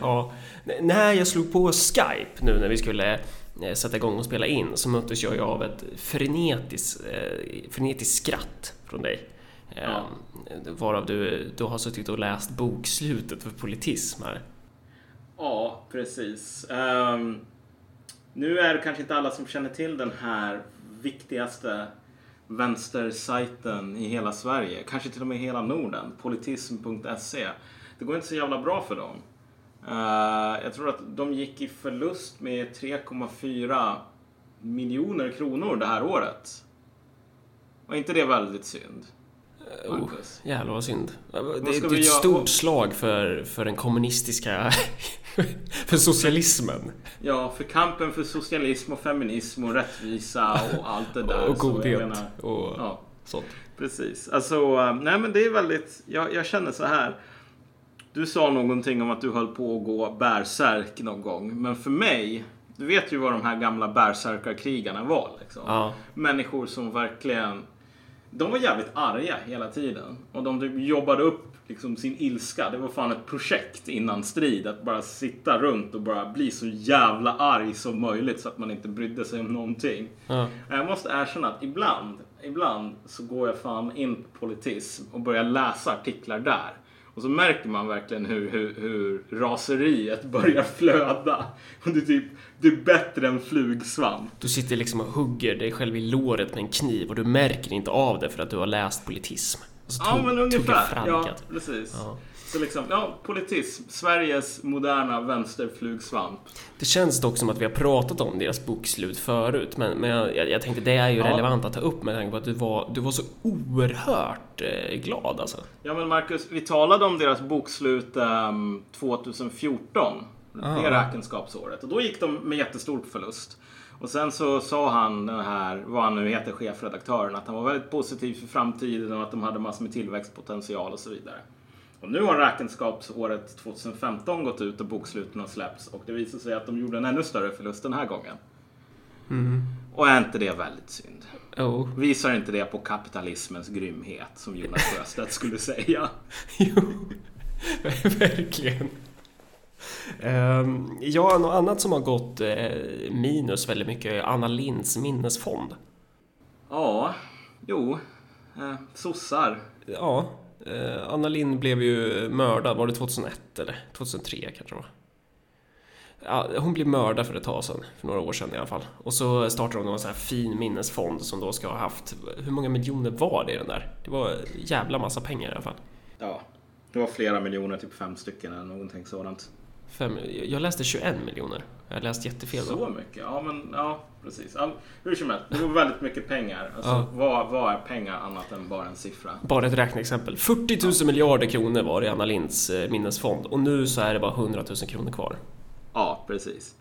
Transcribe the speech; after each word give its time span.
Ja, 0.00 0.32
när 0.80 1.12
jag 1.12 1.26
slog 1.26 1.52
på 1.52 1.72
Skype 1.72 2.44
nu 2.44 2.58
när 2.58 2.68
vi 2.68 2.76
skulle 2.76 3.20
eh, 3.62 3.74
sätta 3.74 3.96
igång 3.96 4.18
och 4.18 4.24
spela 4.24 4.46
in 4.46 4.68
så 4.74 4.88
möttes 4.88 5.22
jag 5.22 5.38
av 5.38 5.62
ett 5.62 5.84
frenetiskt, 5.96 7.04
eh, 7.06 7.70
frenetiskt 7.70 8.22
skratt 8.22 8.74
från 8.86 9.02
dig. 9.02 9.28
Ja. 9.74 10.06
Ehm, 10.50 10.76
varav 10.76 11.06
du, 11.06 11.50
du 11.56 11.64
har 11.64 11.78
suttit 11.78 12.08
och 12.08 12.18
läst 12.18 12.50
bokslutet 12.50 13.42
för 13.42 13.50
politism 13.50 14.22
här. 14.22 14.40
Ja, 15.36 15.82
precis. 15.90 16.66
Um, 16.70 17.40
nu 18.32 18.58
är 18.58 18.74
det 18.74 18.80
kanske 18.80 19.02
inte 19.02 19.16
alla 19.16 19.30
som 19.30 19.46
känner 19.46 19.70
till 19.70 19.98
den 19.98 20.12
här 20.20 20.62
viktigaste 21.02 21.86
vänstersajten 22.46 23.96
i 23.96 24.08
hela 24.08 24.32
Sverige, 24.32 24.82
kanske 24.88 25.08
till 25.08 25.20
och 25.20 25.26
med 25.26 25.38
hela 25.38 25.62
Norden, 25.62 26.12
politism.se. 26.22 27.48
Det 27.98 28.04
går 28.04 28.16
inte 28.16 28.28
så 28.28 28.34
jävla 28.34 28.62
bra 28.62 28.84
för 28.88 28.96
dem. 28.96 29.16
Uh, 29.88 30.64
jag 30.64 30.74
tror 30.74 30.88
att 30.88 31.16
de 31.16 31.32
gick 31.32 31.60
i 31.60 31.68
förlust 31.68 32.40
med 32.40 32.66
3,4 32.68 33.96
miljoner 34.60 35.30
kronor 35.30 35.76
det 35.76 35.86
här 35.86 36.02
året. 36.02 36.64
Och 37.86 37.96
inte 37.96 38.12
det 38.12 38.24
väldigt 38.24 38.64
synd? 38.64 39.06
Oh, 39.88 40.08
jävlar 40.42 40.74
vad 40.74 40.84
synd. 40.84 41.12
Det, 41.32 41.60
det 41.60 41.76
är 41.76 41.98
ett 41.98 42.04
stort 42.04 42.48
slag 42.48 42.92
för, 42.92 43.44
för 43.44 43.64
den 43.64 43.76
kommunistiska... 43.76 44.70
för 45.86 45.96
socialismen. 45.96 46.92
Ja, 47.20 47.52
för 47.56 47.64
kampen 47.64 48.12
för 48.12 48.22
socialism 48.22 48.92
och 48.92 49.00
feminism 49.00 49.64
och 49.64 49.74
rättvisa 49.74 50.60
och 50.78 50.90
allt 50.90 51.14
det 51.14 51.22
där. 51.26 51.48
och 51.48 51.56
godhet 51.58 51.98
menar, 51.98 52.30
och 52.40 52.74
ja, 52.78 53.00
sånt. 53.24 53.46
Precis. 53.76 54.28
Alltså, 54.28 54.54
eh, 54.54 54.94
nej 54.94 55.18
men 55.18 55.32
det 55.32 55.44
är 55.44 55.50
väldigt... 55.50 56.02
Jag, 56.06 56.34
jag 56.34 56.46
känner 56.46 56.72
så 56.72 56.84
här. 56.84 57.16
Du 58.12 58.26
sa 58.26 58.50
någonting 58.50 59.02
om 59.02 59.10
att 59.10 59.20
du 59.20 59.30
höll 59.30 59.46
på 59.46 59.76
att 59.76 59.84
gå 59.84 60.16
bärsärk 60.18 61.00
någon 61.00 61.22
gång. 61.22 61.62
Men 61.62 61.76
för 61.76 61.90
mig, 61.90 62.44
du 62.76 62.86
vet 62.86 63.12
ju 63.12 63.16
vad 63.16 63.32
de 63.32 63.42
här 63.42 63.56
gamla 63.56 63.88
bärsärkarkrigarna 63.88 65.04
var. 65.04 65.30
Liksom. 65.40 65.62
Ja. 65.66 65.94
Människor 66.14 66.66
som 66.66 66.92
verkligen 66.92 67.62
de 68.30 68.50
var 68.50 68.58
jävligt 68.58 68.90
arga 68.94 69.36
hela 69.46 69.68
tiden. 69.68 70.16
Och 70.32 70.42
de 70.42 70.60
typ 70.60 70.72
jobbade 70.74 71.22
upp 71.22 71.56
liksom 71.66 71.96
sin 71.96 72.16
ilska. 72.18 72.70
Det 72.70 72.78
var 72.78 72.88
fan 72.88 73.12
ett 73.12 73.26
projekt 73.26 73.88
innan 73.88 74.22
strid. 74.22 74.66
Att 74.66 74.82
bara 74.82 75.02
sitta 75.02 75.58
runt 75.58 75.94
och 75.94 76.00
bara 76.00 76.26
bli 76.26 76.50
så 76.50 76.66
jävla 76.66 77.32
arg 77.32 77.74
som 77.74 78.00
möjligt 78.00 78.40
så 78.40 78.48
att 78.48 78.58
man 78.58 78.70
inte 78.70 78.88
brydde 78.88 79.24
sig 79.24 79.40
om 79.40 79.46
någonting. 79.46 80.08
Ja. 80.26 80.48
Jag 80.70 80.86
måste 80.86 81.08
erkänna 81.08 81.48
att 81.48 81.62
ibland, 81.62 82.18
ibland 82.42 82.94
så 83.06 83.22
går 83.22 83.48
jag 83.48 83.58
fan 83.58 83.96
in 83.96 84.16
på 84.16 84.38
politism 84.38 85.04
och 85.12 85.20
börjar 85.20 85.44
läsa 85.44 85.92
artiklar 85.92 86.38
där. 86.38 86.72
Och 87.18 87.22
så 87.22 87.28
märker 87.28 87.68
man 87.68 87.86
verkligen 87.86 88.26
hur, 88.26 88.50
hur, 88.50 88.74
hur 88.80 89.38
raseriet 89.38 90.24
börjar 90.24 90.62
flöda. 90.62 91.46
Och 91.82 91.92
är 91.98 92.00
typ, 92.00 92.24
det 92.60 92.68
är 92.68 92.76
bättre 92.76 93.28
än 93.28 93.40
flugsvamp. 93.40 94.30
Du 94.40 94.48
sitter 94.48 94.76
liksom 94.76 95.00
och 95.00 95.06
hugger 95.06 95.54
dig 95.54 95.72
själv 95.72 95.96
i 95.96 96.00
låret 96.00 96.54
med 96.54 96.58
en 96.58 96.68
kniv 96.68 97.08
och 97.08 97.14
du 97.14 97.24
märker 97.24 97.72
inte 97.72 97.90
av 97.90 98.18
det 98.18 98.30
för 98.30 98.42
att 98.42 98.50
du 98.50 98.56
har 98.56 98.66
läst 98.66 99.06
politism. 99.06 99.60
ja, 99.98 100.22
men 100.24 100.38
ungefär. 100.38 101.02
Ja, 101.06 101.28
precis. 101.50 101.94
Ja. 101.94 102.18
Så 102.52 102.58
liksom, 102.58 102.84
ja, 102.90 103.18
politism. 103.22 103.82
Sveriges 103.88 104.62
moderna 104.62 105.20
vänsterflugsvamp. 105.20 106.40
Det 106.78 106.84
känns 106.84 107.20
dock 107.20 107.38
som 107.38 107.50
att 107.50 107.58
vi 107.58 107.64
har 107.64 107.72
pratat 107.72 108.20
om 108.20 108.38
deras 108.38 108.66
bokslut 108.66 109.18
förut, 109.18 109.76
men, 109.76 109.98
men 109.98 110.10
jag, 110.10 110.50
jag 110.50 110.62
tänkte 110.62 110.80
det 110.80 110.96
är 110.96 111.08
ju 111.08 111.18
ja. 111.18 111.30
relevant 111.30 111.64
att 111.64 111.72
ta 111.72 111.80
upp 111.80 112.02
med 112.02 112.14
tanke 112.14 112.30
på 112.30 112.36
att 112.36 112.44
du 112.44 112.52
var, 112.52 112.90
du 112.94 113.00
var 113.00 113.10
så 113.10 113.22
oerhört 113.42 114.60
eh, 114.60 115.00
glad 115.00 115.40
alltså. 115.40 115.58
Ja, 115.82 115.94
men 115.94 116.08
Marcus, 116.08 116.46
vi 116.50 116.60
talade 116.60 117.04
om 117.04 117.18
deras 117.18 117.40
bokslut 117.40 118.16
um, 118.16 118.82
2014. 118.92 120.24
Aha. 120.62 120.82
Det 120.82 120.90
räkenskapsåret. 120.90 121.82
Och 121.82 121.88
då 121.88 122.00
gick 122.00 122.20
de 122.20 122.34
med 122.34 122.58
jättestor 122.58 123.00
förlust. 123.12 123.58
Och 124.00 124.10
sen 124.10 124.32
så 124.32 124.60
sa 124.60 124.90
han 124.90 125.26
den 125.26 125.40
här, 125.40 125.84
vad 125.86 126.04
han 126.04 126.14
nu 126.14 126.28
heter, 126.28 126.52
chefredaktören, 126.52 127.36
att 127.36 127.46
han 127.46 127.56
var 127.56 127.64
väldigt 127.64 127.90
positiv 127.90 128.34
för 128.34 128.46
framtiden 128.46 129.12
och 129.12 129.22
att 129.22 129.30
de 129.30 129.42
hade 129.42 129.58
massor 129.58 129.82
med 129.82 129.92
tillväxtpotential 129.92 130.92
och 130.92 130.98
så 130.98 131.10
vidare. 131.10 131.36
Och 132.00 132.10
nu 132.10 132.22
har 132.22 132.36
räkenskapsåret 132.36 133.56
2015 133.56 134.44
gått 134.44 134.60
ut 134.60 134.80
och 134.80 134.86
boksluten 134.86 135.40
har 135.40 135.48
släppts 135.48 135.86
och 135.86 136.02
det 136.06 136.12
visar 136.12 136.38
sig 136.38 136.54
att 136.54 136.66
de 136.66 136.78
gjorde 136.78 136.98
en 136.98 137.04
ännu 137.04 137.22
större 137.22 137.50
förlust 137.50 137.82
den 137.82 137.92
här 137.92 138.06
gången. 138.06 138.36
Mm. 139.30 139.62
Och 139.94 140.08
är 140.08 140.18
inte 140.18 140.38
det 140.38 140.58
väldigt 140.58 140.90
synd? 140.90 141.24
Oh. 141.56 141.98
Visar 141.98 142.34
inte 142.34 142.52
det 142.52 142.64
på 142.64 142.78
kapitalismens 142.78 143.68
grymhet 143.68 144.28
som 144.34 144.56
Jonas 144.56 144.82
Sjöstedt 144.82 145.32
skulle 145.32 145.58
säga? 145.58 146.10
jo, 146.58 146.82
verkligen. 148.18 148.88
Um, 150.22 150.98
ja, 151.00 151.38
något 151.38 151.54
annat 151.54 151.80
som 151.80 151.92
har 151.92 152.00
gått 152.00 152.40
eh, 152.40 153.10
minus 153.10 153.68
väldigt 153.68 153.86
mycket 153.86 154.12
är 154.12 154.22
Anna 154.22 154.48
Linds 154.48 154.96
minnesfond. 154.96 155.74
Ja, 156.70 157.14
jo. 157.66 157.98
Eh, 158.56 158.74
sossar. 158.94 159.60
Ja, 159.86 160.30
Eh, 160.70 161.12
Anna 161.12 161.28
Lind 161.28 161.58
blev 161.58 161.82
ju 161.82 162.28
mördad, 162.28 162.76
var 162.76 162.86
det 162.86 162.94
2001 162.94 163.58
eller 163.58 163.76
2003 163.92 164.36
kanske 164.40 164.74
det 164.74 164.74
var? 164.74 164.90
Ja, 166.24 166.48
hon 166.58 166.74
blev 166.74 166.86
mördad 166.86 167.26
för 167.26 167.34
ett 167.34 167.44
tag 167.44 167.64
sedan, 167.64 167.84
för 168.00 168.06
några 168.06 168.20
år 168.20 168.32
sedan 168.32 168.50
i 168.54 168.56
alla 168.56 168.66
fall. 168.66 168.84
Och 169.04 169.14
så 169.14 169.50
startade 169.50 169.84
hon 169.84 169.92
en 169.92 169.98
sån 169.98 170.08
här 170.08 170.14
fin 170.18 170.58
minnesfond 170.58 171.22
som 171.22 171.40
då 171.40 171.52
ska 171.52 171.68
ha 171.68 171.76
haft, 171.76 172.16
hur 172.44 172.52
många 172.52 172.68
miljoner 172.68 173.10
var 173.10 173.44
det 173.46 173.52
i 173.52 173.56
den 173.56 173.66
där? 173.66 173.90
Det 174.04 174.10
var 174.10 174.34
jävla 174.56 174.98
massa 174.98 175.20
pengar 175.20 175.48
i 175.48 175.52
alla 175.52 175.62
fall. 175.62 175.74
Ja, 176.18 176.40
det 176.92 176.98
var 176.98 177.06
flera 177.06 177.40
miljoner, 177.40 177.76
typ 177.76 177.94
fem 177.94 178.16
stycken 178.16 178.52
eller 178.52 178.64
någonting 178.64 179.06
sådant. 179.06 179.50
Fem, 179.90 180.18
jag 180.44 180.62
läste 180.62 180.84
21 180.84 181.16
miljoner. 181.26 181.64
Jag 181.88 182.02
läste 182.02 182.28
jättefel 182.28 182.64
då. 182.68 182.78
Så 182.78 182.88
mycket? 182.88 183.16
Ja, 183.16 183.42
men 183.42 183.68
ja, 183.72 184.04
precis. 184.24 184.56
All, 184.56 184.70
hur 185.04 185.14
som 185.14 185.30
helst, 185.30 185.44
det 185.50 185.58
var 185.58 185.74
väldigt 185.74 186.00
mycket 186.00 186.28
pengar. 186.28 186.72
Alltså, 186.76 186.90
ja. 186.90 187.06
vad, 187.12 187.48
vad 187.48 187.72
är 187.72 187.78
pengar 187.78 188.14
annat 188.14 188.52
än 188.52 188.68
bara 188.68 188.86
en 188.86 188.96
siffra? 188.96 189.30
Bara 189.42 189.66
ett 189.66 189.72
räkneexempel. 189.72 190.36
40 190.36 190.78
000 190.82 190.92
ja. 191.00 191.06
miljarder 191.06 191.46
kronor 191.46 191.82
var 191.82 192.00
det 192.00 192.06
i 192.06 192.10
Anna 192.10 192.24
Linds 192.24 192.70
eh, 192.70 192.90
minnesfond 192.90 193.46
och 193.46 193.60
nu 193.60 193.86
så 193.86 194.00
är 194.00 194.14
det 194.14 194.20
bara 194.20 194.32
100 194.34 194.64
000 194.68 194.76
kronor 194.76 195.12
kvar. 195.12 195.36
Ja, 195.92 196.24
precis. 196.26 196.74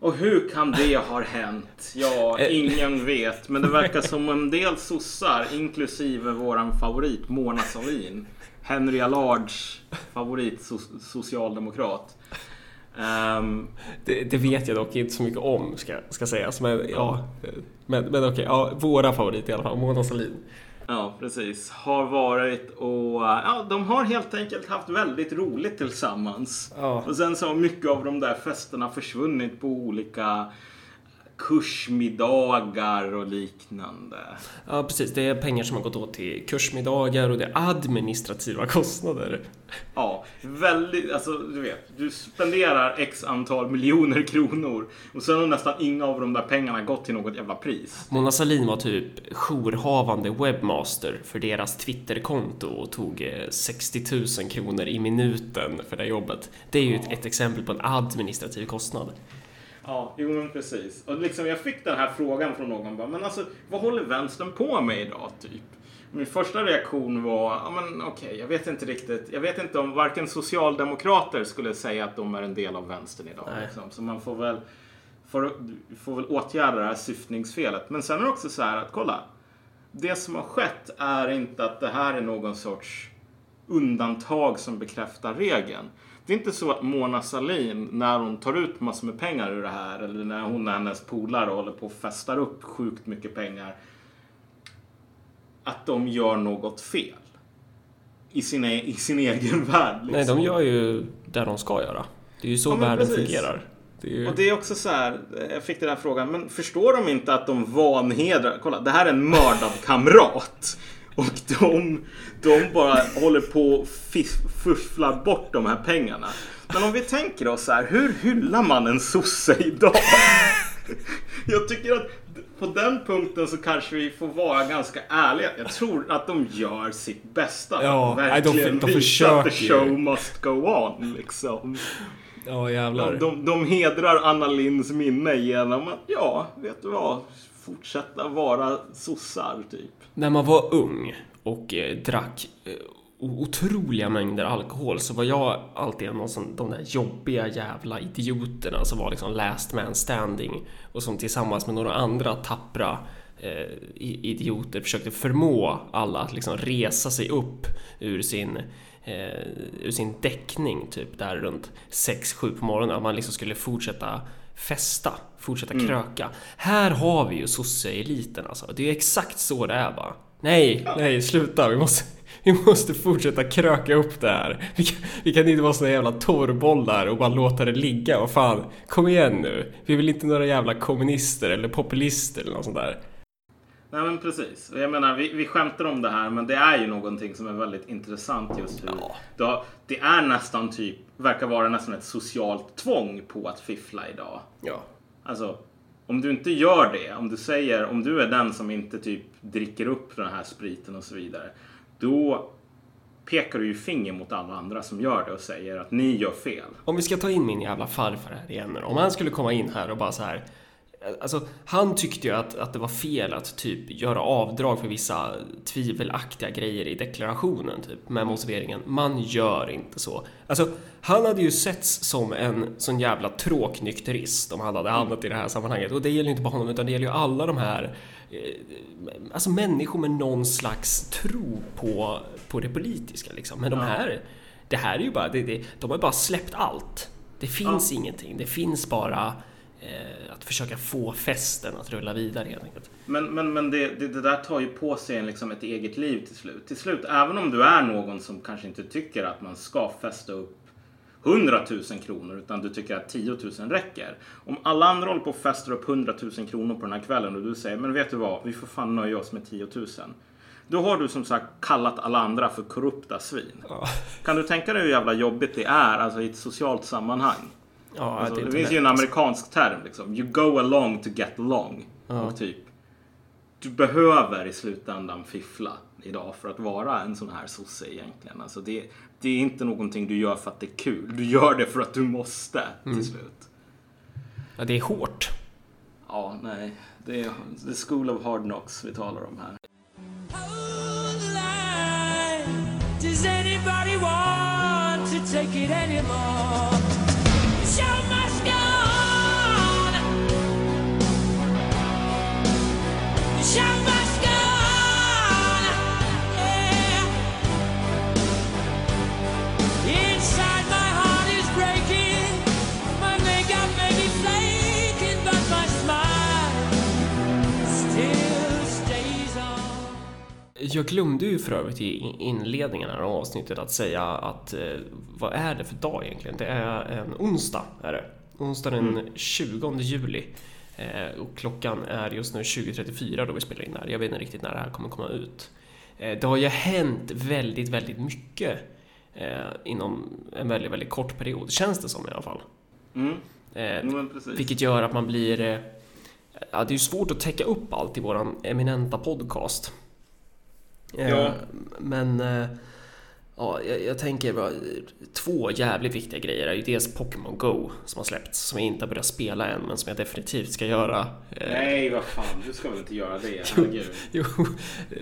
Och 0.00 0.14
hur 0.14 0.48
kan 0.48 0.72
det 0.72 0.96
ha 0.96 1.20
hänt? 1.20 1.92
Ja, 1.94 2.38
eh. 2.40 2.56
ingen 2.56 3.06
vet. 3.06 3.48
Men 3.48 3.62
det 3.62 3.68
verkar 3.68 4.00
som 4.00 4.28
en 4.28 4.50
del 4.50 4.76
sossar, 4.76 5.46
inklusive 5.54 6.30
våran 6.30 6.78
favorit 6.78 7.28
Mona 7.28 7.62
Sahlin, 7.62 8.26
Henry 8.66 9.00
Allards 9.00 9.80
favorit 10.12 10.70
socialdemokrat, 11.00 12.16
Um, 12.98 13.68
det, 14.04 14.24
det, 14.30 14.36
vet 14.36 14.68
jag 14.68 14.76
dock 14.76 14.96
inte 14.96 15.14
så 15.14 15.22
mycket 15.22 15.38
om, 15.38 15.76
ska, 15.76 15.92
ska 16.10 16.26
sägas. 16.26 16.60
Men, 16.60 16.88
ja, 16.88 17.28
men, 17.86 18.04
men 18.04 18.24
okej, 18.24 18.44
ja, 18.44 18.72
våra 18.80 19.12
favoriter 19.12 19.50
i 19.50 19.54
alla 19.54 19.62
fall, 19.62 19.78
Mona 19.78 20.04
Sahlin. 20.04 20.36
Ja, 20.86 21.14
precis. 21.18 21.70
Har 21.70 22.06
varit 22.06 22.70
och 22.70 23.22
ja, 23.22 23.66
de 23.70 23.84
har 23.84 24.04
helt 24.04 24.34
enkelt 24.34 24.68
haft 24.68 24.88
väldigt 24.88 25.32
roligt 25.32 25.78
tillsammans. 25.78 26.74
Ja. 26.76 27.04
Och 27.06 27.16
sen 27.16 27.36
så 27.36 27.46
har 27.46 27.54
mycket 27.54 27.90
av 27.90 28.04
de 28.04 28.20
där 28.20 28.34
festerna 28.34 28.90
försvunnit 28.90 29.60
på 29.60 29.66
olika 29.66 30.46
kursmiddagar 31.38 33.14
och 33.14 33.26
liknande. 33.26 34.16
Ja, 34.66 34.82
precis. 34.82 35.14
Det 35.14 35.22
är 35.22 35.34
pengar 35.34 35.64
som 35.64 35.76
har 35.76 35.82
gått 35.82 35.96
åt 35.96 36.14
till 36.14 36.46
kursmiddagar 36.48 37.30
och 37.30 37.38
det 37.38 37.44
är 37.44 37.52
administrativa 37.54 38.66
kostnader. 38.66 39.40
Ja, 39.94 40.24
väldigt, 40.42 41.12
alltså 41.12 41.32
du 41.32 41.60
vet, 41.60 41.96
du 41.96 42.10
spenderar 42.10 42.94
x 42.98 43.24
antal 43.24 43.70
miljoner 43.70 44.22
kronor 44.22 44.86
och 45.14 45.22
sen 45.22 45.36
har 45.36 45.46
nästan 45.46 45.74
inga 45.80 46.04
av 46.04 46.20
de 46.20 46.32
där 46.32 46.42
pengarna 46.42 46.82
gått 46.82 47.04
till 47.04 47.14
något 47.14 47.36
jävla 47.36 47.54
pris. 47.54 48.06
Mona 48.08 48.30
Sahlin 48.30 48.66
var 48.66 48.76
typ 48.76 49.12
jourhavande 49.32 50.30
webbmaster 50.30 51.20
för 51.24 51.38
deras 51.38 51.76
Twitterkonto 51.76 52.66
och 52.66 52.92
tog 52.92 53.32
60 53.50 53.98
eh, 53.98 54.20
000 54.38 54.50
kronor 54.50 54.86
i 54.86 54.98
minuten 54.98 55.80
för 55.88 55.96
det 55.96 56.06
jobbet. 56.06 56.50
Det 56.70 56.78
är 56.78 56.82
ju 56.82 56.94
ja. 56.94 57.00
ett, 57.00 57.12
ett 57.18 57.26
exempel 57.26 57.64
på 57.64 57.72
en 57.72 57.80
administrativ 57.80 58.66
kostnad. 58.66 59.12
Ja, 59.86 60.14
jo 60.16 60.28
men 60.28 60.50
precis. 60.50 61.04
Och 61.06 61.20
liksom 61.20 61.46
jag 61.46 61.58
fick 61.58 61.84
den 61.84 61.96
här 61.96 62.10
frågan 62.16 62.54
från 62.54 62.68
någon 62.68 62.96
bara, 62.96 63.08
men 63.08 63.24
alltså 63.24 63.44
vad 63.70 63.80
håller 63.80 64.04
vänstern 64.04 64.52
på 64.52 64.80
med 64.80 65.00
idag 65.00 65.30
typ? 65.40 65.62
Min 66.12 66.26
första 66.26 66.64
reaktion 66.64 67.22
var, 67.22 67.54
ja 67.54 67.70
men 67.70 68.02
okej, 68.02 68.26
okay, 68.26 68.38
jag 68.38 68.46
vet 68.46 68.66
inte 68.66 68.86
riktigt. 68.86 69.28
Jag 69.32 69.40
vet 69.40 69.58
inte 69.58 69.78
om 69.78 69.92
varken 69.92 70.28
socialdemokrater 70.28 71.44
skulle 71.44 71.74
säga 71.74 72.04
att 72.04 72.16
de 72.16 72.34
är 72.34 72.42
en 72.42 72.54
del 72.54 72.76
av 72.76 72.88
vänstern 72.88 73.28
idag. 73.28 73.48
Liksom. 73.62 73.90
Så 73.90 74.02
man 74.02 74.20
får 74.20 74.34
väl, 74.34 74.60
får, 75.28 75.52
får 76.00 76.16
väl 76.16 76.24
åtgärda 76.24 76.78
det 76.78 76.84
här 76.84 76.94
syftningsfelet. 76.94 77.90
Men 77.90 78.02
sen 78.02 78.18
är 78.18 78.22
det 78.22 78.28
också 78.28 78.48
så 78.48 78.62
här 78.62 78.76
att, 78.76 78.92
kolla. 78.92 79.20
Det 79.92 80.16
som 80.16 80.34
har 80.34 80.42
skett 80.42 80.90
är 80.98 81.28
inte 81.28 81.64
att 81.64 81.80
det 81.80 81.88
här 81.88 82.14
är 82.14 82.20
någon 82.20 82.56
sorts 82.56 83.10
undantag 83.66 84.58
som 84.58 84.78
bekräftar 84.78 85.34
regeln. 85.34 85.90
Det 86.26 86.32
är 86.32 86.38
inte 86.38 86.52
så 86.52 86.70
att 86.70 86.82
Mona 86.82 87.22
Sahlin, 87.22 87.88
när 87.92 88.18
hon 88.18 88.36
tar 88.36 88.54
ut 88.54 88.80
massor 88.80 89.06
med 89.06 89.18
pengar 89.18 89.52
ur 89.52 89.62
det 89.62 89.68
här, 89.68 89.98
eller 89.98 90.24
när 90.24 90.40
hon 90.42 90.68
och 90.68 90.74
hennes 90.74 91.00
polare 91.00 91.50
håller 91.50 91.72
på 91.72 91.86
och 91.86 91.92
festar 91.92 92.38
upp 92.38 92.62
sjukt 92.64 93.06
mycket 93.06 93.34
pengar, 93.34 93.76
att 95.64 95.86
de 95.86 96.08
gör 96.08 96.36
något 96.36 96.80
fel. 96.80 97.14
i 98.32 98.42
sin, 98.42 98.64
e- 98.64 98.82
i 98.86 98.92
sin 98.92 99.18
egen 99.18 99.64
värld. 99.64 99.96
Liksom. 100.02 100.12
Nej, 100.12 100.24
de 100.26 100.40
gör 100.40 100.60
ju 100.60 101.06
det 101.26 101.44
de 101.44 101.58
ska 101.58 101.82
göra. 101.82 102.04
Det 102.42 102.48
är 102.48 102.52
ju 102.52 102.58
så 102.58 102.70
Ja, 102.70 102.74
världen 102.76 102.98
precis. 103.06 103.14
fungerar. 103.26 103.64
Det 104.00 104.08
ju... 104.08 104.28
Och 104.28 104.34
det 104.36 104.48
är 104.48 104.52
också 104.52 104.74
så 104.74 104.88
här, 104.88 105.18
jag 105.50 105.62
fick 105.62 105.80
den 105.80 105.88
här 105.88 105.96
frågan, 105.96 106.28
men 106.32 106.48
förstår 106.48 106.96
de 106.96 107.08
inte 107.10 107.34
att 107.34 107.46
de 107.46 107.64
vanhedrar, 107.74 108.58
kolla 108.62 108.80
det 108.80 108.90
här 108.90 109.06
är 109.06 109.10
en 109.10 109.28
mördad 109.30 109.72
kamrat. 109.84 110.78
Och 111.16 111.26
de, 111.60 112.00
de 112.42 112.72
bara 112.74 113.00
håller 113.20 113.40
på 113.40 113.72
och 113.74 113.88
fufflar 114.64 115.24
bort 115.24 115.48
de 115.52 115.66
här 115.66 115.76
pengarna. 115.86 116.26
Men 116.74 116.82
om 116.84 116.92
vi 116.92 117.00
tänker 117.00 117.48
oss 117.48 117.62
så 117.64 117.72
här, 117.72 117.86
hur 117.90 118.12
hyllar 118.22 118.62
man 118.62 118.86
en 118.86 119.00
sosse 119.00 119.56
idag? 119.58 119.94
Jag 121.46 121.68
tycker 121.68 121.92
att 121.92 122.06
på 122.58 122.66
den 122.66 123.00
punkten 123.06 123.46
så 123.48 123.56
kanske 123.56 123.96
vi 123.96 124.10
får 124.10 124.28
vara 124.28 124.64
ganska 124.64 125.00
ärliga. 125.08 125.48
Jag 125.58 125.68
tror 125.72 126.06
att 126.08 126.26
de 126.26 126.46
gör 126.52 126.90
sitt 126.90 127.34
bästa. 127.34 127.82
Ja, 127.82 128.14
nej, 128.16 128.42
de- 128.42 128.48
verkligen 128.50 128.78
de 128.78 128.86
visa 128.86 129.30
att 129.38 129.44
the 129.44 129.68
show 129.68 129.98
must 129.98 130.40
go 130.42 130.50
on. 130.50 131.14
Liksom. 131.16 131.76
Ja, 132.46 132.70
jävlar. 132.70 133.12
De, 133.12 133.18
de, 133.18 133.44
de 133.44 133.66
hedrar 133.66 134.16
Anna 134.24 134.46
Linds 134.46 134.90
minne 134.90 135.34
genom 135.34 135.88
att, 135.88 135.98
ja, 136.06 136.46
vet 136.62 136.82
du 136.82 136.88
vad? 136.90 137.20
Fortsätta 137.66 138.28
vara 138.28 138.78
sossar, 138.92 139.64
typ. 139.70 139.90
När 140.14 140.30
man 140.30 140.44
var 140.46 140.74
ung 140.74 141.14
och 141.42 141.74
eh, 141.74 141.96
drack 141.96 142.48
eh, 142.64 142.72
otroliga 143.18 144.08
mängder 144.08 144.44
alkohol 144.44 145.00
så 145.00 145.14
var 145.14 145.24
jag 145.24 145.62
alltid 145.74 146.08
en 146.08 146.20
av 146.20 146.28
de 146.56 146.70
där 146.70 146.82
jobbiga 146.86 147.48
jävla 147.48 148.00
idioterna 148.00 148.84
som 148.84 148.98
var 148.98 149.10
liksom 149.10 149.32
last 149.32 149.74
man 149.74 149.94
standing 149.94 150.66
och 150.92 151.02
som 151.02 151.18
tillsammans 151.18 151.66
med 151.66 151.74
några 151.74 151.94
andra 151.94 152.34
tappra 152.34 152.98
eh, 153.38 153.72
idioter 154.00 154.80
försökte 154.80 155.10
förmå 155.10 155.78
alla 155.92 156.18
att 156.18 156.32
liksom 156.32 156.56
resa 156.56 157.10
sig 157.10 157.28
upp 157.28 157.66
ur 158.00 158.22
sin 158.22 158.56
eh, 159.04 159.46
ur 159.82 159.90
sin 159.90 160.14
däckning 160.20 160.86
typ 160.90 161.18
där 161.18 161.36
runt 161.36 161.70
6-7 161.90 162.58
på 162.58 162.64
morgonen 162.64 162.96
att 162.96 163.02
man 163.02 163.16
liksom 163.16 163.32
skulle 163.32 163.54
fortsätta 163.54 164.20
festa, 164.56 165.12
fortsätta 165.38 165.74
kröka. 165.74 166.30
Här 166.56 166.90
har 166.90 167.28
vi 167.28 167.36
ju 167.36 167.46
sosse-eliten 167.46 168.46
alltså. 168.46 168.66
Det 168.76 168.88
är 168.88 168.92
exakt 168.92 169.38
så 169.38 169.66
det 169.66 169.74
är 169.74 169.90
va? 169.90 170.14
Nej, 170.40 170.86
nej, 170.96 171.22
sluta. 171.22 171.68
Vi 171.68 171.76
måste, 171.76 172.04
vi 172.42 172.52
måste 172.52 172.94
fortsätta 172.94 173.44
kröka 173.44 173.94
upp 173.94 174.20
det 174.20 174.28
här. 174.28 174.70
Vi 174.76 174.84
kan, 174.84 174.96
vi 175.24 175.32
kan 175.32 175.48
inte 175.48 175.62
vara 175.62 175.72
såna 175.72 175.90
jävla 175.90 176.12
torrbollar 176.12 177.06
och 177.06 177.16
bara 177.16 177.28
låta 177.28 177.64
det 177.64 177.72
ligga. 177.72 178.20
Vad 178.20 178.30
fan, 178.30 178.64
kom 178.88 179.08
igen 179.08 179.32
nu. 179.42 179.72
Vi 179.86 179.96
väl 179.96 180.08
inte 180.08 180.26
några 180.26 180.46
jävla 180.46 180.74
kommunister 180.74 181.50
eller 181.50 181.68
populister 181.68 182.40
eller 182.42 182.52
något 182.52 182.64
sånt 182.64 182.76
där. 182.76 182.98
Nej 183.90 184.02
men 184.02 184.18
precis. 184.18 184.72
Jag 184.76 184.90
menar, 184.90 185.16
vi, 185.16 185.32
vi 185.32 185.46
skämtar 185.46 185.84
om 185.84 186.02
det 186.02 186.10
här 186.10 186.30
men 186.30 186.46
det 186.46 186.54
är 186.54 186.78
ju 186.78 186.86
någonting 186.86 187.34
som 187.34 187.46
är 187.46 187.52
väldigt 187.52 187.88
intressant 187.88 188.58
just 188.58 188.84
hur 188.84 188.90
Ja. 189.38 189.64
det 189.86 189.98
är 189.98 190.22
nästan 190.22 190.70
typ, 190.70 190.96
verkar 191.16 191.46
vara 191.46 191.68
nästan 191.68 191.94
ett 191.94 192.04
socialt 192.04 192.76
tvång 192.76 193.22
på 193.28 193.48
att 193.48 193.60
fiffla 193.60 194.08
idag. 194.08 194.40
Ja. 194.60 194.82
Alltså, 195.22 195.58
om 196.06 196.20
du 196.20 196.30
inte 196.30 196.50
gör 196.50 196.92
det, 196.92 197.14
om 197.14 197.28
du 197.28 197.36
säger, 197.36 197.86
om 197.86 198.02
du 198.02 198.20
är 198.22 198.26
den 198.26 198.52
som 198.52 198.70
inte 198.70 198.98
typ 198.98 199.22
dricker 199.40 199.86
upp 199.86 200.16
den 200.16 200.28
här 200.28 200.42
spriten 200.42 200.96
och 200.96 201.04
så 201.04 201.14
vidare. 201.14 201.50
Då 201.98 202.50
pekar 203.30 203.58
du 203.58 203.66
ju 203.66 203.74
finger 203.74 204.12
mot 204.12 204.32
alla 204.32 204.54
andra 204.54 204.82
som 204.82 205.00
gör 205.00 205.24
det 205.26 205.32
och 205.32 205.40
säger 205.40 205.76
att 205.76 205.90
ni 205.90 206.16
gör 206.16 206.30
fel. 206.30 206.64
Om 206.84 206.96
vi 206.96 207.02
ska 207.02 207.16
ta 207.16 207.30
in 207.30 207.46
min 207.46 207.60
jävla 207.60 207.86
farfar 207.86 208.30
här 208.30 208.50
igen. 208.50 208.76
Om 208.76 208.96
han 208.96 209.10
skulle 209.10 209.30
komma 209.30 209.52
in 209.52 209.68
här 209.68 209.90
och 209.90 209.96
bara 209.96 210.12
så 210.12 210.22
här. 210.22 210.44
Alltså, 211.20 211.40
han 211.64 211.94
tyckte 211.94 212.28
ju 212.28 212.34
att, 212.34 212.54
att 212.54 212.72
det 212.72 212.78
var 212.78 212.88
fel 212.88 213.32
att 213.34 213.56
typ 213.56 214.00
göra 214.00 214.20
avdrag 214.20 214.78
för 214.80 214.88
vissa 214.88 215.34
tvivelaktiga 215.64 216.50
grejer 216.50 216.86
i 216.86 216.94
deklarationen 216.94 217.80
typ 217.80 218.08
med 218.08 218.26
motiveringen 218.26 218.80
man 218.86 219.20
gör 219.20 219.70
inte 219.70 219.98
så. 219.98 220.26
Alltså, 220.46 220.68
han 221.00 221.26
hade 221.26 221.42
ju 221.42 221.50
setts 221.50 222.04
som 222.04 222.32
en 222.32 222.74
sån 222.78 223.00
jävla 223.00 223.28
tråknykterist 223.28 224.52
om 224.52 224.60
han 224.60 224.76
hade 224.76 224.90
hamnat 224.90 225.24
i 225.24 225.28
det 225.28 225.34
här 225.34 225.48
sammanhanget. 225.48 225.92
Och 225.92 226.02
det 226.02 226.10
gäller 226.10 226.30
inte 226.30 226.42
bara 226.42 226.50
honom 226.50 226.68
utan 226.68 226.86
det 226.86 226.92
gäller 226.92 227.06
ju 227.06 227.12
alla 227.12 227.46
de 227.46 227.56
här 227.56 227.96
eh, 228.30 228.38
Alltså 229.32 229.50
människor 229.50 229.98
med 229.98 230.10
någon 230.10 230.46
slags 230.46 231.10
tro 231.10 231.62
på, 231.76 232.18
på 232.48 232.60
det 232.60 232.68
politiska 232.68 233.32
liksom. 233.34 233.60
Men 233.60 233.70
de 233.70 233.80
här 233.80 234.20
Det 234.68 234.76
här 234.76 234.98
är 234.98 235.02
ju 235.02 235.10
bara, 235.10 235.28
det, 235.28 235.42
det, 235.42 235.64
de 235.80 235.90
har 235.90 235.98
bara 235.98 236.12
släppt 236.12 236.54
allt. 236.54 237.10
Det 237.40 237.46
finns 237.46 237.92
ingenting. 237.92 238.36
Det 238.36 238.46
finns 238.46 238.88
bara 238.88 239.32
att 240.32 240.44
försöka 240.44 240.76
få 240.76 241.12
festen 241.12 241.76
att 241.76 241.90
rulla 241.90 242.12
vidare 242.12 242.48
helt 242.48 242.64
enkelt. 242.64 242.90
Men, 243.06 243.24
men, 243.24 243.52
men 243.52 243.70
det, 243.70 243.88
det, 243.88 244.08
det 244.08 244.20
där 244.20 244.36
tar 244.36 244.60
ju 244.60 244.66
på 244.66 244.96
sig 244.96 245.16
en, 245.16 245.26
liksom 245.26 245.50
ett 245.50 245.62
eget 245.62 245.96
liv 245.96 246.26
till 246.26 246.36
slut. 246.36 246.66
Till 246.66 246.76
slut, 246.76 247.04
även 247.04 247.38
om 247.38 247.50
du 247.50 247.62
är 247.62 247.82
någon 247.82 248.20
som 248.20 248.40
kanske 248.40 248.66
inte 248.66 248.82
tycker 248.82 249.24
att 249.24 249.40
man 249.40 249.56
ska 249.56 249.92
fästa 250.00 250.32
upp 250.32 250.56
100 251.26 251.64
000 251.70 251.82
kronor 252.06 252.38
utan 252.38 252.62
du 252.62 252.68
tycker 252.68 252.96
att 252.96 253.08
10 253.08 253.30
000 253.58 253.70
räcker. 253.70 254.18
Om 254.44 254.56
alla 254.62 254.86
andra 254.86 255.08
håller 255.08 255.20
på 255.20 255.30
och 255.30 255.36
fäster 255.36 255.72
upp 255.72 255.88
100 255.88 256.14
000 256.38 256.48
kronor 256.48 256.74
på 256.74 256.80
den 256.80 256.92
här 256.92 257.00
kvällen 257.00 257.36
och 257.36 257.42
du 257.42 257.54
säger 257.54 257.76
men 257.76 257.92
vet 257.92 258.10
du 258.10 258.16
vad, 258.16 258.40
vi 258.44 258.52
får 258.52 258.66
fan 258.66 258.96
nöja 258.96 259.18
oss 259.18 259.32
med 259.32 259.50
10 259.50 259.66
000. 259.74 259.86
Då 260.68 260.80
har 260.82 260.96
du 260.96 261.08
som 261.08 261.24
sagt 261.24 261.46
kallat 261.60 261.98
alla 261.98 262.18
andra 262.18 262.48
för 262.48 262.62
korrupta 262.62 263.18
svin. 263.18 263.64
Ja, 263.68 263.84
Kan 264.24 264.36
du 264.36 264.42
tänka 264.42 264.72
dig 264.72 264.82
hur 264.82 264.90
jävla 264.90 265.12
jobbigt 265.12 265.54
det 265.54 265.64
är 265.64 265.98
alltså 265.98 266.20
i 266.20 266.30
ett 266.30 266.36
socialt 266.36 266.84
sammanhang? 266.84 267.50
Ja 267.96 268.18
Alltså, 268.18 268.44
det, 268.44 268.52
finns 268.52 268.72
ju 268.72 268.76
en 268.76 268.86
amerikansk 268.86 269.50
term 269.50 269.84
liksom. 269.84 270.14
You 270.14 270.28
go 270.28 270.58
along 270.58 271.02
to 271.02 271.08
get 271.08 271.38
along. 271.38 271.86
Och 272.06 272.36
typ. 272.36 272.56
Du 273.58 273.70
behöver 273.70 274.46
i 274.46 274.52
slutändan 274.52 275.24
fiffla 275.24 275.72
idag 276.02 276.34
för 276.40 276.48
att 276.48 276.58
vara 276.58 277.00
en 277.00 277.16
sån 277.16 277.30
här 277.30 277.46
sosse 277.46 277.92
egentligen. 277.94 278.40
Alltså 278.40 278.60
det, 278.60 278.84
det 279.20 279.28
är 279.28 279.38
inte 279.38 279.64
någonting 279.64 280.06
du 280.06 280.18
gör 280.18 280.36
för 280.36 280.50
att 280.50 280.60
det 280.60 280.66
är 280.66 280.76
kul. 280.76 281.16
Du 281.16 281.24
gör 281.24 281.54
det 281.54 281.66
för 281.66 281.80
att 281.80 281.94
du 281.94 282.00
måste 282.02 282.62
Mm. 282.84 282.98
till 282.98 283.06
slut. 283.06 283.48
Ja, 284.58 284.64
det 284.64 284.76
är 284.76 284.80
hårt. 284.80 285.30
Ja, 286.08 286.36
nej. 286.42 286.72
Det 287.06 287.20
är 287.20 287.30
the 287.66 287.74
school 287.88 288.10
of 288.10 288.24
hard 288.24 288.42
knocks 288.42 288.84
vi 288.84 288.94
talar 288.94 289.24
om 289.24 289.38
här. 289.38 289.56
Does 293.02 293.26
anybody 293.26 293.96
want 293.96 295.10
to 295.10 295.32
take 295.32 295.64
it 295.64 295.70
anymore? 295.70 296.75
Jag 320.60 320.86
glömde 320.86 321.26
ju 321.26 321.38
för 321.38 321.52
övrigt 321.52 321.80
i 321.80 322.14
inledningen 322.18 322.90
av 322.90 323.12
avsnittet 323.12 323.58
att 323.58 323.70
säga 323.70 324.02
att 324.02 324.54
eh, 324.54 324.76
vad 325.18 325.32
är 325.32 325.54
det 325.54 325.64
för 325.64 325.74
dag 325.74 326.04
egentligen? 326.06 326.36
Det 326.36 326.46
är 326.46 326.82
en 326.82 327.14
onsdag 327.18 327.64
är 327.82 327.92
det. 327.92 328.04
Onsdag 328.38 328.70
den 328.70 329.10
20 329.14 329.78
juli. 329.78 330.24
Eh, 330.76 331.20
och 331.20 331.36
klockan 331.36 331.84
är 331.84 332.10
just 332.10 332.34
nu 332.34 332.42
20.34 332.42 333.26
då 333.26 333.32
vi 333.32 333.40
spelar 333.40 333.64
in 333.64 333.72
det 333.72 333.78
här. 333.78 333.88
Jag 333.88 333.98
vet 333.98 334.08
inte 334.08 334.20
riktigt 334.20 334.42
när 334.42 334.50
det 334.50 334.58
här 334.58 334.70
kommer 334.70 334.88
komma 334.88 335.08
ut. 335.08 335.50
Eh, 335.98 336.18
det 336.20 336.26
har 336.26 336.36
ju 336.36 336.46
hänt 336.46 337.10
väldigt, 337.10 337.68
väldigt 337.68 337.98
mycket 337.98 338.58
inom 339.64 340.04
en 340.32 340.48
väldigt, 340.48 340.72
väldigt 340.72 340.90
kort 340.90 341.18
period. 341.18 341.50
Känns 341.50 341.78
det 341.78 341.88
som 341.88 342.08
i 342.08 342.10
alla 342.10 342.22
fall. 342.22 342.40
Mm. 342.94 343.16
Precis. 344.12 344.38
vilket 344.38 344.60
gör 344.60 344.82
att 344.82 344.92
man 344.92 345.06
blir... 345.06 345.62
Ja, 346.50 346.64
det 346.64 346.68
är 346.68 346.72
ju 346.72 346.78
svårt 346.78 347.10
att 347.10 347.20
täcka 347.20 347.44
upp 347.44 347.72
allt 347.72 347.98
i 347.98 348.00
våran 348.00 348.36
eminenta 348.42 348.98
podcast. 348.98 349.72
Eh, 350.98 351.08
Ja. 351.10 351.32
Men... 351.78 352.20
eh, 352.20 352.46
Ja, 353.38 353.60
jag, 353.68 353.82
jag 353.84 353.98
tänker 353.98 354.32
bara, 354.32 354.50
två 355.12 355.50
jävligt 355.50 355.94
viktiga 355.94 356.18
grejer 356.20 356.46
är 356.46 356.54
ju 356.54 356.62
dels 356.62 356.94
Pokémon 356.94 357.38
Go 357.38 357.70
som 357.84 357.98
har 357.98 358.04
släppts, 358.04 358.40
som 358.40 358.58
jag 358.58 358.66
inte 358.66 358.84
har 358.84 358.88
börjat 358.88 359.06
spela 359.06 359.46
än, 359.48 359.60
men 359.62 359.76
som 359.78 359.88
jag 359.88 359.96
definitivt 359.96 360.52
ska 360.52 360.66
göra. 360.66 361.00
Eh, 361.30 361.48
Nej, 361.50 361.90
vad 361.90 362.04
fan. 362.04 362.24
Du 362.46 362.52
ska 362.52 362.70
väl 362.70 362.78
inte 362.78 362.94
göra 362.94 363.18
det? 363.18 363.54
Jo, 364.12 364.24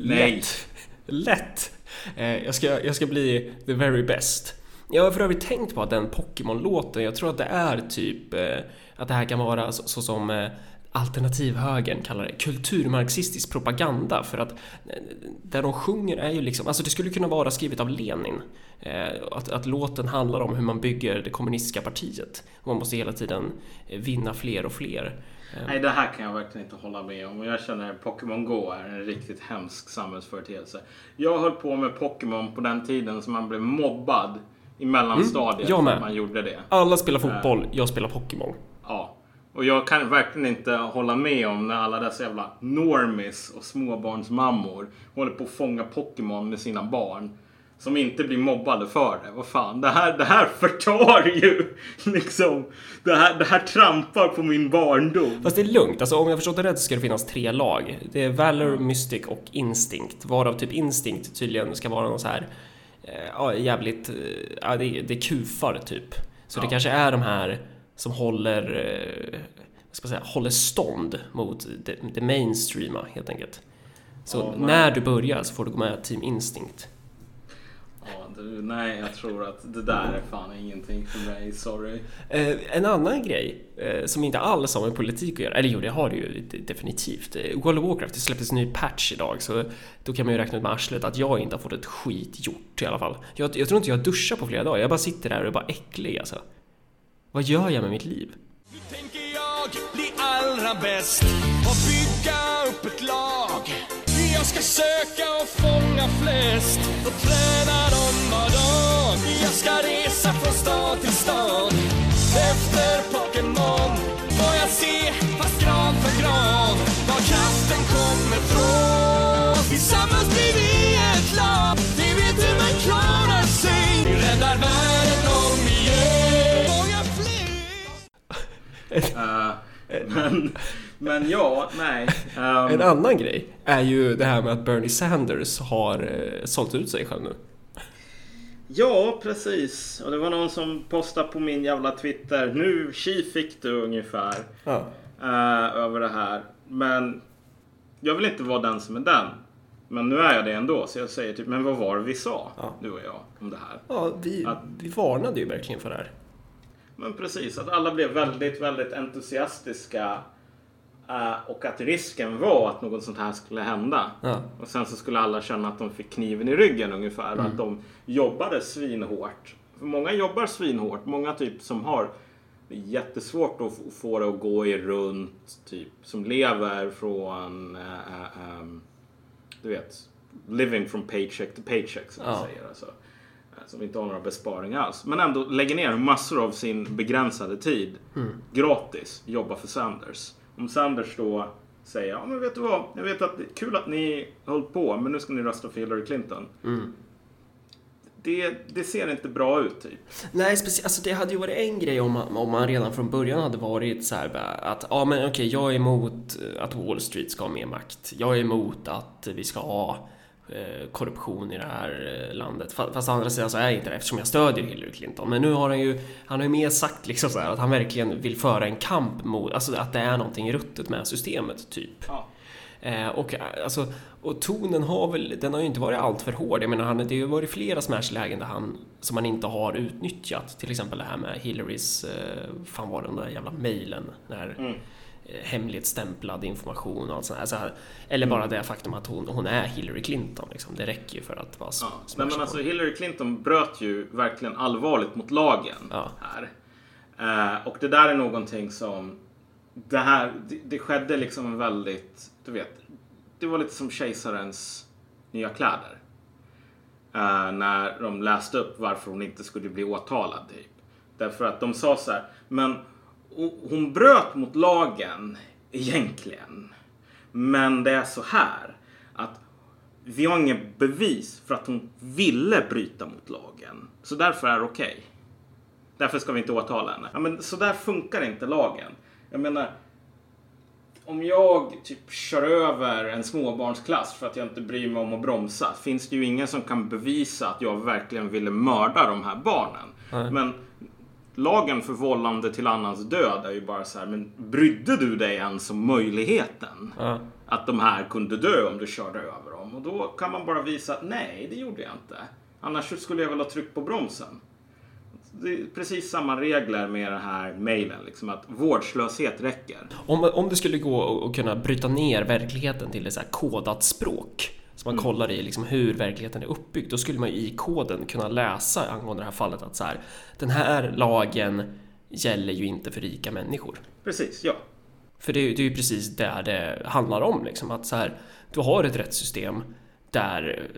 Nej. 0.01 0.33
lätt. 0.35 0.67
Lätt! 1.07 1.73
Eh, 2.17 2.45
jag, 2.45 2.55
ska, 2.55 2.85
jag 2.85 2.97
ska 2.97 3.07
bli 3.07 3.53
the 3.67 3.73
very 3.73 4.03
best. 4.03 4.55
Jag 4.91 5.03
har 5.05 5.11
för 5.11 5.21
övrigt 5.21 5.41
tänkt 5.41 5.75
på 5.75 5.83
att 5.83 5.91
den 5.91 6.11
Pokémon-låten, 6.11 7.03
jag 7.03 7.15
tror 7.17 7.31
att 7.31 7.39
det 7.39 7.45
är 7.45 7.81
typ 7.91 8.35
eh, 8.35 8.59
att 8.97 9.09
det 9.09 9.15
här 9.15 9.25
kan 9.25 9.39
vara 9.39 9.73
så, 9.73 9.83
så 9.89 10.03
som 10.03 10.31
eh, 10.31 10.49
alternativhögern 10.95 12.03
kallar 12.03 12.25
det 12.25 12.33
kulturmarxistisk 12.33 13.53
propaganda 13.53 14.23
för 14.23 14.39
att 14.39 14.53
eh, 14.53 15.03
där 15.43 15.63
de 15.63 15.73
sjunger 15.73 16.17
är 16.17 16.31
ju 16.31 16.41
liksom, 16.41 16.67
alltså 16.67 16.83
det 16.83 16.91
skulle 16.91 17.11
kunna 17.11 17.29
vara 17.29 17.51
skrivet 17.51 17.81
av 17.81 17.89
Lenin. 17.89 18.43
Eh, 18.81 19.09
att, 19.33 19.49
att 19.49 19.67
låten 19.67 20.09
handlar 20.09 20.41
om 20.41 20.55
hur 20.55 20.63
man 20.63 20.81
bygger 20.81 21.23
det 21.23 21.31
kommunistiska 21.31 21.81
partiet. 21.81 22.45
Och 22.61 22.67
man 22.67 22.77
måste 22.77 22.97
hela 22.97 23.13
tiden 23.13 23.53
eh, 23.89 24.01
vinna 24.01 24.35
fler 24.35 24.67
och 24.67 24.73
fler. 24.73 25.21
Nej, 25.67 25.81
det 25.81 25.89
här 25.89 26.13
kan 26.17 26.27
jag 26.27 26.33
verkligen 26.33 26.67
inte 26.67 26.77
hålla 26.77 27.03
med 27.03 27.29
om. 27.29 27.45
Jag 27.45 27.61
känner 27.61 27.91
att 27.91 28.05
Pokémon 28.05 28.45
Go 28.45 28.71
är 28.71 28.85
en 28.85 29.07
riktigt 29.07 29.41
hemsk 29.41 29.89
samhällsföreteelse. 29.89 30.81
Jag 31.17 31.39
höll 31.39 31.53
på 31.53 31.77
med 31.77 31.99
Pokémon 31.99 32.55
på 32.55 32.61
den 32.61 32.87
tiden 32.87 33.23
som 33.23 33.33
man 33.33 33.49
blev 33.49 33.61
mobbad 33.61 34.39
i 34.79 34.87
mellanstadiet. 34.87 35.69
jag 35.69 35.79
för 35.79 35.85
med. 35.85 36.01
Man 36.01 36.15
gjorde 36.15 36.43
det. 36.43 36.61
Alla 36.69 36.97
spelar 36.97 37.21
fotboll, 37.21 37.67
jag 37.73 37.89
spelar 37.89 38.09
Pokémon. 38.09 38.55
Ja. 38.83 39.17
Och 39.55 39.65
jag 39.65 39.87
kan 39.87 40.11
verkligen 40.11 40.47
inte 40.49 40.73
hålla 40.73 41.17
med 41.17 41.49
om 41.49 41.69
när 41.69 41.75
alla 41.75 42.01
dessa 42.01 42.23
jävla 42.23 42.51
normis 42.61 43.53
och 43.57 43.65
småbarnsmammor 43.65 44.89
håller 45.15 45.31
på 45.31 45.45
att 45.45 45.51
fånga 45.51 45.85
Pokémon 45.85 46.51
med 46.51 46.59
sina 46.59 46.83
barn. 46.83 47.31
Som 47.79 47.97
inte 47.97 48.25
blir 48.25 48.39
mobbade 48.39 48.87
för 48.87 49.19
det. 49.25 49.31
Vad 49.35 49.47
fan, 49.47 49.81
det 49.81 49.89
här, 49.89 50.19
det 50.19 50.25
här 50.25 50.47
förtar 50.61 51.23
ju 51.27 51.75
liksom. 52.05 52.65
Det 53.05 53.15
här, 53.17 53.39
det 53.39 53.45
här 53.45 53.59
trampar 53.59 54.29
på 54.29 54.43
min 54.43 54.71
barndom. 54.71 55.43
Fast 55.43 55.57
det 55.57 55.63
är 55.63 55.67
lugnt, 55.73 56.01
alltså 56.01 56.17
om 56.17 56.29
jag 56.29 56.39
förstått 56.39 56.57
det 56.57 56.63
rätt 56.63 56.79
så 56.79 56.85
ska 56.85 56.95
det 56.95 57.01
finnas 57.01 57.27
tre 57.27 57.53
lag. 57.53 57.99
Det 58.13 58.25
är 58.25 58.31
Valor, 58.31 58.77
Mystic 58.79 59.27
och 59.27 59.45
Instinct. 59.53 60.25
Varav 60.25 60.53
typ 60.53 60.73
Instinct 60.73 61.39
tydligen 61.39 61.75
ska 61.77 61.89
vara 61.89 62.09
någon 62.09 62.19
så 62.19 62.29
här 62.29 62.47
eh, 63.03 63.13
ja, 63.35 63.55
jävligt, 63.55 64.09
eh, 64.09 64.15
ja 64.63 64.77
det, 64.77 64.85
är- 64.85 65.03
det 65.03 65.17
kufar 65.17 65.81
typ. 65.87 66.15
Så 66.49 66.61
det 66.61 66.67
Ja. 66.67 66.71
kanske 66.71 66.91
är 66.91 67.13
de 67.13 67.23
här 67.23 67.59
som 67.97 68.13
håller, 68.13 68.63
eh, 69.33 69.39
vad 69.89 69.97
ska 69.97 70.05
jag 70.07 70.11
säga, 70.11 70.23
håller 70.25 70.51
stånd 70.51 71.21
mot 71.33 71.67
det, 71.85 71.97
det 72.15 72.21
mainstreama 72.21 73.07
helt 73.15 73.29
enkelt. 73.29 73.61
Så 74.25 74.39
Ja, 74.39 74.55
men- 74.59 74.67
när 74.67 74.91
du 74.91 75.01
börjar 75.01 75.43
så 75.43 75.55
får 75.55 75.65
du 75.65 75.71
gå 75.71 75.79
med 75.79 76.03
Team 76.05 76.23
Instinct. 76.23 76.89
Ja, 78.07 78.29
du, 78.37 78.63
nej, 78.63 78.99
jag 78.99 79.15
tror 79.15 79.49
att 79.49 79.75
det 79.75 79.83
där 79.83 80.13
är 80.13 80.23
fan 80.31 80.51
ingenting 80.59 81.07
för 81.07 81.31
mig. 81.31 81.53
Sorry. 81.53 81.99
Eh, 82.29 82.77
en 82.77 82.85
annan 82.87 83.23
grej 83.23 83.65
eh, 83.77 84.07
som 84.07 84.25
inte 84.25 84.39
alls 84.39 84.75
har 84.75 84.87
med 84.87 84.95
politik 84.97 85.33
att 85.35 85.39
göra, 85.39 85.55
eller 85.55 85.69
jo 85.69 85.81
det 85.81 85.89
har 85.89 86.11
det 86.11 86.17
ju 86.17 86.41
definitivt. 86.67 87.37
Eh, 87.37 87.61
World 87.61 87.79
of 87.79 87.85
Warcraft, 87.85 88.15
det 88.15 88.21
släpptes 88.21 88.51
en 88.51 88.57
ny 88.57 88.73
patch 88.73 89.13
idag 89.13 89.43
så 89.43 89.65
då 90.05 90.13
kan 90.13 90.27
man 90.27 90.35
ju 90.35 90.39
räkna 90.41 90.57
ut 90.59 90.63
med 90.63 90.73
arslet 90.73 91.05
att 91.05 91.17
jag 91.17 91.41
inte 91.41 91.57
har 91.57 91.61
fått 91.61 91.73
ett 91.73 91.87
skit 91.87 92.47
gjort 92.47 92.83
i 92.83 92.87
alla 92.87 92.99
fall. 92.99 93.17
Jag, 93.35 93.57
jag 93.57 93.69
tror 93.69 93.77
inte 93.79 93.91
jag 93.91 94.03
duschar 94.03 94.37
på 94.37 94.47
flera 94.47 94.65
dagar, 94.65 94.79
jag 94.81 94.91
bara 94.91 94.99
sitter 94.99 95.31
där 95.31 95.41
och 95.41 95.47
är 95.47 95.51
bara 95.51 95.67
äcklig 95.67 96.19
alltså. 96.19 96.37
Vad 97.35 97.45
gör 97.45 97.71
jag 97.71 97.83
med 97.83 97.91
mitt 97.91 98.05
liv? 98.05 98.29
Nu 98.73 98.79
tänker 98.97 99.21
jag 99.35 99.71
bli 99.95 100.13
allra 100.19 100.75
bäst 100.75 101.23
och 101.69 101.77
bygga 101.89 102.41
upp 102.69 102.85
ett 102.87 103.03
lag. 103.03 103.63
Jag 104.35 104.47
ska 104.47 104.61
söka 104.61 105.27
och 105.43 105.49
fånga 105.49 106.09
flest 106.21 106.81
och 107.07 107.17
träna 107.25 107.79
dem 107.97 108.17
var 108.31 108.51
dag. 108.59 109.19
Jag 109.43 109.51
ska 109.51 109.71
resa 109.71 110.33
från 110.33 110.55
stad 110.55 111.01
till 111.01 111.13
stad 111.13 111.73
efter 112.51 113.03
Pokémon. 113.13 113.97
Får 114.37 114.55
jag 114.61 114.71
se, 114.71 115.13
fast 115.39 115.61
gran 115.63 115.95
för 115.95 116.23
gran, 116.23 116.77
var 117.09 117.21
kraften 117.31 117.83
kommer 117.95 118.41
från. 118.51 119.65
Tillsammans 119.71 120.29
blir 120.35 120.53
vi 120.55 120.74
Eh, 128.95 129.51
men, 130.09 130.53
men 130.99 131.31
ja, 131.31 131.71
nej. 131.79 132.09
Ehm, 132.37 132.67
En 132.67 132.83
annan 132.83 133.17
grej 133.17 133.47
är 133.65 133.81
ju 133.81 134.17
det 134.17 134.25
här 134.25 134.43
med 134.43 134.53
att 134.53 134.65
Bernie 134.65 134.89
Sanders 134.89 135.61
har 135.61 135.99
eh, 136.03 136.45
sålt 136.45 136.75
ut 136.75 136.89
sig 136.91 137.05
själv 137.07 137.23
nu. 137.23 137.33
Ja, 138.69 139.21
precis. 139.23 140.01
Och 140.05 140.11
det 140.11 140.19
var 140.19 140.31
någon 140.31 140.51
som 140.51 140.85
postade 140.89 141.29
på 141.29 141.41
min 141.41 141.65
jävla 141.65 141.91
Twitter. 141.91 142.53
Nu, 142.55 142.91
tji 142.93 143.23
fick 143.33 143.63
du 143.63 143.83
ungefär. 143.83 144.35
Ja. 144.65 144.85
eh, 145.23 145.77
över 145.77 146.01
det 146.01 146.09
här. 146.09 146.43
Men 146.69 147.21
jag 148.01 148.15
vill 148.15 148.25
inte 148.25 148.43
vara 148.43 148.59
den 148.61 148.81
som 148.81 148.97
är 148.97 149.01
den. 149.01 149.27
Men 149.89 150.09
nu 150.09 150.19
är 150.19 150.35
jag 150.35 150.45
det 150.45 150.53
ändå. 150.53 150.87
Så 150.87 150.99
jag 150.99 151.11
säger 151.11 151.33
typ, 151.35 151.47
men 151.47 151.65
vad 151.65 151.77
var 151.77 151.97
det 151.97 152.03
vi 152.03 152.15
sa? 152.15 152.53
Ja. 152.57 152.75
Du 152.83 152.91
och 152.91 153.01
jag 153.05 153.21
om 153.41 153.51
det 153.51 153.57
här. 153.57 153.79
Ja, 153.89 154.13
vi, 154.23 154.45
Att- 154.47 154.63
vi 154.79 154.89
varnade 154.89 155.41
ju 155.41 155.47
verkligen 155.47 155.81
för 155.81 155.89
det 155.91 155.97
här. 155.97 156.11
Men 156.97 157.13
precis, 157.13 157.59
att 157.59 157.69
alla 157.69 157.95
blev 157.95 158.11
väldigt, 158.11 158.61
väldigt 158.63 158.93
entusiastiska. 158.93 160.19
eh, 161.09 161.51
och 161.51 161.65
att 161.65 161.81
risken 161.81 162.39
var 162.39 162.71
att 162.71 162.83
något 162.83 163.05
sånt 163.05 163.19
här 163.19 163.33
skulle 163.33 163.61
hända. 163.61 164.11
Ja. 164.21 164.43
Och 164.61 164.69
sen 164.69 164.87
så 164.87 164.97
skulle 164.97 165.19
alla 165.19 165.43
känna 165.43 165.69
att 165.69 165.79
de 165.79 165.91
fick 165.91 166.11
kniven 166.11 166.49
i 166.49 166.57
ryggen 166.57 166.93
ungefär. 166.93 167.33
Mm. 167.33 167.47
Att 167.47 167.57
de 167.57 167.79
jobbade 168.07 168.61
svinhårt. 168.61 169.55
För 169.79 169.87
många 169.87 170.13
jobbar 170.13 170.47
svinhårt. 170.47 171.07
Många 171.07 171.33
typ 171.35 171.63
som 171.63 171.85
har 171.85 172.09
jättesvårt 172.69 173.61
att 173.61 173.95
få 173.95 174.19
det 174.19 174.29
att 174.29 174.41
gå 174.41 174.67
i 174.67 174.79
runt. 174.79 175.59
Typ 175.65 175.89
som 176.03 176.25
lever 176.25 176.91
från, 176.91 177.77
eh, 177.77 178.59
ehm, 178.59 178.81
du 179.63 179.69
vet, 179.69 180.09
living 180.49 180.89
from 180.89 181.07
paycheck 181.07 181.55
to 181.55 181.63
paycheck 181.67 182.11
som 182.13 182.25
man 182.25 182.33
Ja. 182.35 182.47
säger. 182.47 182.69
Alltså. 182.69 182.87
Eh, 183.57 183.63
Som 183.67 183.83
inte 183.83 183.99
har 183.99 184.07
några 184.07 184.21
besparingar 184.21 184.81
alls. 184.81 185.05
Men 185.05 185.21
ändå 185.21 185.45
lägger 185.45 185.75
ner 185.77 185.97
massor 185.97 186.45
av 186.45 186.51
sin 186.51 186.97
begränsade 186.97 187.57
tid 187.57 187.95
gratis. 188.53 189.23
Jobba 189.27 189.57
för 189.57 189.69
Sanders. 189.69 190.33
Om 190.59 190.69
Sanders 190.69 191.17
då 191.17 191.49
säger 191.85 192.13
ja 192.13 192.27
men 192.27 192.41
vet 192.41 192.55
du 192.55 192.61
vad, 192.61 192.85
jag 192.97 193.03
vet 193.03 193.23
att 193.23 193.37
det 193.37 193.43
är 193.43 193.55
kul 193.55 193.77
att 193.77 193.87
ni 193.87 194.29
höll 194.45 194.63
på 194.63 194.97
men 194.97 195.13
nu 195.13 195.21
ska 195.21 195.33
ni 195.33 195.43
rösta 195.43 195.69
för 195.69 195.81
Hillary 195.81 196.05
Clinton. 196.07 196.47
Det, 198.23 198.57
det 198.75 198.85
ser 198.85 199.11
inte 199.11 199.29
bra 199.29 199.61
ut 199.65 199.81
typ. 199.81 199.93
Nej, 200.33 200.51
alltså 200.51 201.03
det 201.03 201.13
hade 201.13 201.33
ju 201.33 201.39
varit 201.39 201.57
en 201.57 201.79
grej 201.79 202.01
om 202.01 202.13
man, 202.13 202.37
om 202.37 202.51
man 202.51 202.69
redan 202.69 202.93
från 202.93 203.11
början 203.11 203.41
hade 203.43 203.59
varit 203.59 204.05
så 204.05 204.15
här 204.15 204.35
att 204.63 204.87
ja 204.91 205.05
men 205.05 205.29
okej, 205.31 205.47
jag 205.47 205.71
är 205.71 205.77
emot 205.77 206.39
att 206.61 206.75
Wall 206.75 207.01
Street 207.01 207.31
ska 207.31 207.45
ha 207.45 207.51
mer 207.51 207.67
makt. 207.67 208.13
Jag 208.19 208.37
är 208.37 208.41
emot 208.41 208.89
att 208.89 209.29
vi 209.35 209.45
ska 209.45 209.61
ha 209.61 209.91
eh, 209.91 209.97
korruption 210.93 211.53
i 211.53 211.59
det 211.59 211.65
här 211.67 212.27
eh, 212.31 212.35
landet. 212.37 212.75
Fa- 212.75 212.93
Fast 212.93 213.09
å 213.09 213.13
andra 213.13 213.31
sidan 213.31 213.51
så 213.51 213.59
är 213.59 213.63
jag 213.63 213.75
inte 213.75 213.91
det 213.91 213.97
eftersom 213.97 214.19
jag 214.19 214.27
stödjer 214.27 214.65
Hillary 214.65 214.93
Clinton. 214.93 215.31
Men 215.31 215.43
nu 215.43 215.53
har 215.53 215.69
han 215.69 215.81
ju, 215.81 216.01
han 216.27 216.39
har 216.41 216.45
ju 216.45 216.49
mer 216.51 216.71
sagt 216.71 217.07
liksom 217.07 217.31
så 217.31 217.39
här 217.39 217.51
att 217.51 217.59
han 217.59 217.71
verkligen 217.71 218.21
vill 218.21 218.37
föra 218.37 218.67
en 218.67 218.77
kamp 218.77 219.25
mot, 219.25 219.53
alltså 219.53 219.75
att 219.77 219.93
det 219.93 219.99
är 219.99 220.17
någonting 220.17 220.53
ruttet 220.53 220.89
med 220.89 221.07
systemet 221.07 221.71
typ. 221.71 222.05
Ja. 222.09 222.27
Eh, 222.81 223.09
och, 223.09 223.35
eh, 223.35 223.41
alltså, 223.65 223.87
och 224.23 224.41
tonen 224.41 224.83
har 224.83 225.13
väl, 225.13 225.37
den 225.41 225.53
har 225.55 225.61
ju 225.61 225.67
inte 225.67 225.81
varit 225.81 225.99
alltför 225.99 226.33
hård. 226.33 226.63
Jag 226.63 226.71
menar, 226.71 226.85
han, 226.85 226.97
det 226.99 227.05
har 227.05 227.13
ju 227.13 227.27
varit 227.27 227.51
flera 227.51 227.81
smashlägen 227.81 228.39
där 228.39 228.47
han, 228.47 228.79
som 229.01 229.17
han 229.17 229.27
inte 229.27 229.47
har 229.47 229.73
utnyttjat. 229.73 230.59
Till 230.59 230.71
exempel 230.71 230.99
det 230.99 231.05
här 231.05 231.17
med 231.17 231.39
Hillarys, 231.41 232.05
eh, 232.05 232.51
fan 232.65 232.89
var 232.89 233.03
den 233.03 233.17
där 233.17 233.29
jävla 233.29 233.51
mailen? 233.51 234.11
Där, 234.29 234.55
Mm. 234.59 234.75
Eh, 235.27 235.35
hemligstämplad 235.45 236.45
information 236.45 237.11
och 237.11 237.17
allt 237.17 237.25
sånt 237.25 237.37
där. 237.37 237.41
alltså, 237.41 237.71
Eller 238.09 238.27
bara 238.27 238.47
det 238.47 238.63
faktum 238.63 238.95
att 238.95 239.07
hon, 239.07 239.29
hon 239.29 239.47
är 239.47 239.67
Hillary 239.67 240.03
Clinton. 240.03 240.49
Liksom. 240.53 240.75
Det 240.75 240.87
räcker 240.87 241.17
ju 241.17 241.23
för 241.23 241.37
att 241.37 241.61
vara 241.61 241.71
Ja. 241.81 241.93
Nej, 242.17 242.27
men 242.27 242.41
alltså 242.41 242.59
Hillary 242.59 242.95
Clinton 242.95 243.43
bröt 243.43 243.81
ju 243.81 244.07
verkligen 244.11 244.57
allvarligt 244.57 245.15
mot 245.15 245.31
lagen 245.31 245.77
Ja. 245.91 246.11
här. 246.21 246.51
Eh, 247.19 247.67
och 247.67 247.77
det 247.81 247.89
där 247.89 248.09
är 248.09 248.15
någonting 248.15 248.71
som 248.71 249.19
det 249.75 249.99
här, 249.99 250.33
det, 250.49 250.61
det 250.65 250.79
skedde 250.79 251.17
liksom 251.17 251.47
en 251.47 251.59
väldigt, 251.59 252.31
du 252.45 252.53
vet, 252.53 252.79
det 253.39 253.47
var 253.47 253.59
lite 253.59 253.75
som 253.75 253.91
kejsarens 253.91 254.87
nya 255.31 255.49
kläder. 255.49 255.99
Eh, 257.15 257.53
när 257.53 258.01
de 258.01 258.23
läste 258.23 258.59
upp 258.59 258.79
varför 258.79 259.11
hon 259.11 259.23
inte 259.23 259.45
skulle 259.45 259.69
bli 259.69 259.85
åtalad 259.85 260.49
typ. 260.49 260.71
Därför 261.19 261.45
att 261.45 261.61
de 261.61 261.75
sa 261.75 261.97
så 261.97 262.11
här, 262.13 262.25
men 262.49 262.77
hon- 263.71 263.93
bröt 263.93 264.35
mot 264.35 264.57
lagen 264.57 265.39
egentligen. 265.73 266.75
Men 267.33 267.85
det 267.85 267.91
är 267.91 268.05
så 268.05 268.23
här 268.23 268.77
att 269.15 269.41
vi 270.05 270.27
har 270.27 270.39
inget 270.39 270.79
bevis 270.79 271.43
för 271.47 271.55
att 271.55 271.67
hon 271.67 271.89
ville 272.01 272.67
bryta 272.71 273.07
mot 273.07 273.31
lagen. 273.31 273.89
Så 274.03 274.15
därför 274.15 274.49
är 274.49 274.59
det 274.59 274.65
okej. 274.65 275.03
Därför 275.97 276.19
ska 276.19 276.33
vi 276.33 276.41
inte 276.41 276.53
åtala 276.53 276.93
henne. 276.93 277.09
Ja, 277.13 277.19
men 277.19 277.43
så 277.43 277.57
där 277.57 277.73
funkar 277.73 278.23
inte 278.25 278.47
lagen. 278.47 278.93
Jag 279.31 279.41
menar, 279.41 279.71
om 281.05 281.23
jag 281.23 281.73
typ 281.85 282.11
kör 282.11 282.43
över 282.43 283.05
en 283.05 283.25
småbarnsklass 283.25 284.15
för 284.15 284.27
att 284.27 284.37
jag 284.37 284.47
inte 284.47 284.61
bryr 284.61 284.89
mig 284.91 285.03
om 285.03 285.15
att 285.15 285.23
bromsa 285.23 285.73
finns 285.83 286.09
det 286.09 286.17
ju 286.17 286.25
ingen 286.25 286.47
som 286.47 286.63
kan 286.63 286.89
bevisa 286.89 287.49
att 287.49 287.63
jag 287.63 287.85
verkligen 287.85 288.29
ville 288.29 288.51
mörda 288.51 289.07
de 289.09 289.25
här 289.25 289.37
barnen. 289.37 289.89
Men 290.35 290.53
lagen 291.35 291.83
för 291.83 291.93
vållande 291.93 292.53
till 292.55 292.67
annans 292.67 293.05
död 293.05 293.47
är 293.47 293.51
ju 293.51 293.61
bara 293.67 293.85
så 293.85 293.99
här, 293.99 294.07
men 294.07 294.33
brydde 294.37 294.97
du 294.97 295.17
dig 295.17 295.35
ens 295.37 295.71
om 295.71 295.87
möjligheten? 295.87 296.95
Ja. 296.99 297.19
Att 297.47 297.67
de 297.67 297.81
här 297.81 298.07
kunde 298.11 298.37
dö 298.37 298.69
om 298.73 298.79
du 298.79 298.87
körde 298.87 299.19
över 299.19 299.51
dem. 299.59 299.75
Och 299.75 299.83
då 299.83 300.03
kan 300.19 300.33
man 300.33 300.47
bara 300.47 300.63
visa 300.63 300.93
att 300.95 301.03
nej, 301.05 301.47
det 301.51 301.57
gjorde 301.57 301.83
jag 301.83 301.91
inte. 301.93 302.23
Annars 302.61 302.99
skulle 303.01 303.23
jag 303.23 303.29
väl 303.31 303.39
ha 303.39 303.51
tryckt 303.51 303.75
på 303.75 303.81
bromsen. 303.81 304.41
det 305.33 305.49
är 305.55 305.67
precis 305.75 306.11
samma 306.11 306.41
regler 306.41 306.89
med 306.89 307.13
den 307.13 307.21
här 307.21 307.53
mejlen. 307.55 307.99
Liksom 308.07 308.29
att 308.29 308.45
vårdslöshet 308.47 309.41
räcker. 309.41 309.79
Om, 310.07 310.31
om 310.35 310.49
det 310.49 310.57
skulle 310.57 310.79
gå 310.79 311.25
att- 311.29 311.37
kunna 311.37 311.57
bryta 311.57 311.89
ner 311.89 312.23
verkligheten 312.25 312.91
till 312.91 313.07
ett 313.07 313.13
så 313.13 313.21
kodat 313.31 313.83
språk 313.83 314.61
så 314.77 314.89
man 314.89 314.99
kollar 314.99 315.31
i 315.31 315.43
liksom 315.43 315.65
hur 315.65 315.95
verkligheten 315.95 316.43
är 316.43 316.47
uppbyggd 316.47 316.91
då 316.91 316.99
skulle 316.99 317.19
man 317.19 317.29
ju 317.31 317.37
i 317.37 317.51
koden 317.57 318.07
kunna 318.07 318.29
läsa 318.29 318.91
angående 318.91 319.21
det 319.21 319.25
här 319.25 319.33
fallet 319.33 319.63
att 319.63 319.77
så 319.77 319.85
här, 319.85 320.01
den 320.39 320.51
här 320.51 320.95
lagen 320.97 321.79
gäller 322.09 322.53
ju 322.53 322.65
inte 322.67 322.91
för 322.91 323.01
rika 323.01 323.33
människor. 323.33 323.81
Precis, 324.05 324.45
ja. 324.45 324.53
För 325.19 325.33
det, 325.33 325.41
är 325.41 325.49
ju- 325.49 325.55
det 325.55 325.63
är 325.63 325.69
ju 325.69 325.75
precis 325.75 326.17
där 326.17 326.43
det 326.43 326.83
handlar 326.85 327.21
om 327.21 327.45
liksom 327.45 327.71
att 327.71 327.87
så 327.87 327.97
här, 327.97 328.19
du 328.53 328.61
har 328.61 328.85
ett 328.85 328.97
rättssystem 328.97 329.63
där 330.11 330.71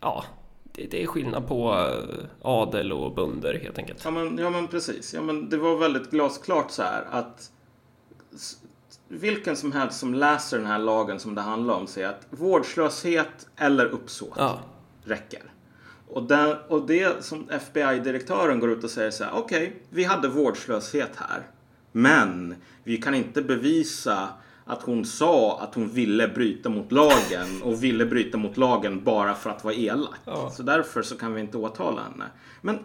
ja, 0.00 0.24
det, 0.72 0.86
det 0.90 1.02
är 1.02 1.06
skillnad 1.06 1.48
på 1.48 1.72
eh, 1.72 2.24
adel 2.42 2.92
och 2.92 3.14
bönder 3.14 3.60
helt 3.62 3.78
enkelt. 3.78 4.00
Ja 4.04 4.10
men, 4.10 4.38
ja 4.38 4.50
men 4.50 4.68
precis. 4.68 5.14
Ja, 5.14 5.22
men 5.22 5.48
det 5.48 5.56
var 5.56 5.76
väldigt 5.76 6.10
glasklart 6.10 6.70
så 6.70 6.82
här 6.82 7.04
att 7.10 7.50
vilken 9.12 9.56
som 9.56 9.72
helst 9.72 9.98
som 9.98 10.14
läser 10.14 10.58
den 10.58 10.66
här 10.66 10.78
lagen 10.78 11.20
som 11.20 11.34
det 11.34 11.40
handlar 11.40 11.74
om 11.74 11.86
säger 11.86 12.08
att 12.08 12.26
vårdslöshet 12.30 13.48
eller 13.56 13.86
uppsåt 13.86 14.34
Ja, 14.36 14.60
räcker. 15.04 15.42
Och, 16.08 16.22
där, 16.22 16.72
och 16.72 16.86
det 16.86 17.24
som 17.24 17.48
FBI-direktören 17.50 18.60
går 18.60 18.70
ut 18.70 18.84
och 18.84 18.90
säger 18.90 19.10
så 19.10 19.24
här, 19.24 19.32
okej, 19.34 19.82
vi 19.90 20.04
hade 20.04 20.28
vårdslöshet 20.28 21.10
här. 21.16 21.42
Men 21.92 22.54
vi 22.84 22.96
kan 22.96 23.14
inte 23.14 23.42
bevisa 23.42 24.28
att 24.64 24.82
hon 24.82 25.04
sa 25.04 25.60
att 25.60 25.74
hon 25.74 25.88
ville 25.88 26.28
bryta 26.28 26.68
mot 26.68 26.92
lagen 26.92 27.62
och 27.62 27.84
ville 27.84 28.06
bryta 28.06 28.38
mot 28.38 28.56
lagen 28.56 29.04
bara 29.04 29.34
för 29.34 29.50
att 29.50 29.64
vara 29.64 29.74
elak. 29.74 30.18
Ja. 30.24 30.50
Så 30.50 30.62
därför 30.62 31.02
så 31.02 31.16
kan 31.16 31.34
vi 31.34 31.40
inte 31.40 31.58
åtala 31.58 32.02
henne. 32.02 32.24
Men 32.60 32.78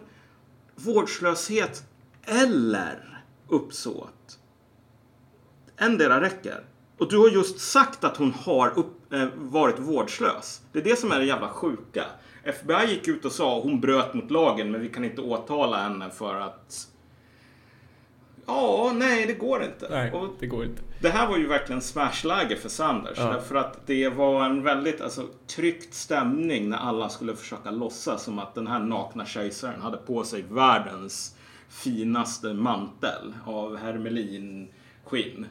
vårdslöshet 0.74 1.84
eller 2.22 3.22
uppsåt. 3.48 4.38
Endera 5.76 6.20
räcker. 6.20 6.60
Och 6.98 7.10
du 7.10 7.18
har 7.18 7.28
just 7.28 7.58
sagt 7.58 8.04
att 8.04 8.16
hon 8.16 8.32
har 8.32 8.78
upp, 8.78 9.12
eh, 9.12 9.28
varit 9.36 9.78
vårdslös. 9.78 10.62
Det 10.72 10.78
är 10.78 10.84
det 10.84 10.98
som 10.98 11.12
är 11.12 11.18
det 11.18 11.24
jävla 11.24 11.48
sjuka. 11.48 12.04
FBI 12.44 12.90
gick 12.90 13.08
ut 13.08 13.24
och 13.24 13.32
sa 13.32 13.58
att 13.58 13.62
hon 13.62 13.80
bröt 13.80 14.14
mot 14.14 14.30
lagen 14.30 14.70
men 14.70 14.80
vi 14.80 14.88
kan 14.88 15.04
inte 15.04 15.20
åtala 15.20 15.76
henne 15.76 16.10
för 16.10 16.40
att... 16.40 16.88
Ja, 18.46 18.92
nej 18.94 19.26
det 19.26 19.32
går 19.32 19.64
inte. 19.64 19.88
nej, 19.90 20.12
Och 20.12 20.28
det 20.38 20.46
går 20.46 20.64
inte. 20.64 20.82
det 21.00 21.08
här 21.08 21.28
var 21.28 21.36
ju 21.36 21.46
verkligen 21.46 21.80
smashläge 21.82 22.56
för 22.56 22.68
Sanders. 22.68 23.18
Ja. 23.18 23.32
Därför 23.32 23.54
att 23.54 23.86
det 23.86 24.08
var 24.08 24.44
en 24.44 24.62
väldigt 24.62 25.00
alltså, 25.00 25.22
tryckt 25.46 25.94
stämning 25.94 26.68
när 26.68 26.78
alla 26.78 27.08
skulle 27.08 27.36
försöka 27.36 27.70
låtsas 27.70 28.22
som 28.22 28.38
att 28.38 28.54
den 28.54 28.66
här 28.66 28.80
nakna 28.80 29.26
kejsaren 29.26 29.80
hade 29.82 29.96
på 29.96 30.24
sig 30.24 30.44
världens 30.50 31.36
finaste 31.68 32.54
mantel 32.54 33.34
av 33.44 33.76
hermelinskinn. 33.76 35.46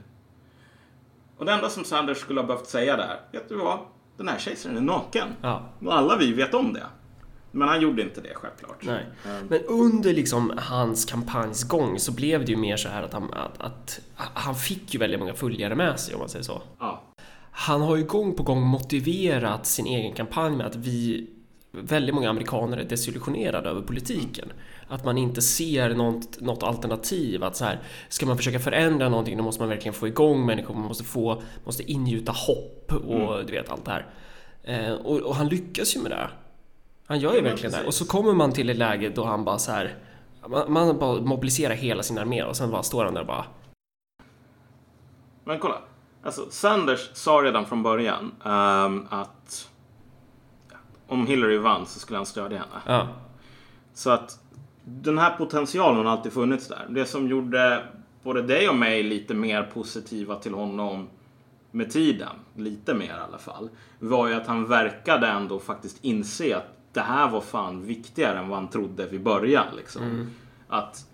Och 1.38 1.46
det 1.46 1.52
enda 1.52 1.70
som 1.70 1.84
Sanders 1.84 2.18
skulle 2.18 2.40
ha 2.40 2.48
behövt 2.48 2.68
säga 2.68 2.98
där, 2.98 3.20
vet 3.32 3.50
du 3.50 3.56
vad? 3.56 3.80
Den 4.18 4.28
här 4.28 4.40
kejsaren 4.40 4.78
är 4.78 4.82
naken. 4.82 5.28
Ja. 5.42 5.70
Och 5.80 5.98
alla 5.98 6.18
vi 6.18 6.34
vet 6.34 6.54
om 6.54 6.74
det. 6.74 6.84
Men 7.52 7.68
han 7.68 7.82
gjorde 7.82 8.02
inte 8.02 8.22
det 8.22 8.34
självklart. 8.36 8.78
Nej. 8.82 9.06
Mm. 9.26 9.48
Men 9.48 9.62
under 9.68 10.14
liksom 10.14 10.54
hans 10.58 11.06
kampanjs 11.06 11.64
gång 11.64 12.00
så 12.00 12.12
blev 12.12 12.46
det 12.46 12.52
ju 12.52 12.58
mer 12.58 12.78
så 12.78 12.90
här 12.90 13.04
att 13.04 13.14
han, 13.14 13.34
att, 13.34 13.62
att 13.62 14.00
han 14.16 14.56
fick 14.56 14.94
ju 14.94 15.00
väldigt 15.00 15.20
många 15.20 15.34
följare 15.34 15.76
med 15.76 16.00
sig 16.00 16.14
om 16.14 16.20
man 16.20 16.30
säger 16.30 16.44
så. 16.44 16.62
Ja. 16.80 17.04
Han 17.52 17.82
har 17.82 17.96
ju 17.96 18.04
gång 18.04 18.36
på 18.36 18.44
gång 18.44 18.62
motiverat 18.62 19.66
sin 19.66 19.86
egen 19.86 20.14
kampanj 20.14 20.56
med 20.56 20.66
att 20.66 20.76
vi 20.76 21.30
väldigt 21.72 22.16
många 22.16 22.30
amerikaner 22.30 22.78
är 22.78 22.84
desillusionerade 22.84 23.70
över 23.70 23.82
politiken. 23.82 24.52
Att 24.88 25.06
man 25.06 25.18
inte 25.18 25.42
ser 25.42 25.90
något, 25.96 26.42
något 26.42 26.64
alternativ. 26.64 27.44
Att 27.44 27.56
så 27.56 27.66
här, 27.66 27.80
ska 28.10 28.26
man 28.26 28.38
försöka 28.38 28.60
förändra 28.60 29.10
någonting 29.10 29.38
då 29.38 29.44
måste 29.44 29.62
man 29.62 29.70
verkligen 29.70 29.94
få 29.94 30.08
igång 30.08 30.46
människor. 30.46 30.74
Man 30.74 30.84
måste, 30.84 31.04
få, 31.04 31.42
måste 31.66 31.92
ingjuta 31.92 32.32
hopp 32.32 32.92
och 33.08 33.46
du 33.46 33.52
vet 33.54 33.70
allt 33.70 33.86
det 33.86 33.92
här. 33.92 34.08
Eh, 34.64 34.94
och, 34.94 35.20
och 35.20 35.36
han 35.36 35.48
lyckas 35.48 35.96
ju 35.96 36.00
med 36.02 36.12
det. 36.12 36.30
Han 37.08 37.20
gör 37.20 37.32
ju 37.32 37.38
Ja, 37.38 37.44
verkligen 37.44 37.72
det. 37.72 37.78
precis. 37.78 37.88
Och 37.88 37.94
så 37.94 38.06
kommer 38.06 38.34
man 38.34 38.52
till 38.52 38.70
ett 38.70 38.78
läge 38.78 39.10
då 39.10 39.24
han 39.26 39.44
bara 39.46 39.58
så 39.58 39.72
här 39.72 39.98
man, 40.48 40.72
man 40.74 41.00
bara 41.00 41.22
mobiliserar 41.22 41.74
hela 41.74 42.04
sin 42.04 42.18
armé 42.18 42.44
och 42.44 42.56
sen 42.58 42.72
bara 42.72 42.84
står 42.84 43.06
han 43.06 43.14
där 43.14 43.22
och 43.22 43.28
bara 43.28 43.46
Men 45.44 45.60
kolla. 45.60 45.78
Alltså, 46.24 46.46
Sanders 46.50 47.10
sa 47.14 47.32
redan 47.32 47.66
från 47.66 47.84
början 47.84 48.36
ehm, 48.46 49.08
att 49.10 49.70
om 51.08 51.28
Hillary 51.28 51.58
vann 51.58 51.86
så 51.86 52.00
skulle 52.00 52.18
han 52.18 52.26
stödja 52.26 52.58
henne. 52.58 52.82
ja, 52.86 53.08
Så 53.94 54.10
att 54.10 54.40
den 54.86 55.18
här 55.18 55.38
potentialen 55.38 56.06
har 56.06 56.12
alltid 56.12 56.34
funnits 56.34 56.68
där. 56.68 56.86
Det 56.90 57.06
som 57.06 57.28
gjorde 57.28 57.84
både 58.24 58.42
dig 58.42 58.70
och 58.70 58.76
mig 58.76 59.04
lite 59.04 59.34
mer 59.34 59.64
positiva 59.64 60.36
till 60.36 60.54
honom 60.54 61.10
med 61.72 61.92
tiden, 61.92 62.30
lite 62.56 62.94
mer 62.94 63.06
i 63.06 63.24
alla 63.28 63.38
fall, 63.38 63.70
var 64.00 64.28
ju 64.28 64.34
att 64.34 64.48
han 64.48 64.68
verkade 64.68 65.28
ändå 65.28 65.60
faktiskt 65.60 66.04
inse 66.04 66.58
att 66.58 66.68
det 66.94 67.02
här 67.02 67.30
var 67.30 67.42
fan 67.42 67.86
viktigare 67.86 68.40
än 68.40 68.50
vad 68.50 68.60
han 68.60 68.68
trodde 68.68 69.06
vid 69.06 69.24
början. 69.24 69.76
Liksom. 69.76 70.30
Att 70.68 71.06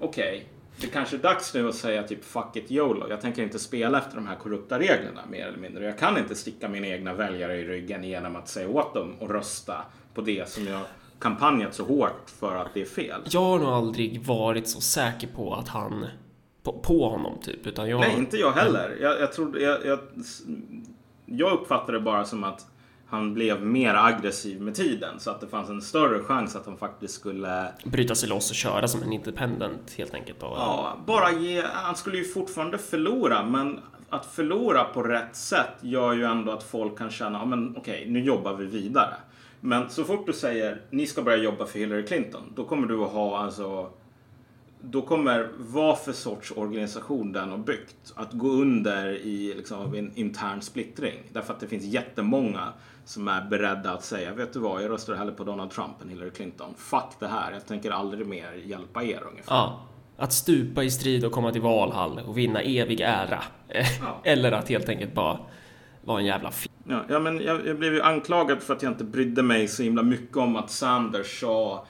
okej, 0.00 0.48
det 0.80 0.86
kanske 0.86 1.16
är 1.16 1.20
dags 1.20 1.54
nu 1.54 1.68
att 1.68 1.74
säga 1.74 2.02
typ 2.02 2.24
fuck 2.24 2.56
it 2.56 2.70
YOLO. 2.70 3.08
Jag 3.08 3.20
tänker 3.20 3.42
inte 3.42 3.58
spela 3.58 3.98
efter 3.98 4.16
de 4.16 4.26
här 4.26 4.36
korrupta 4.36 4.78
reglerna 4.78 5.20
mer 5.30 5.46
eller 5.46 5.58
mindre. 5.58 5.84
Jag 5.84 5.98
kan 5.98 6.18
inte 6.18 6.34
sticka 6.34 6.68
mina 6.68 6.86
egna 6.86 7.14
väljare 7.14 7.56
i 7.56 7.64
ryggen 7.64 8.04
genom 8.04 8.36
att 8.36 8.48
säga 8.48 8.68
åt 8.68 8.94
dem 8.94 9.14
att 9.20 9.30
rösta 9.30 9.84
på 10.14 10.20
det 10.20 10.48
som 10.48 10.66
jag 10.66 10.80
kampanjat 11.18 11.74
så 11.74 11.84
hårt 11.84 12.30
för 12.40 12.56
att 12.56 12.74
det 12.74 12.80
är 12.80 12.86
fel. 12.86 13.20
Jag 13.30 13.40
har 13.40 13.58
nog 13.58 13.68
aldrig 13.68 14.22
varit 14.22 14.68
så 14.68 14.80
säker 14.80 15.28
på 15.28 15.54
att 15.54 15.68
han 15.68 16.06
på, 16.62 16.72
på 16.72 17.08
honom 17.08 17.38
typ 17.42 17.66
utan 17.66 17.88
jag 17.88 18.00
Nej, 18.00 18.14
inte 18.18 18.36
jag 18.36 18.52
heller. 18.52 18.96
Jag, 19.00 19.20
jag, 19.20 19.32
trodde, 19.32 19.60
jag, 19.60 19.86
jag, 19.86 19.98
jag 21.26 21.52
uppfattade 21.52 21.98
det 21.98 22.04
bara 22.04 22.24
som 22.24 22.44
att 22.44 22.66
han 23.08 23.34
blev 23.34 23.66
mer 23.66 23.94
aggressiv 23.94 24.60
med 24.60 24.74
tiden. 24.74 25.20
Så 25.20 25.30
att 25.30 25.40
det 25.40 25.46
fanns 25.46 25.68
en 25.68 25.82
större 25.82 26.22
chans 26.22 26.56
att 26.56 26.66
han 26.66 26.76
faktiskt 26.76 27.14
skulle 27.14 27.68
bryta 27.84 28.14
sig 28.14 28.28
loss 28.28 28.50
och 28.50 28.56
köra 28.56 28.88
som 28.88 29.02
en 29.02 29.12
independent 29.12 29.94
helt 29.98 30.14
enkelt. 30.14 30.42
Och, 30.42 30.48
Ja, 30.48 30.96
bara 31.06 31.30
ge... 31.32 31.62
Han 31.72 31.96
skulle 31.96 32.16
ju 32.16 32.24
fortfarande 32.24 32.78
förlora, 32.78 33.44
men 33.44 33.80
att 34.10 34.26
förlora 34.26 34.84
på 34.84 35.02
rätt 35.02 35.36
sätt 35.36 35.74
gör 35.80 36.12
ju 36.12 36.24
ändå 36.24 36.52
att 36.52 36.62
folk 36.62 36.98
kan 36.98 37.10
känna, 37.10 37.38
ja 37.38 37.44
men 37.44 37.76
okej, 37.76 38.06
nu 38.08 38.20
jobbar 38.20 38.54
vi 38.54 38.66
vidare. 38.66 39.14
Men 39.66 39.90
så 39.90 40.04
fort 40.04 40.26
du 40.26 40.32
säger, 40.32 40.80
ni 40.90 41.06
ska 41.06 41.22
börja 41.22 41.36
jobba 41.38 41.66
för 41.66 41.78
Hillary 41.78 42.06
Clinton, 42.06 42.52
då 42.56 42.64
kommer 42.64 42.86
du 42.86 43.04
att 43.04 43.10
ha 43.10 43.38
alltså... 43.38 43.90
Då 44.80 45.02
kommer 45.02 45.48
vad 45.58 45.98
för 45.98 46.12
sorts 46.12 46.52
organisation 46.56 47.32
den 47.32 47.50
har 47.50 47.58
byggt 47.58 48.12
att 48.14 48.32
gå 48.32 48.48
under 48.48 49.08
i 49.10 49.54
liksom, 49.56 49.94
en 49.94 50.12
intern 50.14 50.60
splittring. 50.62 51.14
Därför 51.32 51.52
att 51.54 51.60
det 51.60 51.66
finns 51.66 51.84
jättemånga 51.84 52.72
som 53.04 53.28
är 53.28 53.44
beredda 53.50 53.92
att 53.92 54.04
säga, 54.04 54.34
vet 54.34 54.52
du 54.52 54.58
vad, 54.58 54.82
jag 54.82 54.90
röstar 54.90 55.14
hellre 55.14 55.32
på 55.34 55.44
Donald 55.44 55.70
Trump 55.70 56.02
än 56.02 56.08
Hillary 56.08 56.30
Clinton. 56.30 56.74
Fuck 56.76 57.10
det 57.18 57.28
här, 57.28 57.52
jag 57.52 57.66
tänker 57.66 57.90
aldrig 57.90 58.26
mer 58.26 58.52
hjälpa 58.64 59.04
er 59.04 59.22
ungefär. 59.30 59.54
Ja, 59.54 59.80
att 60.16 60.32
stupa 60.32 60.84
i 60.84 60.90
strid 60.90 61.24
och 61.24 61.32
komma 61.32 61.52
till 61.52 61.62
Valhall 61.62 62.20
och 62.26 62.38
vinna 62.38 62.60
evig 62.60 63.00
ära. 63.00 63.42
Ja. 63.68 64.20
Eller 64.24 64.52
att 64.52 64.68
helt 64.68 64.88
enkelt 64.88 65.14
bara 65.14 65.38
vara 66.04 66.20
en 66.20 66.26
jävla 66.26 66.48
f- 66.48 66.68
Ja, 66.88 67.04
ja 67.08 67.18
men 67.18 67.40
jag, 67.40 67.66
jag 67.66 67.78
blev 67.78 67.94
ju 67.94 68.02
anklagad 68.02 68.62
för 68.62 68.74
att 68.74 68.82
jag 68.82 68.92
inte 68.92 69.04
brydde 69.04 69.42
mig 69.42 69.68
så 69.68 69.82
himla 69.82 70.02
mycket 70.02 70.36
om 70.36 70.56
att 70.56 70.70
Sanders 70.70 71.40
sa 71.40 71.86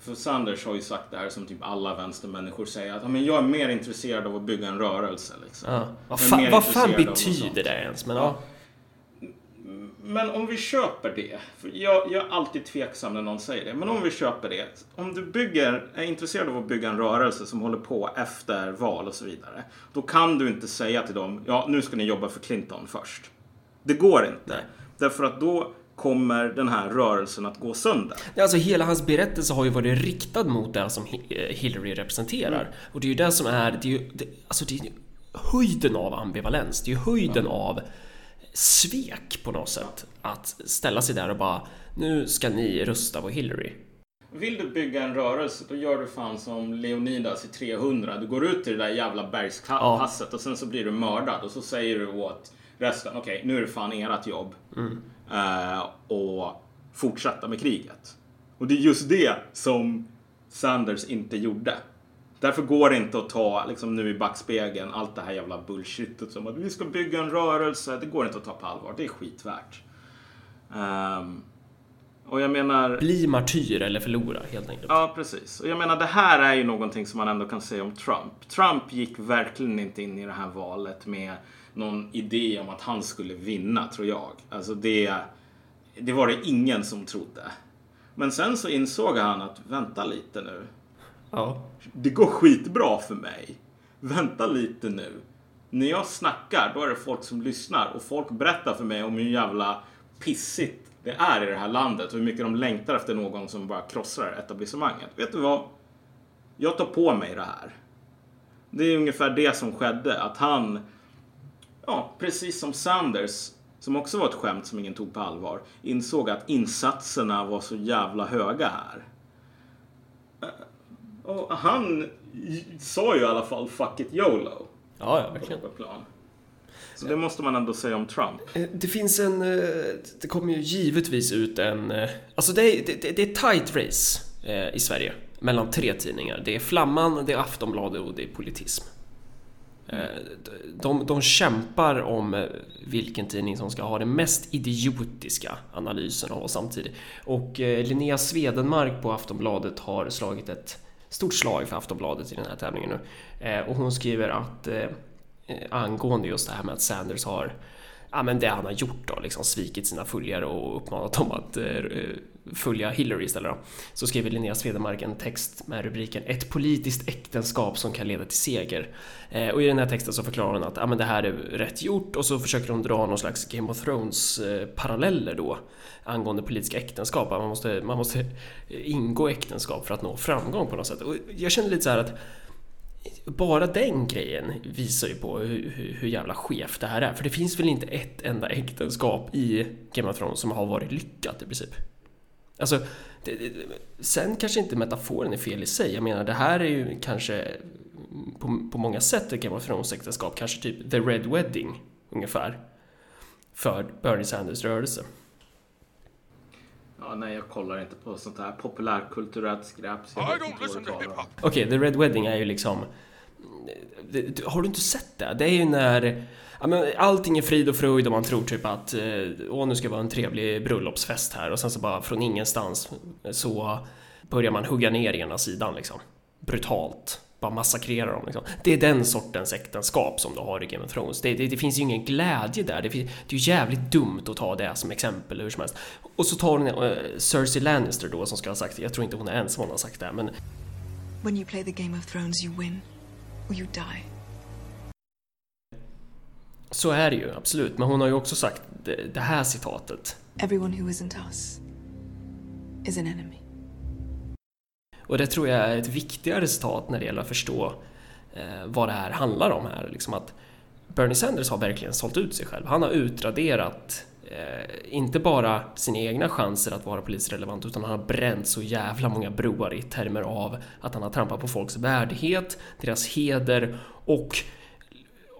för 0.00 0.14
Sanders 0.14 0.66
har 0.66 0.74
ju 0.74 0.82
sagt 0.82 1.10
det 1.10 1.16
här 1.16 1.28
som 1.28 1.46
typ 1.46 1.58
alla 1.60 1.94
vänstermänniskor 1.94 2.64
säger 2.64 2.94
att 2.94 3.10
men 3.10 3.24
jag 3.24 3.38
är 3.38 3.42
mer 3.42 3.68
intresserad 3.68 4.26
av 4.26 4.36
att 4.36 4.42
bygga 4.42 4.68
en 4.68 4.78
rörelse. 4.78 5.34
Liksom. 5.44 5.72
Ja. 5.72 5.88
Vad, 6.08 6.40
mer 6.40 6.50
vad 6.50 6.64
fan 6.64 6.92
betyder 6.92 7.64
det 7.64 7.82
ens? 7.82 8.06
Men 8.06 8.16
ja. 8.16 8.38
Men 10.02 10.30
om 10.30 10.46
vi 10.46 10.56
köper 10.56 11.12
det, 11.16 11.38
för 11.58 11.70
jag, 11.74 12.12
jag 12.12 12.26
är 12.26 12.30
alltid 12.30 12.64
tveksam 12.64 13.14
när 13.14 13.22
någon 13.22 13.40
säger 13.40 13.64
det, 13.64 13.74
men 13.74 13.88
om 13.88 14.02
vi 14.02 14.10
köper 14.10 14.48
det. 14.48 14.84
Om 14.94 15.14
du 15.14 15.22
bygger, 15.26 15.86
är 15.94 16.02
intresserad 16.02 16.48
av 16.48 16.56
att 16.56 16.68
bygga 16.68 16.88
en 16.88 16.98
rörelse 16.98 17.46
som 17.46 17.60
håller 17.60 17.78
på 17.78 18.10
efter 18.16 18.72
val 18.72 19.08
och 19.08 19.14
så 19.14 19.24
vidare. 19.24 19.64
Då 19.92 20.02
kan 20.02 20.38
du 20.38 20.48
inte 20.48 20.68
säga 20.68 21.02
till 21.02 21.14
dem, 21.14 21.44
ja 21.46 21.66
nu 21.68 21.82
ska 21.82 21.96
ni 21.96 22.04
jobba 22.04 22.28
för 22.28 22.40
Clinton 22.40 22.86
först. 22.86 23.30
Det 23.88 23.94
går 23.94 24.26
inte. 24.26 24.38
Nej. 24.44 24.64
Därför 24.98 25.24
att 25.24 25.40
då 25.40 25.72
kommer 25.96 26.44
den 26.44 26.68
här 26.68 26.88
rörelsen 26.88 27.46
att 27.46 27.60
gå 27.60 27.74
sönder. 27.74 28.16
Alltså 28.36 28.56
hela 28.56 28.84
hans 28.84 29.06
berättelse 29.06 29.52
har 29.52 29.64
ju 29.64 29.70
varit 29.70 29.98
riktad 29.98 30.44
mot 30.44 30.74
det 30.74 30.90
som 30.90 31.04
eh, 31.04 31.38
Hillary 31.38 31.94
representerar. 31.94 32.60
Mm. 32.60 32.72
Och 32.92 33.00
det 33.00 33.06
är 33.06 33.08
ju 33.08 33.14
det 33.14 33.32
som 33.32 33.46
är, 33.46 33.78
det 33.82 33.88
är 33.88 33.92
ju, 33.92 34.10
det, 34.14 34.24
alltså 34.48 34.64
det 34.64 34.74
är 34.74 34.92
höjden 35.32 35.96
av 35.96 36.14
ambivalens. 36.14 36.82
Det 36.82 36.90
är 36.90 36.92
ju 36.92 37.00
höjden 37.00 37.46
av 37.46 37.80
svek 38.52 39.40
på 39.44 39.52
något 39.52 39.68
sätt. 39.68 40.06
Att 40.22 40.56
ställa 40.64 41.02
sig 41.02 41.14
där 41.14 41.28
och 41.28 41.36
bara, 41.36 41.62
nu 41.94 42.26
ska 42.26 42.48
ni 42.48 42.84
rösta 42.84 43.20
på 43.20 43.28
Hillary. 43.28 43.72
Vill 44.32 44.56
du 44.56 44.70
bygga 44.70 45.02
en 45.02 45.14
rörelse, 45.14 45.64
då 45.68 45.76
gör 45.76 45.98
du 45.98 46.06
fan 46.06 46.38
som 46.38 46.74
Leonidas 46.74 47.44
i 47.44 47.48
300. 47.48 48.18
Du 48.18 48.26
går 48.26 48.44
ut 48.44 48.64
till 48.64 48.78
det 48.78 48.84
där 48.84 48.94
jävla 48.94 49.30
bergspasset 49.30 50.34
och 50.34 50.40
sen 50.40 50.56
så 50.56 50.66
blir 50.66 50.84
du 50.84 50.90
mördad 50.90 51.44
och 51.44 51.50
så 51.50 51.62
säger 51.62 51.98
du 51.98 52.06
åt 52.06 52.52
resten, 52.78 53.16
okej, 53.16 53.42
nu 53.44 53.56
är 53.56 53.60
det 53.60 53.66
fan 53.66 53.92
ert 53.92 54.26
jobb. 54.26 54.54
Eh, 55.32 55.86
och 56.08 56.64
fortsätta 56.92 57.48
med 57.48 57.60
kriget. 57.60 58.16
Och 58.58 58.66
det 58.66 58.74
är 58.74 58.78
just 58.78 59.08
det 59.08 59.34
som 59.52 60.08
Sanders 60.48 61.04
inte 61.04 61.36
gjorde. 61.36 61.74
Därför 62.40 62.62
går 62.62 62.90
det 62.90 62.96
inte 62.96 63.18
att 63.18 63.28
ta, 63.28 63.66
liksom 63.68 63.96
nu 63.96 64.10
i 64.10 64.18
backspegeln, 64.18 64.90
allt 64.90 65.14
det 65.14 65.20
här 65.20 65.32
jävla 65.32 65.62
bullshitet 65.62 66.30
som 66.32 66.46
att 66.46 66.56
vi 66.56 66.70
ska 66.70 66.84
bygga 66.84 67.18
en 67.18 67.30
rörelse. 67.30 67.98
Det 68.00 68.06
går 68.06 68.26
inte 68.26 68.38
att 68.38 68.44
ta 68.44 68.52
på 68.52 68.66
allvar. 68.66 68.94
Det 68.96 69.04
är 69.04 69.08
skitvärt. 69.08 69.82
Ehm, 70.74 71.42
och 72.26 72.40
jag 72.40 72.50
menar... 72.50 72.98
Bli 72.98 73.26
martyr 73.26 73.82
eller 73.82 74.00
förlora 74.00 74.42
helt 74.50 74.68
enkelt. 74.68 74.86
Ja, 74.88 75.12
precis. 75.14 75.60
Och 75.60 75.68
jag 75.68 75.78
menar, 75.78 75.96
det 75.96 76.04
här 76.04 76.38
är 76.38 76.54
ju 76.54 76.64
någonting 76.64 77.06
som 77.06 77.18
man 77.18 77.28
ändå 77.28 77.48
kan 77.48 77.60
säga 77.60 77.82
om 77.82 77.94
Trump. 77.94 78.48
Trump 78.48 78.92
gick 78.92 79.18
verkligen 79.18 79.78
inte 79.78 80.02
in 80.02 80.18
i 80.18 80.26
det 80.26 80.32
här 80.32 80.48
valet 80.48 81.06
med 81.06 81.34
någon 81.78 82.10
idé 82.12 82.60
om 82.60 82.68
att 82.68 82.80
han 82.80 83.02
skulle 83.02 83.34
vinna, 83.34 83.86
tror 83.86 84.06
jag. 84.06 84.32
Alltså 84.50 84.74
det, 84.74 85.14
det 85.98 86.12
var 86.12 86.26
det 86.26 86.38
ingen 86.44 86.84
som 86.84 87.04
trodde. 87.04 87.42
Men 88.14 88.32
sen 88.32 88.56
så 88.56 88.68
insåg 88.68 89.16
han 89.16 89.42
att, 89.42 89.60
vänta 89.68 90.04
lite 90.04 90.40
nu. 90.40 90.66
Ja. 91.30 91.62
Det 91.92 92.10
går 92.10 92.26
skitbra 92.26 92.98
för 92.98 93.14
mig. 93.14 93.56
Vänta 94.00 94.46
lite 94.46 94.88
nu. 94.88 95.20
När 95.70 95.86
jag 95.86 96.06
snackar, 96.06 96.72
då 96.74 96.82
är 96.82 96.88
det 96.88 96.96
folk 96.96 97.24
som 97.24 97.42
lyssnar 97.42 97.92
och 97.94 98.02
folk 98.02 98.30
berättar 98.30 98.74
för 98.74 98.84
mig 98.84 99.02
om 99.02 99.14
hur 99.14 99.30
jävla 99.30 99.82
pissigt 100.24 100.90
det 101.02 101.10
är 101.10 101.42
i 101.42 101.50
det 101.50 101.56
här 101.56 101.68
landet 101.68 102.06
och 102.06 102.18
hur 102.18 102.24
mycket 102.24 102.40
de 102.40 102.56
längtar 102.56 102.94
efter 102.94 103.14
någon 103.14 103.48
som 103.48 103.66
bara 103.66 103.80
krossar 103.80 104.32
etablissemanget. 104.38 105.10
Vet 105.16 105.32
du 105.32 105.38
vad? 105.40 105.62
Jag 106.56 106.78
tar 106.78 106.84
på 106.84 107.14
mig 107.14 107.34
det 107.34 107.42
här. 107.42 107.76
Det 108.70 108.84
är 108.84 108.96
ungefär 108.96 109.30
det 109.30 109.56
som 109.56 109.72
skedde. 109.72 110.22
Att 110.22 110.36
han, 110.36 110.80
ja, 111.88 112.14
precis 112.18 112.60
som 112.60 112.72
Sanders, 112.72 113.50
som 113.80 113.96
också 113.96 114.18
var 114.18 114.28
ett 114.28 114.34
skämt 114.34 114.66
som 114.66 114.78
ingen 114.78 114.94
tog 114.94 115.14
på 115.14 115.20
allvar, 115.20 115.60
insåg 115.82 116.30
att 116.30 116.48
insatserna 116.50 117.44
var 117.44 117.60
så 117.60 117.76
jävla 117.76 118.26
höga 118.26 118.68
här. 118.68 119.04
Och 121.22 121.56
han 121.56 122.10
sa 122.80 123.16
ju 123.16 123.22
i 123.22 123.24
alla 123.24 123.42
fall 123.44 123.68
fuck 123.68 124.00
it 124.00 124.14
YOLO 124.14 124.66
Ja, 124.98 125.20
ja, 125.20 125.26
på 125.28 125.32
verkligen. 125.34 125.60
plan. 125.76 126.04
Så 126.94 127.06
det 127.06 127.16
måste 127.16 127.42
man 127.42 127.56
ändå 127.56 127.74
säga 127.74 127.96
om 127.96 128.06
Trump. 128.06 128.40
Eh, 128.56 128.62
Det 128.74 128.86
finns 128.86 129.18
en... 129.20 129.42
eh, 129.42 129.58
Det 130.20 130.28
kommer 130.28 130.52
ju 130.54 130.60
givetvis 130.60 131.32
ut 131.32 131.58
en... 131.58 131.90
eh, 131.90 132.08
Alltså 132.34 132.52
det 132.52 132.62
är, 132.62 132.86
det, 132.86 133.16
det 133.16 133.22
är 133.22 133.52
tight 133.52 133.76
race 133.76 134.20
eh, 134.44 134.74
i 134.74 134.80
Sverige 134.80 135.12
mellan 135.40 135.70
tre 135.70 135.94
tidningar. 135.94 136.42
Det 136.44 136.54
är 136.56 136.58
Flamman, 136.60 137.24
det 137.26 137.32
är 137.32 137.36
Aftonbladet 137.38 138.00
och 138.00 138.14
det 138.14 138.22
är 138.22 138.28
Politism. 138.28 138.84
Eh, 139.88 139.98
de, 140.74 141.06
de 141.06 141.20
kämpar 141.20 142.02
om 142.02 142.34
eh, 142.34 142.44
vilken 142.86 143.28
tidning 143.28 143.56
som 143.56 143.70
ska 143.70 143.82
ha 143.82 143.98
den 143.98 144.14
mest 144.14 144.54
idiotiska 144.54 145.58
analysen 145.72 146.32
av 146.32 146.42
oss 146.42 146.52
samtidigt. 146.52 146.92
Och 147.24 147.60
eh, 147.60 147.86
Linnea 147.86 148.18
Svedenmark 148.18 149.02
på 149.02 149.12
Aftonbladet 149.12 149.78
har 149.78 150.10
slagit 150.10 150.48
ett 150.48 150.78
stort 151.08 151.34
slag 151.34 151.68
för 151.68 151.76
Aftonbladet 151.76 152.32
i 152.32 152.34
den 152.34 152.46
här 152.46 152.56
tävlingen 152.56 152.90
nu. 152.90 152.98
Och 153.68 153.76
hon 153.76 153.92
skriver 153.92 154.28
att 154.28 154.68
angående 155.70 156.28
just 156.28 156.48
det 156.48 156.54
här 156.54 156.62
med 156.62 156.74
att 156.74 156.80
Sanders 156.80 157.24
har 157.24 157.52
ja, 158.10 158.22
men 158.22 158.38
det 158.38 158.48
han 158.48 158.64
har 158.64 158.72
gjort 158.72 159.06
då, 159.06 159.20
liksom 159.20 159.44
svikit 159.44 159.86
sina 159.86 160.04
följare 160.04 160.44
och 160.46 160.76
uppmanat 160.76 161.12
dem 161.12 161.32
att 161.32 161.56
eh, 161.56 161.76
eh 161.76 162.16
följa 162.54 162.90
Hillary 162.90 163.24
istället 163.24 163.52
då. 163.52 163.58
Så 163.94 164.06
skriver 164.06 164.30
Linnea 164.30 164.54
Svedemark 164.54 165.02
en 165.02 165.14
text 165.14 165.66
med 165.66 165.84
rubriken 165.84 166.22
Ett 166.26 166.50
politiskt 166.50 167.08
äktenskap 167.08 167.78
som 167.78 167.92
kan 167.92 168.08
leda 168.08 168.24
till 168.24 168.38
seger. 168.38 168.88
Eh, 169.30 169.48
och 169.48 169.62
i 169.62 169.66
den 169.66 169.78
här 169.78 169.86
texten 169.86 170.12
så 170.12 170.22
förklarar 170.22 170.52
hon 170.52 170.64
att 170.64 170.76
ja, 170.76 170.86
men 170.86 170.98
det 170.98 171.04
här 171.04 171.22
är 171.22 171.32
rätt 171.32 171.82
gjort 171.82 172.16
och 172.16 172.24
så 172.24 172.38
försöker 172.38 172.68
hon 172.68 172.82
dra 172.82 173.06
någon 173.06 173.18
slags 173.18 173.44
Game 173.48 173.70
of 173.70 173.80
Thrones 173.80 174.38
eh, 174.38 174.66
paralleller 174.66 175.34
då 175.34 175.58
angående 176.04 176.42
politiska 176.42 176.78
äktenskap. 176.78 177.30
Man 177.30 177.48
måste, 177.48 177.80
man 177.84 177.96
måste 177.96 178.24
ingå 178.68 179.28
äktenskap 179.28 179.86
för 179.86 179.94
att 179.94 180.02
nå 180.02 180.16
framgång 180.16 180.66
på 180.66 180.76
något 180.76 180.86
sätt. 180.86 181.02
Och 181.02 181.14
jag 181.36 181.52
känner 181.52 181.70
lite 181.70 181.82
så 181.82 181.90
här 181.90 181.98
att 181.98 182.12
bara 183.24 183.66
den 183.66 184.06
grejen 184.06 184.52
visar 184.64 185.08
ju 185.08 185.14
på 185.14 185.38
hur, 185.38 185.70
hur, 185.70 185.92
hur 185.92 186.08
jävla 186.08 186.34
skevt 186.34 186.80
det 186.80 186.86
här 186.86 187.02
är. 187.02 187.12
För 187.12 187.24
det 187.24 187.30
finns 187.30 187.60
väl 187.60 187.68
inte 187.68 187.86
ett 187.86 188.22
enda 188.22 188.48
äktenskap 188.48 189.34
i 189.34 189.66
Game 189.92 190.10
of 190.10 190.18
Thrones 190.18 190.40
som 190.40 190.50
har 190.50 190.66
varit 190.66 190.92
lyckat 190.92 191.42
i 191.42 191.44
princip. 191.44 191.70
Alltså, 192.58 192.78
det, 193.24 193.34
det, 193.34 193.52
sen 194.00 194.36
kanske 194.36 194.60
inte 194.60 194.76
metaforen 194.76 195.32
är 195.32 195.36
fel 195.36 195.62
i 195.62 195.66
sig. 195.66 195.94
Jag 195.94 196.02
menar, 196.02 196.24
det 196.24 196.32
här 196.32 196.60
är 196.60 196.68
ju 196.68 197.00
kanske 197.00 197.48
på, 198.38 198.68
på 198.72 198.78
många 198.78 199.00
sätt 199.00 199.32
ett 199.32 199.40
Game 199.40 199.56
of 199.56 199.66
Thrones 199.66 199.92
äktenskap. 199.92 200.36
Kanske 200.36 200.62
typ 200.62 200.90
The 200.90 201.00
Red 201.00 201.26
Wedding, 201.26 201.82
ungefär. 202.10 202.58
För 203.54 203.86
Bernie 204.02 204.24
Sanders 204.24 204.64
rörelse. 204.64 205.04
Ja, 207.00 207.14
nej, 207.14 207.34
jag 207.34 207.48
kollar 207.48 207.80
inte 207.80 207.94
på 208.04 208.16
sånt 208.18 208.38
här 208.38 208.52
populärkulturellt 208.52 209.64
skräp. 209.64 209.98
så 210.06 210.20
jag 210.20 210.28
I 210.30 210.32
vet 210.32 210.42
don't 210.42 210.46
inte 210.46 210.56
vad 210.60 210.68
listen 210.68 210.82
du 210.84 210.90
to 210.90 210.92
talar 210.98 211.06
om. 211.06 211.12
hip-hop. 211.12 211.26
Okej, 211.42 211.70
The 211.70 211.78
Red 211.78 211.96
Wedding 211.96 212.26
är 212.26 212.36
ju 212.36 212.44
liksom... 212.44 212.78
det- 214.10 214.44
Har 214.46 214.62
du 214.62 214.68
inte 214.68 214.80
sett 214.80 215.18
det? 215.18 215.34
Det 215.38 215.44
är 215.44 215.48
ju 215.52 215.64
när... 215.64 216.24
Ja, 216.60 216.66
men 216.66 216.84
allting 216.96 217.38
är 217.38 217.42
frid 217.42 217.68
och 217.68 217.76
fröjd 217.76 218.06
och 218.06 218.12
man 218.12 218.22
tror 218.24 218.42
typ 218.42 218.66
att 218.66 218.94
eh, 218.94 219.00
åh, 219.50 219.66
nu 219.66 219.74
ska 219.76 219.88
det 219.88 219.92
vara 219.92 220.00
en 220.00 220.08
trevlig 220.08 220.64
bröllopsfest 220.64 221.32
här 221.32 221.50
och 221.50 221.58
sen 221.60 221.70
så 221.70 221.80
bara 221.80 222.02
från 222.02 222.22
ingenstans 222.22 222.90
så 223.30 223.78
börjar 224.22 224.50
man 224.50 224.64
hugga 224.64 224.90
ner 224.90 225.12
ena 225.12 225.38
sidan 225.38 225.74
liksom. 225.74 226.00
Brutalt. 226.40 227.20
Bara 227.40 227.50
massakrera 227.54 228.12
dem 228.12 228.22
liksom. 228.24 228.44
Det 228.64 228.72
är 228.72 228.76
den 228.80 229.04
sortens 229.04 229.52
äktenskap 229.52 230.20
som 230.20 230.34
du 230.34 230.40
har 230.40 230.62
i 230.62 230.66
Game 230.66 230.84
of 230.84 230.92
Thrones. 230.92 231.20
Det, 231.20 231.34
det, 231.34 231.46
det 231.46 231.56
finns 231.56 231.78
ju 231.78 231.82
ingen 231.82 232.04
glädje 232.04 232.62
där. 232.62 232.82
Det, 232.82 232.90
fin- 232.90 233.06
det 233.28 233.36
är 233.36 233.40
ju 233.40 233.50
jävligt 233.52 233.92
dumt 233.92 234.22
att 234.28 234.36
ta 234.36 234.56
det 234.56 234.72
som 234.74 234.90
exempel 234.90 235.40
hur 235.40 235.50
som 235.50 235.60
helst. 235.60 235.74
Och 236.16 236.26
så 236.26 236.36
tar 236.36 236.58
hon 236.58 236.66
eh, 236.66 236.92
Cersei 237.18 237.62
Lannister 237.62 238.08
då 238.08 238.26
som 238.26 238.38
ska 238.38 238.50
ha 238.50 238.54
sagt 238.54 238.76
det. 238.76 238.82
Jag 238.82 238.92
tror 238.94 239.04
inte 239.04 239.16
hon 239.16 239.28
är 239.28 239.32
ensam 239.32 239.62
om 239.62 239.66
att 239.68 239.70
ha 239.72 239.78
sagt 239.78 240.00
det, 240.00 240.12
men 240.12 240.30
When 241.22 241.36
you 241.36 241.46
play 241.46 241.64
the 241.64 241.72
Game 241.82 241.98
of 241.98 242.06
Thrones, 242.06 242.44
you 242.44 242.54
win 242.58 242.80
or 243.48 243.54
you 243.54 243.66
die. 243.74 244.04
Så 246.70 246.90
är 246.90 247.10
det 247.10 247.16
ju, 247.16 247.34
absolut. 247.34 247.78
Men 247.78 247.88
hon 247.88 248.00
har 248.00 248.08
ju 248.08 248.14
också 248.14 248.36
sagt 248.36 248.62
det, 248.84 249.14
det 249.14 249.20
här 249.20 249.44
citatet. 249.44 250.16
Everyone 250.38 250.76
who 250.82 250.88
isn't 250.88 251.14
us 251.26 251.60
is 252.84 252.98
an 252.98 253.06
enemy. 253.06 253.36
Och 255.08 255.18
det 255.18 255.26
tror 255.26 255.48
jag 255.48 255.58
är 255.58 255.76
ett 255.76 255.88
viktigare 255.88 256.40
resultat 256.40 256.90
när 256.90 256.98
det 256.98 257.04
gäller 257.04 257.20
att 257.20 257.28
förstå 257.28 257.72
eh, 258.34 258.66
vad 258.66 258.88
det 258.88 258.92
här 258.92 259.10
handlar 259.10 259.50
om 259.50 259.66
här. 259.66 259.88
Liksom 259.92 260.14
att 260.14 260.34
Bernie 260.88 261.14
Sanders 261.14 261.50
har 261.50 261.58
verkligen 261.58 261.94
sålt 261.94 262.16
ut 262.16 262.34
sig 262.34 262.46
själv. 262.46 262.66
Han 262.66 262.82
har 262.82 262.90
utraderat 262.90 264.04
eh, 264.24 264.94
inte 264.94 265.18
bara 265.20 265.62
sina 265.74 265.98
egna 265.98 266.28
chanser 266.28 266.72
att 266.72 266.86
vara 266.86 267.02
politiskt 267.02 267.32
relevant 267.32 267.66
utan 267.66 267.82
han 267.82 267.90
har 267.90 268.06
bränt 268.06 268.48
så 268.48 268.62
jävla 268.62 269.08
många 269.08 269.30
broar 269.30 269.74
i 269.74 269.82
termer 269.82 270.22
av 270.22 270.56
att 270.80 270.94
han 270.94 271.02
har 271.02 271.10
trampat 271.10 271.40
på 271.40 271.48
folks 271.48 271.76
värdighet, 271.76 272.58
deras 272.80 273.06
heder 273.06 273.78
och 274.04 274.38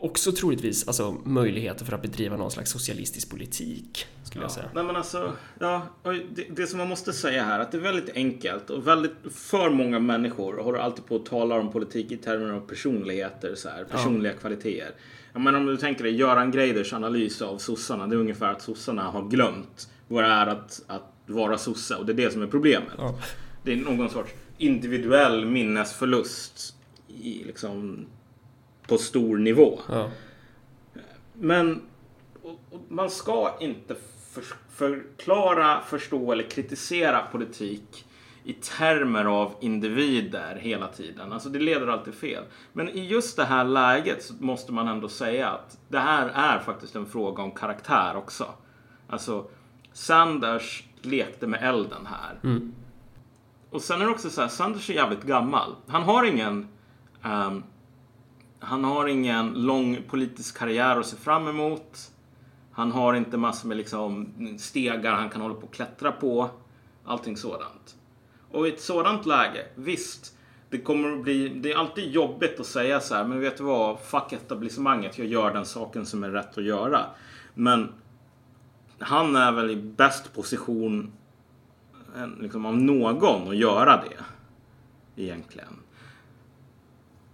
också 0.00 0.32
troligtvis 0.32 0.88
alltså, 0.88 1.16
möjligheter 1.24 1.84
för 1.84 1.92
att 1.92 2.02
bedriva 2.02 2.36
någon 2.36 2.50
slags 2.50 2.70
socialistisk 2.70 3.30
politik, 3.30 4.06
skulle 4.22 4.44
jag 4.44 4.50
säga. 4.50 4.68
Nej 4.74 4.84
men 4.84 4.96
alltså, 4.96 5.32
ja, 5.58 5.86
det, 6.34 6.44
det 6.50 6.66
som 6.66 6.78
man 6.78 6.88
måste 6.88 7.12
säga 7.12 7.44
här 7.44 7.60
att 7.60 7.72
det 7.72 7.78
är 7.78 7.82
väldigt 7.82 8.16
enkelt 8.16 8.70
och 8.70 8.86
väldigt 8.86 9.12
för 9.30 9.70
många 9.70 9.98
människor 9.98 10.62
håller 10.62 10.78
alltid 10.78 11.06
på 11.06 11.16
att 11.16 11.26
tala 11.26 11.54
om 11.54 11.72
politik 11.72 12.12
i 12.12 12.16
termer 12.16 12.50
av 12.50 12.60
personligheter, 12.60 13.54
så 13.54 13.68
här, 13.68 13.84
personliga 13.84 14.32
kvaliteter. 14.32 14.94
Jag 15.32 15.42
menar 15.42 15.58
om 15.58 15.66
du 15.66 15.76
tänker 15.76 16.04
dig 16.04 16.14
Göran 16.16 16.50
Greiders 16.50 16.92
analys 16.92 17.42
av 17.42 17.58
sossarna, 17.58 18.06
det 18.06 18.16
är 18.16 18.20
ungefär 18.20 18.52
att 18.52 18.62
sossarna 18.62 19.02
har 19.02 19.28
glömt 19.28 19.90
vad 20.08 20.24
det 20.24 20.30
är 20.30 20.46
att, 20.46 20.82
att 20.86 21.14
vara 21.26 21.58
sosse 21.58 21.94
och 21.94 22.06
det 22.06 22.12
är 22.12 22.16
det 22.16 22.32
som 22.32 22.42
är 22.42 22.46
problemet. 22.46 22.92
Ja. 22.98 23.18
Det 23.62 23.72
är 23.72 23.76
någon 23.76 24.10
sorts 24.10 24.32
individuell 24.58 25.44
minnesförlust 25.44 26.74
i, 27.08 27.44
liksom, 27.44 28.06
på 28.88 28.98
stor 28.98 29.38
nivå. 29.38 29.80
Ja. 29.88 30.10
Men 31.32 31.82
man 32.88 33.10
ska 33.10 33.54
inte 33.60 33.96
för, 34.32 34.44
förklara, 34.70 35.80
förstå 35.80 36.32
eller 36.32 36.44
kritisera 36.44 37.22
politik 37.32 38.04
i 38.44 38.52
termer 38.52 39.24
av 39.24 39.54
individer 39.60 40.58
hela 40.60 40.88
tiden. 40.88 41.32
Alltså 41.32 41.48
det 41.48 41.58
leder 41.58 41.86
alltid 41.86 42.14
fel. 42.14 42.44
Men 42.72 42.88
i 42.88 43.06
just 43.06 43.36
det 43.36 43.44
här 43.44 43.64
läget 43.64 44.24
så 44.24 44.34
måste 44.40 44.72
man 44.72 44.88
ändå 44.88 45.08
säga 45.08 45.48
att 45.48 45.78
det 45.88 45.98
här 45.98 46.28
är 46.34 46.58
faktiskt 46.58 46.96
en 46.96 47.06
fråga 47.06 47.42
om 47.42 47.50
karaktär 47.50 48.16
också. 48.16 48.46
Alltså 49.08 49.44
Sanders 49.92 50.84
lekte 51.02 51.46
med 51.46 51.62
elden 51.62 52.06
här. 52.06 52.38
Och 53.70 53.82
sen 53.82 54.00
är 54.00 54.04
det 54.04 54.10
också 54.10 54.30
så 54.30 54.40
här, 54.40 54.48
Sanders 54.48 54.90
är 54.90 54.94
jävligt 54.94 55.22
gammal. 55.22 55.74
Han 55.86 56.02
har 56.02 56.24
ingen 56.24 56.68
ehm, 57.22 57.62
han 58.60 58.84
har 58.84 59.06
ingen 59.06 59.52
lång 59.52 60.02
politisk 60.08 60.58
karriär 60.58 60.96
att 60.96 61.06
se 61.06 61.16
fram 61.16 61.48
emot. 61.48 62.10
Han 62.72 62.92
har 62.92 63.14
inte 63.14 63.36
massor 63.36 63.68
med 63.68 63.76
liksom 63.76 64.32
stegar 64.58 65.12
han 65.12 65.30
kan 65.30 65.40
hålla 65.40 65.54
på 65.54 65.66
och 65.66 65.74
klättra 65.74 66.12
på. 66.12 66.50
Allting 67.04 67.36
sådant. 67.36 67.96
Och 68.50 68.66
i 68.66 68.72
ett 68.72 68.80
sådant 68.80 69.26
läge, 69.26 69.66
visst. 69.74 70.34
Det 70.70 70.78
kommer 70.78 71.12
att 71.12 71.22
bli, 71.22 71.48
det 71.48 71.72
är 71.72 71.76
alltid 71.76 72.10
jobbigt 72.10 72.60
att 72.60 72.66
säga 72.66 73.00
så 73.00 73.14
här, 73.14 73.24
men 73.24 73.40
vet 73.40 73.56
du 73.56 73.64
vad? 73.64 74.00
Fuck 74.00 74.32
etablissemanget, 74.32 75.18
jag 75.18 75.26
gör 75.26 75.54
den 75.54 75.64
saken 75.64 76.06
som 76.06 76.24
är 76.24 76.30
rätt 76.30 76.58
att 76.58 76.64
göra. 76.64 77.04
Men 77.54 77.92
han 78.98 79.36
är 79.36 79.52
väl 79.52 79.70
i 79.70 79.76
bäst 79.76 80.34
position 80.34 81.12
liksom, 82.40 82.66
av 82.66 82.76
någon 82.76 83.48
att 83.48 83.56
göra 83.56 83.96
det. 83.96 84.24
egentligen. 85.22 85.76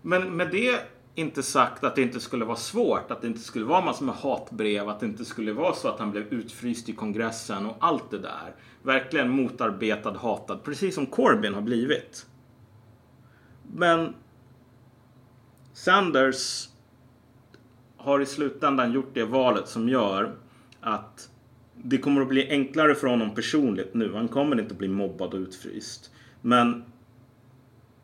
Men 0.02 0.36
med 0.36 0.50
det 0.50 0.93
inte 1.14 1.42
sagt 1.42 1.84
att 1.84 1.96
det 1.96 2.02
inte 2.02 2.20
skulle 2.20 2.44
vara 2.44 2.56
svårt, 2.56 3.10
att 3.10 3.20
det 3.20 3.26
inte 3.26 3.40
skulle 3.40 3.64
vara 3.64 3.84
massor 3.84 4.06
med 4.06 4.14
hatbrev, 4.14 4.88
att 4.88 5.00
det 5.00 5.06
inte 5.06 5.24
skulle 5.24 5.52
vara 5.52 5.74
så 5.74 5.88
att 5.88 5.98
han 5.98 6.10
blev 6.10 6.32
utfryst 6.32 6.88
i 6.88 6.92
kongressen 6.92 7.66
och 7.66 7.76
allt 7.80 8.10
det 8.10 8.18
där. 8.18 8.54
Verkligen 8.82 9.30
motarbetad, 9.30 10.18
hatad, 10.18 10.62
precis 10.62 10.94
som 10.94 11.06
Corbyn 11.06 11.54
har 11.54 11.62
blivit. 11.62 12.26
Men 13.72 14.14
Sanders 15.72 16.68
har 17.96 18.20
i 18.20 18.26
slutändan 18.26 18.92
gjort 18.92 19.14
det 19.14 19.24
valet 19.24 19.68
som 19.68 19.88
gör 19.88 20.36
att 20.80 21.30
det 21.76 21.98
kommer 21.98 22.22
att 22.22 22.28
bli 22.28 22.50
enklare 22.50 22.94
för 22.94 23.06
honom 23.06 23.34
personligt 23.34 23.94
nu. 23.94 24.14
Han 24.14 24.28
kommer 24.28 24.60
inte 24.60 24.72
att 24.72 24.78
bli 24.78 24.88
mobbad 24.88 25.34
och 25.34 25.40
utfryst. 25.40 26.10
Men 26.40 26.84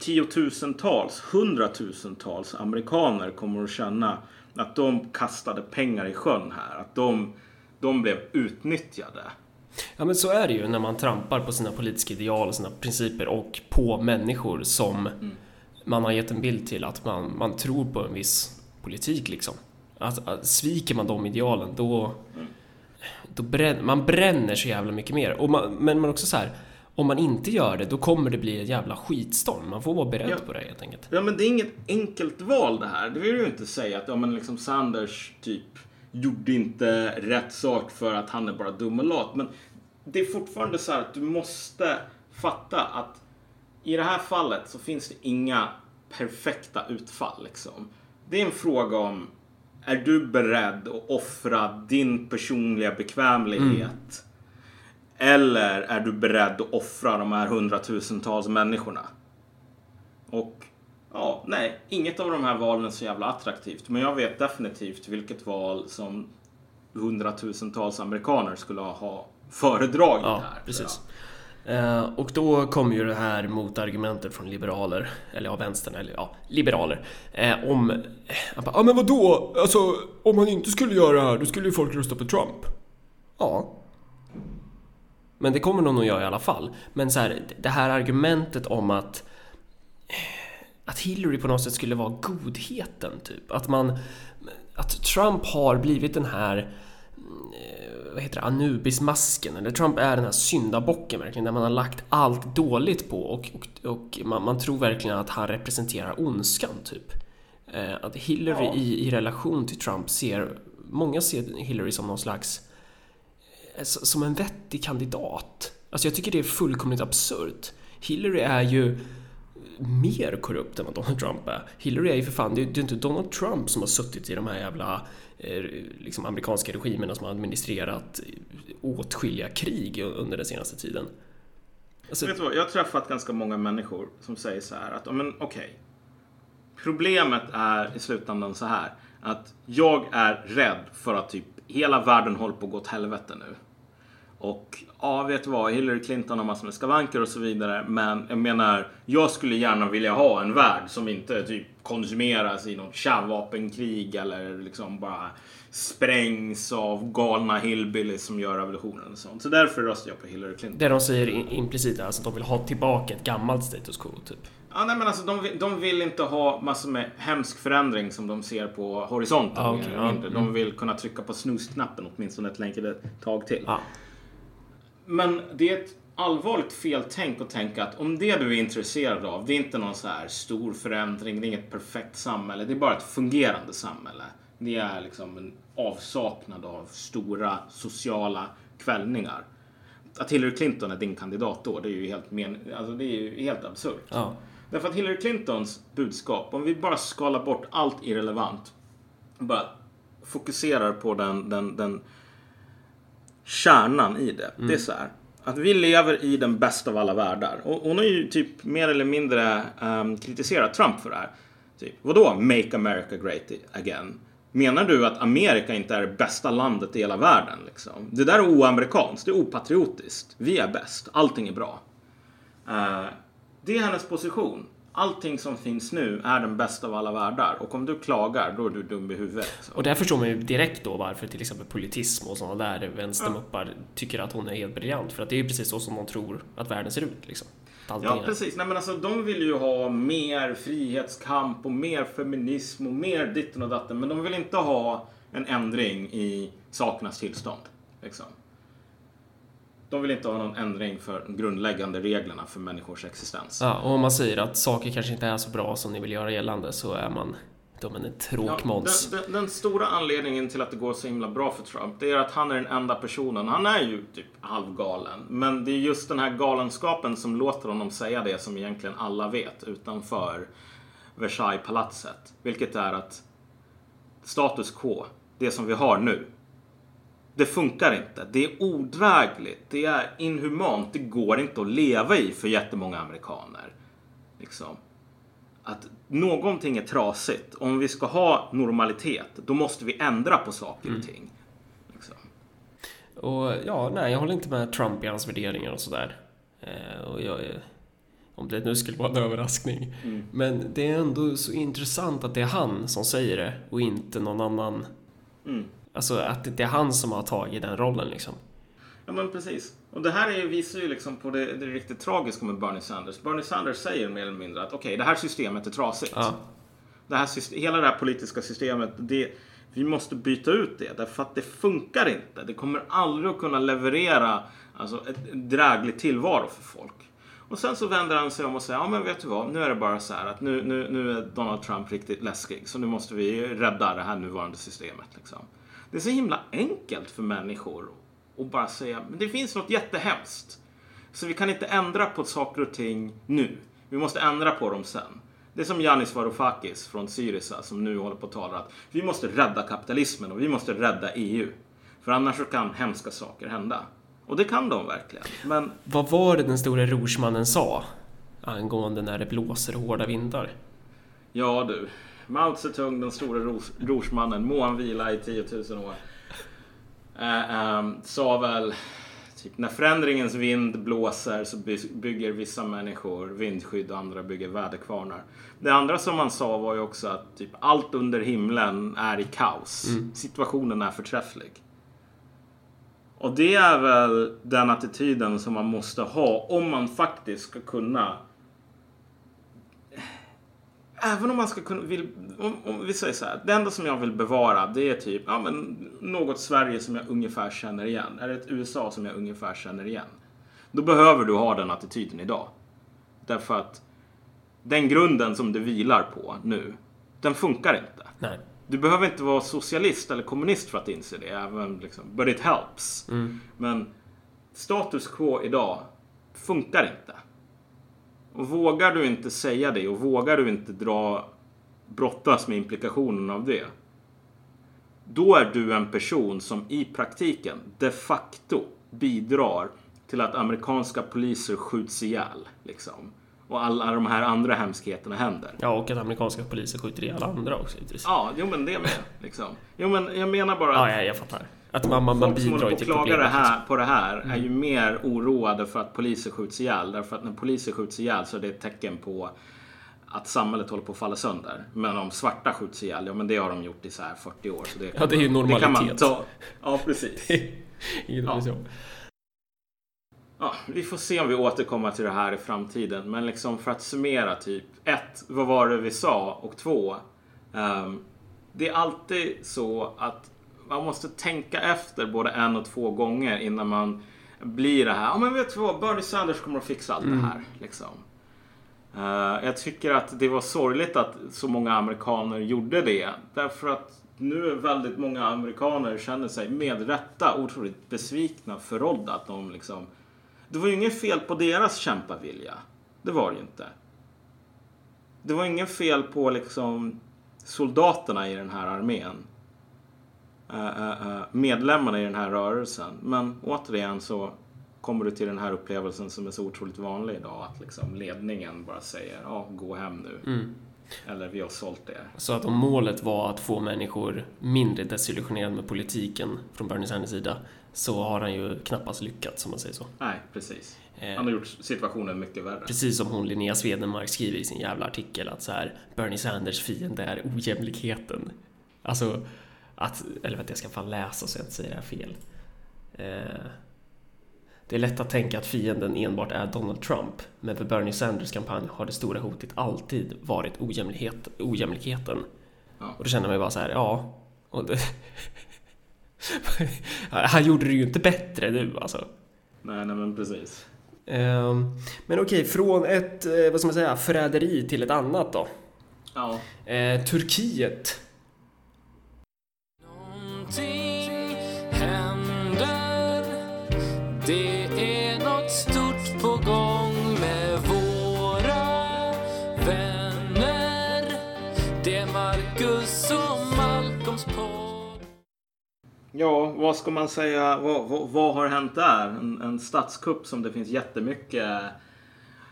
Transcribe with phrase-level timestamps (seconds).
[0.00, 4.18] tiotusentals, hundratusentals amerikaner kommer att känna
[4.54, 6.80] att de kastade pengar i sjön här.
[6.80, 7.32] Att de,
[7.80, 9.22] de blev utnyttjade.
[9.96, 12.70] Ja men så är det ju när man trampar på sina politiska ideal och sina
[12.80, 15.08] principer och på människor som
[15.84, 19.54] man har gett en bild till att man, man tror på en viss politik liksom.
[19.98, 22.14] Att, att sviker man de idealen då,
[23.34, 25.40] då bränner, man bränner så jävla mycket mer.
[25.40, 26.50] Och man, men man också så här,
[27.00, 29.70] om man inte gör det då kommer det bli en jävla skitstorm.
[29.70, 30.36] Man får vara beredd Ja.
[30.46, 31.08] på det helt enkelt.
[31.10, 33.10] Ja men det är inget enkelt val det här.
[33.10, 35.78] Det vill ju inte säga att ja, men liksom Sanders typ
[36.12, 39.34] gjorde inte rätt sak för att han är bara dum och lat.
[39.34, 39.48] Men
[40.04, 41.96] det är fortfarande så här att du måste
[42.32, 43.22] fatta att
[43.84, 45.68] i det här fallet så finns det inga
[46.18, 47.44] perfekta utfall.
[47.44, 47.88] Liksom.
[48.30, 49.26] Det är en fråga om
[49.84, 54.24] är du beredd att offra din personliga bekvämlighet?
[55.22, 59.00] Eller är du beredd att offra de här hundratusentals människorna?
[60.30, 60.64] Och
[61.12, 63.88] ja, nej, inget av de här valen är så jävla attraktivt.
[63.88, 66.28] Men jag vet definitivt vilket val som
[66.92, 70.62] hundratusentals amerikaner skulle ha föredragit Ja, här.
[70.66, 71.00] precis.
[71.64, 76.36] Eh, och då kommer ju det här motargumentet från liberaler, eller ja, vänstern, eller ja,
[76.48, 78.02] liberaler, eh, om...
[78.56, 79.54] Ja, ah, men vadå?
[79.56, 79.78] Alltså,
[80.22, 82.66] om man inte skulle göra det här, då skulle ju folk rösta på Trump.
[83.38, 83.76] Ja.
[85.42, 86.70] Men det kommer någon att göra i alla fall.
[86.92, 89.22] Men så här, det här argumentet om att
[90.84, 93.50] att Hillary på något sätt skulle vara godheten, typ.
[93.50, 93.98] Att man...
[94.74, 100.24] Att Trump har blivit den här eh, vad heter det, Anubis-masken, eller Trump är den
[100.24, 103.50] här syndabocken verkligen, där man har lagt allt dåligt på och,
[103.84, 107.12] och, och man, man tror verkligen att han representerar ondskan, typ.
[107.72, 108.74] Eh, Att Hillary Ja.
[108.74, 110.58] i, i relation till Trump ser,
[110.90, 112.60] många ser Hillary som någon slags,
[113.82, 115.72] som en vettig kandidat.
[115.90, 117.72] Alltså jag tycker det är fullkomligt absurt.
[118.00, 118.98] Hillary är ju
[119.78, 121.66] mer korrupt än vad Donald Trump är.
[121.78, 124.34] Hillary är ju för fan, det är ju inte Donald Trump som har suttit i
[124.34, 125.06] de här jävla
[125.38, 125.62] eh,
[125.98, 128.20] liksom amerikanska regimerna som har administrerat
[128.80, 131.06] åtskilliga krig under den senaste tiden.
[132.08, 135.02] Alltså, Vet du vad, jag har träffat ganska många människor som säger så här att,
[135.06, 135.78] ja, men okej.
[136.82, 142.36] Problemet är i slutändan så här att jag är rädd för att typ hela världen
[142.36, 143.54] håller på att gå åt helvete nu.
[144.38, 147.84] Och ja, vet du vad, Hillary Clinton har massor med skavanker och så vidare.
[147.88, 152.76] Men jag menar, jag skulle gärna vilja ha en värld som inte typ konsumeras i
[152.76, 155.30] något kärnvapenkrig eller liksom bara
[155.70, 159.42] sprängs av galna hillbillies som gör revolutionen och sånt.
[159.42, 160.78] Så därför röstar jag på Hillary Clinton.
[160.78, 164.10] det de säger implicit är alltså att de vill ha tillbaka ett gammalt status quo,
[164.24, 164.38] typ.
[164.74, 168.26] Ja, nej, men alltså, de, vill, de vill inte ha massor med hemsk förändring som
[168.26, 169.64] de ser på horisonten.
[169.64, 170.30] Ah, okej, eller ja.
[170.32, 173.64] De vill kunna trycka på snooze-knappen åtminstone ett längre tag till.
[173.66, 173.80] Ja.
[175.06, 179.46] Men det är ett allvarligt feltänk att tänka att om det du är intresserad av,
[179.46, 182.76] det är inte någon så här stor förändring, det är inget perfekt samhälle, det är
[182.76, 184.24] bara ett fungerande samhälle.
[184.58, 188.46] Det är liksom en avsaknad av stora sociala
[188.78, 189.44] kvällningar.
[190.18, 193.20] Att Hillary Clinton är din kandidat då, det är ju helt, men, alltså, det är
[193.20, 194.04] ju helt absurt.
[194.08, 194.36] Ja.
[194.70, 198.72] Därför att Hillary Clintons budskap, om vi bara skalar bort allt irrelevant,
[199.38, 199.62] bara
[200.24, 202.00] fokuserar på den, den, den
[203.44, 204.50] kärnan i det.
[204.56, 205.08] Det är så här.
[205.44, 207.60] Att vi lever i den bästa av alla världar.
[207.64, 211.30] Och hon har ju typ mer eller mindre um, kritiserat Trump för det här.
[211.78, 214.20] Typ, vadå Make America Great Again?
[214.52, 217.58] Menar du att Amerika inte är det bästa landet i hela världen?
[217.66, 217.92] Liksom?
[218.10, 220.34] Det där är oamerikanskt, det är opatriotiskt.
[220.38, 221.80] Vi är bäst, allting är bra.
[222.68, 223.06] Uh,
[223.64, 224.66] det är hennes position.
[224.92, 227.56] Allting som finns nu är den bästa av alla världar.
[227.60, 229.70] Och om du klagar, då är du dum i huvudet.
[229.74, 233.74] Och där förstår man ju direkt då varför till exempel politism och sådana där vänstermuppar
[233.94, 235.12] tycker att hon är helt briljant.
[235.12, 237.48] För att det är ju precis så som de tror att världen ser ut liksom.
[237.88, 238.56] Ja, är- precis.
[238.56, 243.62] Nej, men alltså, de vill ju ha mer frihetskamp och mer feminism och mer ditten
[243.62, 244.00] och datten.
[244.00, 247.60] Men de vill inte ha en ändring i sakernas tillstånd.
[248.02, 248.26] Liksom.
[249.90, 253.58] De vill inte ha någon ändring för de grundläggande reglerna för människors existens.
[253.62, 256.12] Ja, och om man säger att saker kanske inte är så bra som ni vill
[256.12, 257.36] göra gällande så är man
[257.80, 259.10] De är en Ja, tråkmåns.
[259.10, 262.10] den, den, den stora anledningen till att det går så himla bra för Trump, det
[262.10, 263.48] är att han är den enda personen.
[263.48, 265.20] Han är ju typ halvgalen.
[265.28, 269.28] Men det är just den här galenskapen som låter honom säga det som egentligen alla
[269.28, 270.48] vet utanför
[271.16, 272.32] Versailles-palatset.
[272.42, 273.22] Vilket är att
[274.24, 275.06] status quo,
[275.38, 276.26] det som vi har nu,
[277.40, 278.26] det funkar inte.
[278.32, 279.70] Det är odrägligt.
[279.70, 280.92] Det är inhumant.
[280.92, 283.72] Det går inte att leva i för jättemånga amerikaner.
[284.38, 284.76] Liksom.
[285.62, 287.54] Att någonting är trasigt.
[287.54, 291.30] Om vi ska ha normalitet, då måste vi ändra på saker och ting.
[291.92, 292.14] Liksom.
[293.14, 296.16] Och ja, nej, jag håller inte med Trump i hans värderingar och sådär.
[296.60, 297.40] Eh, och jag,
[298.34, 299.94] om det nu skulle vara en överraskning.
[300.32, 304.20] Men det är ändå så intressant att det är han som säger det och inte
[304.20, 304.86] någon annan.
[305.46, 305.64] Mm.
[305.92, 308.34] Alltså att det är han som har tagit den rollen liksom.
[309.06, 309.74] Ja men precis.
[309.90, 313.22] Och det här är, visar ju liksom på det, det riktigt tragiska med Bernie Sanders.
[313.22, 316.12] Bernie Sanders säger mer eller mindre att okej, det här systemet är trasigt.
[316.16, 316.34] Ja.
[317.06, 319.32] Det här, hela det här politiska systemet, det,
[319.72, 320.96] vi måste byta ut det.
[320.96, 322.42] Därför att det funkar inte.
[322.46, 324.42] Det kommer aldrig att kunna leverera
[324.76, 326.94] alltså, ett dräglig tillvaro för folk.
[327.48, 329.62] Och sen så vänder han sig om och säger, ja men vet du vad, nu
[329.62, 332.68] är det bara så här att nu, nu, nu är Donald Trump riktigt läskig.
[332.68, 335.06] Så nu måste vi rädda det här nuvarande systemet.
[335.14, 335.38] Liksom.
[335.90, 337.88] Det är så himla enkelt för människor
[338.38, 340.58] att bara säga, men det finns något jättehemskt.
[341.12, 343.56] Så vi kan inte ändra på saker och ting nu.
[343.88, 345.20] Vi måste ändra på dem sen.
[345.52, 349.02] Det är som Yanis Varoufakis från Syriza som nu håller på att tala att vi
[349.02, 351.48] måste rädda kapitalismen och vi måste rädda EU.
[352.02, 353.80] För annars så kan hemska saker hända.
[354.26, 355.24] Och det kan de verkligen.
[355.44, 357.84] Men Vad var det den stora rorsmannen sa?
[358.42, 360.50] Angående när det blåser hårda vindar.
[361.32, 361.88] ja du,
[362.30, 365.94] Mao Zedong, den stora rorsmannen, må han vila i 10 000 år.
[367.18, 368.74] Eh, ehm, sa väl
[369.42, 375.22] typ när förändringens vind blåser så by- bygger vissa människor vindskydd och andra bygger väderkvarnar.
[375.58, 379.24] Det andra som han sa var ju också att typ allt under himlen är i
[379.24, 379.86] kaos.
[380.14, 381.52] Situationen är förträfflig.
[383.18, 388.16] Och det är väl den attityden som man måste ha om man faktiskt ska kunna
[391.02, 392.08] Även om man ska kunna, vill,
[392.38, 395.22] om, om vi säger så här, det enda som jag vill bevara det är typ,
[395.26, 398.18] ja men något Sverige som jag ungefär känner igen.
[398.20, 400.06] Eller ett USA som jag ungefär känner igen.
[400.72, 402.48] Då behöver du ha den attityden idag.
[403.26, 403.82] Därför att
[404.62, 406.74] den grunden som du vilar på nu,
[407.20, 408.08] den funkar inte.
[408.18, 408.38] Nej.
[408.66, 411.28] Du behöver inte vara socialist eller kommunist för att inse det.
[411.28, 413.06] Även liksom, but it helps.
[413.56, 413.86] Men
[414.52, 415.82] status quo idag
[416.34, 417.18] funkar inte.
[418.32, 421.28] Och vågar du inte säga det och vågar du inte dra
[421.86, 423.64] brottas med implikationen av det.
[425.04, 429.68] Då är du en person som i praktiken de facto bidrar
[430.06, 432.48] till att amerikanska poliser skjuts ihjäl.
[432.62, 433.12] Liksom.
[433.48, 435.54] Och alla de här andra hemskheterna händer.
[435.60, 438.04] Ja, och att amerikanska poliser skjuter ihjäl andra också givetvis.
[438.06, 438.90] Ja, jo men det med.
[439.18, 439.46] Liksom.
[439.76, 441.46] Jo men jag menar bara att Ja, ja, jag fattar.
[441.72, 443.32] Att man, man, man Folk som bidrar till att klaga det problemet.
[443.32, 446.92] här, på det här är ju mer oroade för att poliser skjuts ihjäl.
[446.92, 449.30] Därför att när poliser skjuts ihjäl så är det ett tecken på
[450.06, 451.64] att samhället håller på att falla sönder.
[451.74, 454.50] Men om svarta skjuts ihjäl, ja men det har de gjort i så här 40
[454.50, 454.64] år.
[454.64, 455.98] Så det, Ja, det är ju Det kan man normalitet.
[455.98, 456.22] ta.
[456.62, 457.28] Ja, precis.
[458.06, 458.40] Ja.
[458.46, 458.54] ja.
[460.38, 463.10] Ja, vi får se om vi återkommer till det här i framtiden.
[463.10, 464.64] Men liksom för att summera typ.
[464.84, 466.38] ett, Vad var det vi sa?
[466.42, 466.96] Och två,
[467.54, 468.00] ehm,
[468.52, 470.29] Det är alltid så att
[470.70, 474.02] man måste tänka efter både en och två gånger innan man
[474.40, 475.04] blir det här.
[475.04, 475.80] Ja, men vet du vad?
[475.80, 477.44] Bernie Sanders kommer att fixa allt det här.
[477.58, 477.86] Liksom.
[478.96, 483.08] Eh, jag tycker att det var sorgligt att så många amerikaner gjorde det.
[483.34, 489.12] Därför att nu är väldigt många amerikaner känner sig med rätta otroligt besvikna, förrådda.
[489.12, 489.86] Att de liksom...
[490.48, 492.54] Det var ju inget fel på deras kämpavilja.
[493.02, 493.66] Det var det ju inte.
[495.22, 497.00] Det var inget fel på liksom
[497.44, 499.16] soldaterna i den här armén.
[500.52, 502.98] Eh, eh, eh, medlemmarna i den här rörelsen.
[503.02, 504.30] Men återigen så
[504.80, 507.46] kommer du till den här upplevelsen som är så otroligt vanlig idag.
[507.50, 510.48] Att liksom ledningen bara säger ja, gå hem nu.
[511.06, 512.08] Eller vi har sålt er.
[512.16, 517.10] Så att om målet var att få människor mindre desillusionerade med politiken från Bernie Sanders
[517.10, 517.36] sida
[517.72, 519.86] så har han ju knappast lyckats, om man säger så.
[519.98, 520.78] Nej, precis.
[521.16, 522.60] Han har gjort situationen mycket värre.
[522.66, 526.60] Precis som hon Linnea Swedenmark skriver i sin jävla artikel att så här Bernie Sanders
[526.60, 528.32] fiende är ojämlikheten.
[528.82, 529.20] Alltså
[529.80, 532.16] att, eller att jag ska fan läsa så jag inte säger det här fel.
[532.92, 533.40] Eh,
[534.68, 538.32] det är lätt att tänka att fienden enbart är Donald Trump, men för Bernie Sanders
[538.32, 542.18] kampanj har det stora hotet alltid varit ojämlikhet, ojämlikheten.
[542.78, 542.94] Ja.
[542.98, 544.14] Och då känner man ju bara så här, ja.
[544.66, 544.78] Det,
[547.10, 549.04] han gjorde det ju inte bättre nu alltså.
[549.62, 550.66] Nej, nej men precis.
[551.06, 551.76] Ehm,
[552.06, 555.48] Men okej, från ett, eh, vad ska man säga, förräderi till ett annat då.
[556.14, 556.38] Ja.
[556.72, 558.00] Eh, Turkiet.
[560.50, 561.36] Någonting
[561.70, 563.24] händer
[564.26, 568.64] Det är något stort på gång med våra
[569.66, 571.12] vänner
[571.84, 575.00] Det är Marcus och Malcolms podd
[576.12, 577.56] Ja, vad ska man säga?
[577.56, 579.06] Vad, vad, vad har hänt där?
[579.08, 581.62] En, en statskupp som det finns jättemycket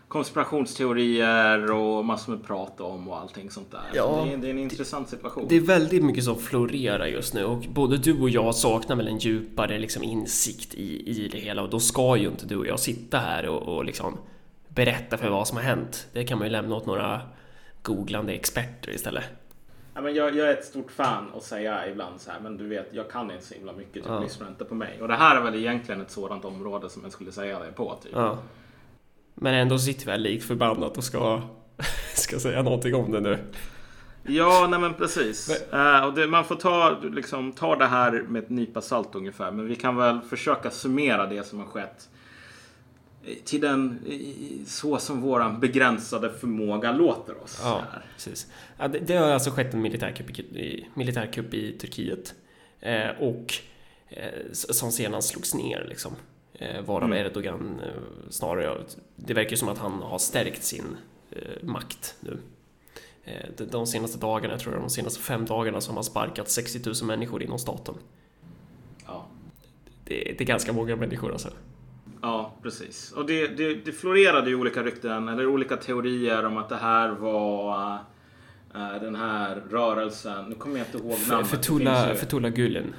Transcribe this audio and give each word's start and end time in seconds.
konspirationsteorier 0.08 1.72
och 1.72 2.04
massor 2.04 2.32
med 2.32 2.44
prat 2.46 2.80
om 2.80 3.08
och 3.08 3.18
allting 3.18 3.50
sånt 3.50 3.70
där. 3.70 3.80
Ja, 3.94 4.24
det, 4.26 4.32
är, 4.32 4.36
det 4.36 4.46
är 4.46 4.50
en 4.50 4.58
intressant 4.58 5.08
situation. 5.08 5.46
Det 5.48 5.56
är 5.56 5.60
väldigt 5.60 6.04
mycket 6.04 6.24
som 6.24 6.36
florerar 6.38 7.06
just 7.06 7.34
nu 7.34 7.44
och 7.44 7.64
både 7.72 7.96
du 7.96 8.20
och 8.20 8.30
jag 8.30 8.54
saknar 8.54 8.96
väl 8.96 9.08
en 9.08 9.18
djupare 9.18 9.78
liksom 9.78 10.02
insikt 10.02 10.74
i, 10.74 11.10
i 11.10 11.28
det 11.28 11.38
hela 11.38 11.62
och 11.62 11.70
då 11.70 11.80
ska 11.80 12.16
ju 12.16 12.26
inte 12.28 12.46
du 12.46 12.56
och 12.56 12.66
jag 12.66 12.80
sitta 12.80 13.18
här 13.18 13.46
och, 13.48 13.76
och 13.76 13.84
liksom 13.84 14.16
berätta 14.68 15.16
för 15.16 15.28
vad 15.30 15.48
som 15.48 15.56
har 15.56 15.64
hänt. 15.64 16.06
Det 16.12 16.24
kan 16.24 16.38
man 16.38 16.46
ju 16.46 16.52
lämna 16.52 16.76
åt 16.76 16.86
några 16.86 17.20
googlande 17.82 18.32
experter 18.32 18.90
istället. 18.90 19.24
Ja, 19.94 20.00
men 20.00 20.14
jag, 20.14 20.36
jag 20.36 20.48
är 20.48 20.52
ett 20.52 20.64
stort 20.64 20.90
fan 20.90 21.26
att 21.36 21.42
säga 21.42 21.88
ibland 21.90 22.20
så 22.20 22.30
här, 22.30 22.40
men 22.40 22.56
du 22.56 22.68
vet, 22.68 22.88
jag 22.92 23.10
kan 23.10 23.30
inte 23.30 23.44
så 23.46 23.54
himla 23.54 23.72
mycket, 23.72 23.94
typ, 23.94 24.04
Ja. 24.06 24.20
lyssna 24.20 24.48
inte 24.48 24.64
på 24.64 24.74
mig. 24.74 25.02
Och 25.02 25.08
det 25.08 25.14
här 25.14 25.36
är 25.36 25.40
väl 25.40 25.54
egentligen 25.54 26.00
ett 26.00 26.10
sådant 26.10 26.44
område 26.44 26.90
som 26.90 27.02
jag 27.02 27.12
skulle 27.12 27.32
säga 27.32 27.58
det 27.58 27.72
på. 27.72 27.98
Typ. 28.02 28.12
Ja. 28.14 28.38
Men 29.40 29.54
ändå 29.54 29.78
sitter 29.78 30.04
vi 30.06 30.10
här 30.10 30.18
likt 30.18 30.44
förbannat 30.44 30.96
och 30.96 31.04
ska, 31.04 31.42
ska 32.14 32.38
säga 32.38 32.62
någonting 32.62 32.94
om 32.94 33.12
det 33.12 33.20
nu. 33.20 33.38
Ja, 34.22 34.66
nej 34.70 34.80
men 34.80 34.94
precis. 34.94 35.62
Eh, 35.72 36.04
och 36.04 36.14
det, 36.14 36.26
man 36.26 36.44
får 36.44 36.56
ta, 36.56 36.98
liksom, 37.02 37.52
ta 37.52 37.76
det 37.76 37.86
här 37.86 38.24
med 38.28 38.42
ett 38.42 38.50
nypa 38.50 38.80
salt 38.80 39.14
ungefär. 39.14 39.50
Men 39.50 39.66
vi 39.66 39.76
kan 39.76 39.96
väl 39.96 40.20
försöka 40.20 40.70
summera 40.70 41.26
det 41.26 41.46
som 41.46 41.58
har 41.58 41.66
skett 41.66 42.08
till 43.44 43.60
den 43.60 43.98
så 44.66 44.98
som 44.98 45.20
våran 45.20 45.60
begränsade 45.60 46.30
förmåga 46.30 46.92
låter 46.92 47.42
oss. 47.42 47.60
Ja, 47.62 47.84
precis. 48.14 48.46
Ja, 48.78 48.88
det, 48.88 48.98
det 48.98 49.16
har 49.16 49.30
alltså 49.30 49.50
skett 49.50 49.74
en 49.74 49.82
militärkupp 49.82 50.38
i, 50.40 50.86
militärkupp 50.94 51.54
i 51.54 51.72
Turkiet. 51.72 52.34
Eh, 52.80 53.10
och 53.20 53.54
eh, 54.08 54.52
som 54.52 54.92
sedan 54.92 55.22
slogs 55.22 55.54
ner 55.54 55.86
liksom. 55.88 56.16
Eh, 56.58 56.82
varav 56.84 57.04
Mm. 57.04 57.26
Erdogan 57.26 57.80
eh, 57.82 57.88
snarare, 58.30 58.76
det 59.16 59.34
verkar 59.34 59.56
som 59.56 59.68
att 59.68 59.78
han 59.78 59.92
har 59.92 60.18
stärkt 60.18 60.64
sin 60.64 60.96
eh, 61.30 61.38
makt 61.62 62.14
nu. 62.20 62.38
De, 63.70 63.86
senaste 63.86 64.18
dagarna, 64.18 64.54
jag 64.54 64.60
tror 64.60 64.74
de 64.74 64.90
senaste 64.90 65.20
fem 65.20 65.44
dagarna, 65.44 65.80
så 65.80 65.90
har 65.90 65.94
man 65.94 66.04
sparkat 66.04 66.48
60 66.50 66.80
000 66.86 66.94
människor 67.02 67.42
inom 67.42 67.58
staten. 67.58 67.94
Ja. 69.06 69.26
Det, 70.04 70.14
det 70.38 70.40
är 70.40 70.44
ganska 70.44 70.72
många 70.72 70.96
människor 70.96 71.32
alltså. 71.32 71.48
Ja, 72.22 72.54
precis. 72.62 73.12
Och 73.12 73.26
det, 73.26 73.46
det, 73.46 73.74
det 73.74 73.92
florerade 73.92 74.50
ju 74.50 74.56
olika 74.56 74.82
rykten 74.82 75.28
eller 75.28 75.46
olika 75.46 75.76
teorier 75.76 76.46
om 76.46 76.56
att 76.56 76.68
det 76.68 76.76
här 76.76 77.08
var 77.08 77.94
eh, 78.74 79.00
den 79.00 79.16
här 79.16 79.62
rörelsen. 79.70 80.44
Nu 80.44 80.54
kommer 80.54 80.78
jag 80.78 80.86
inte 80.86 80.98
ihåg 80.98 81.16
namnet. 81.28 81.68
Ju- 82.10 82.16
Fethullah 82.16 82.50
Gulen. 82.50 82.94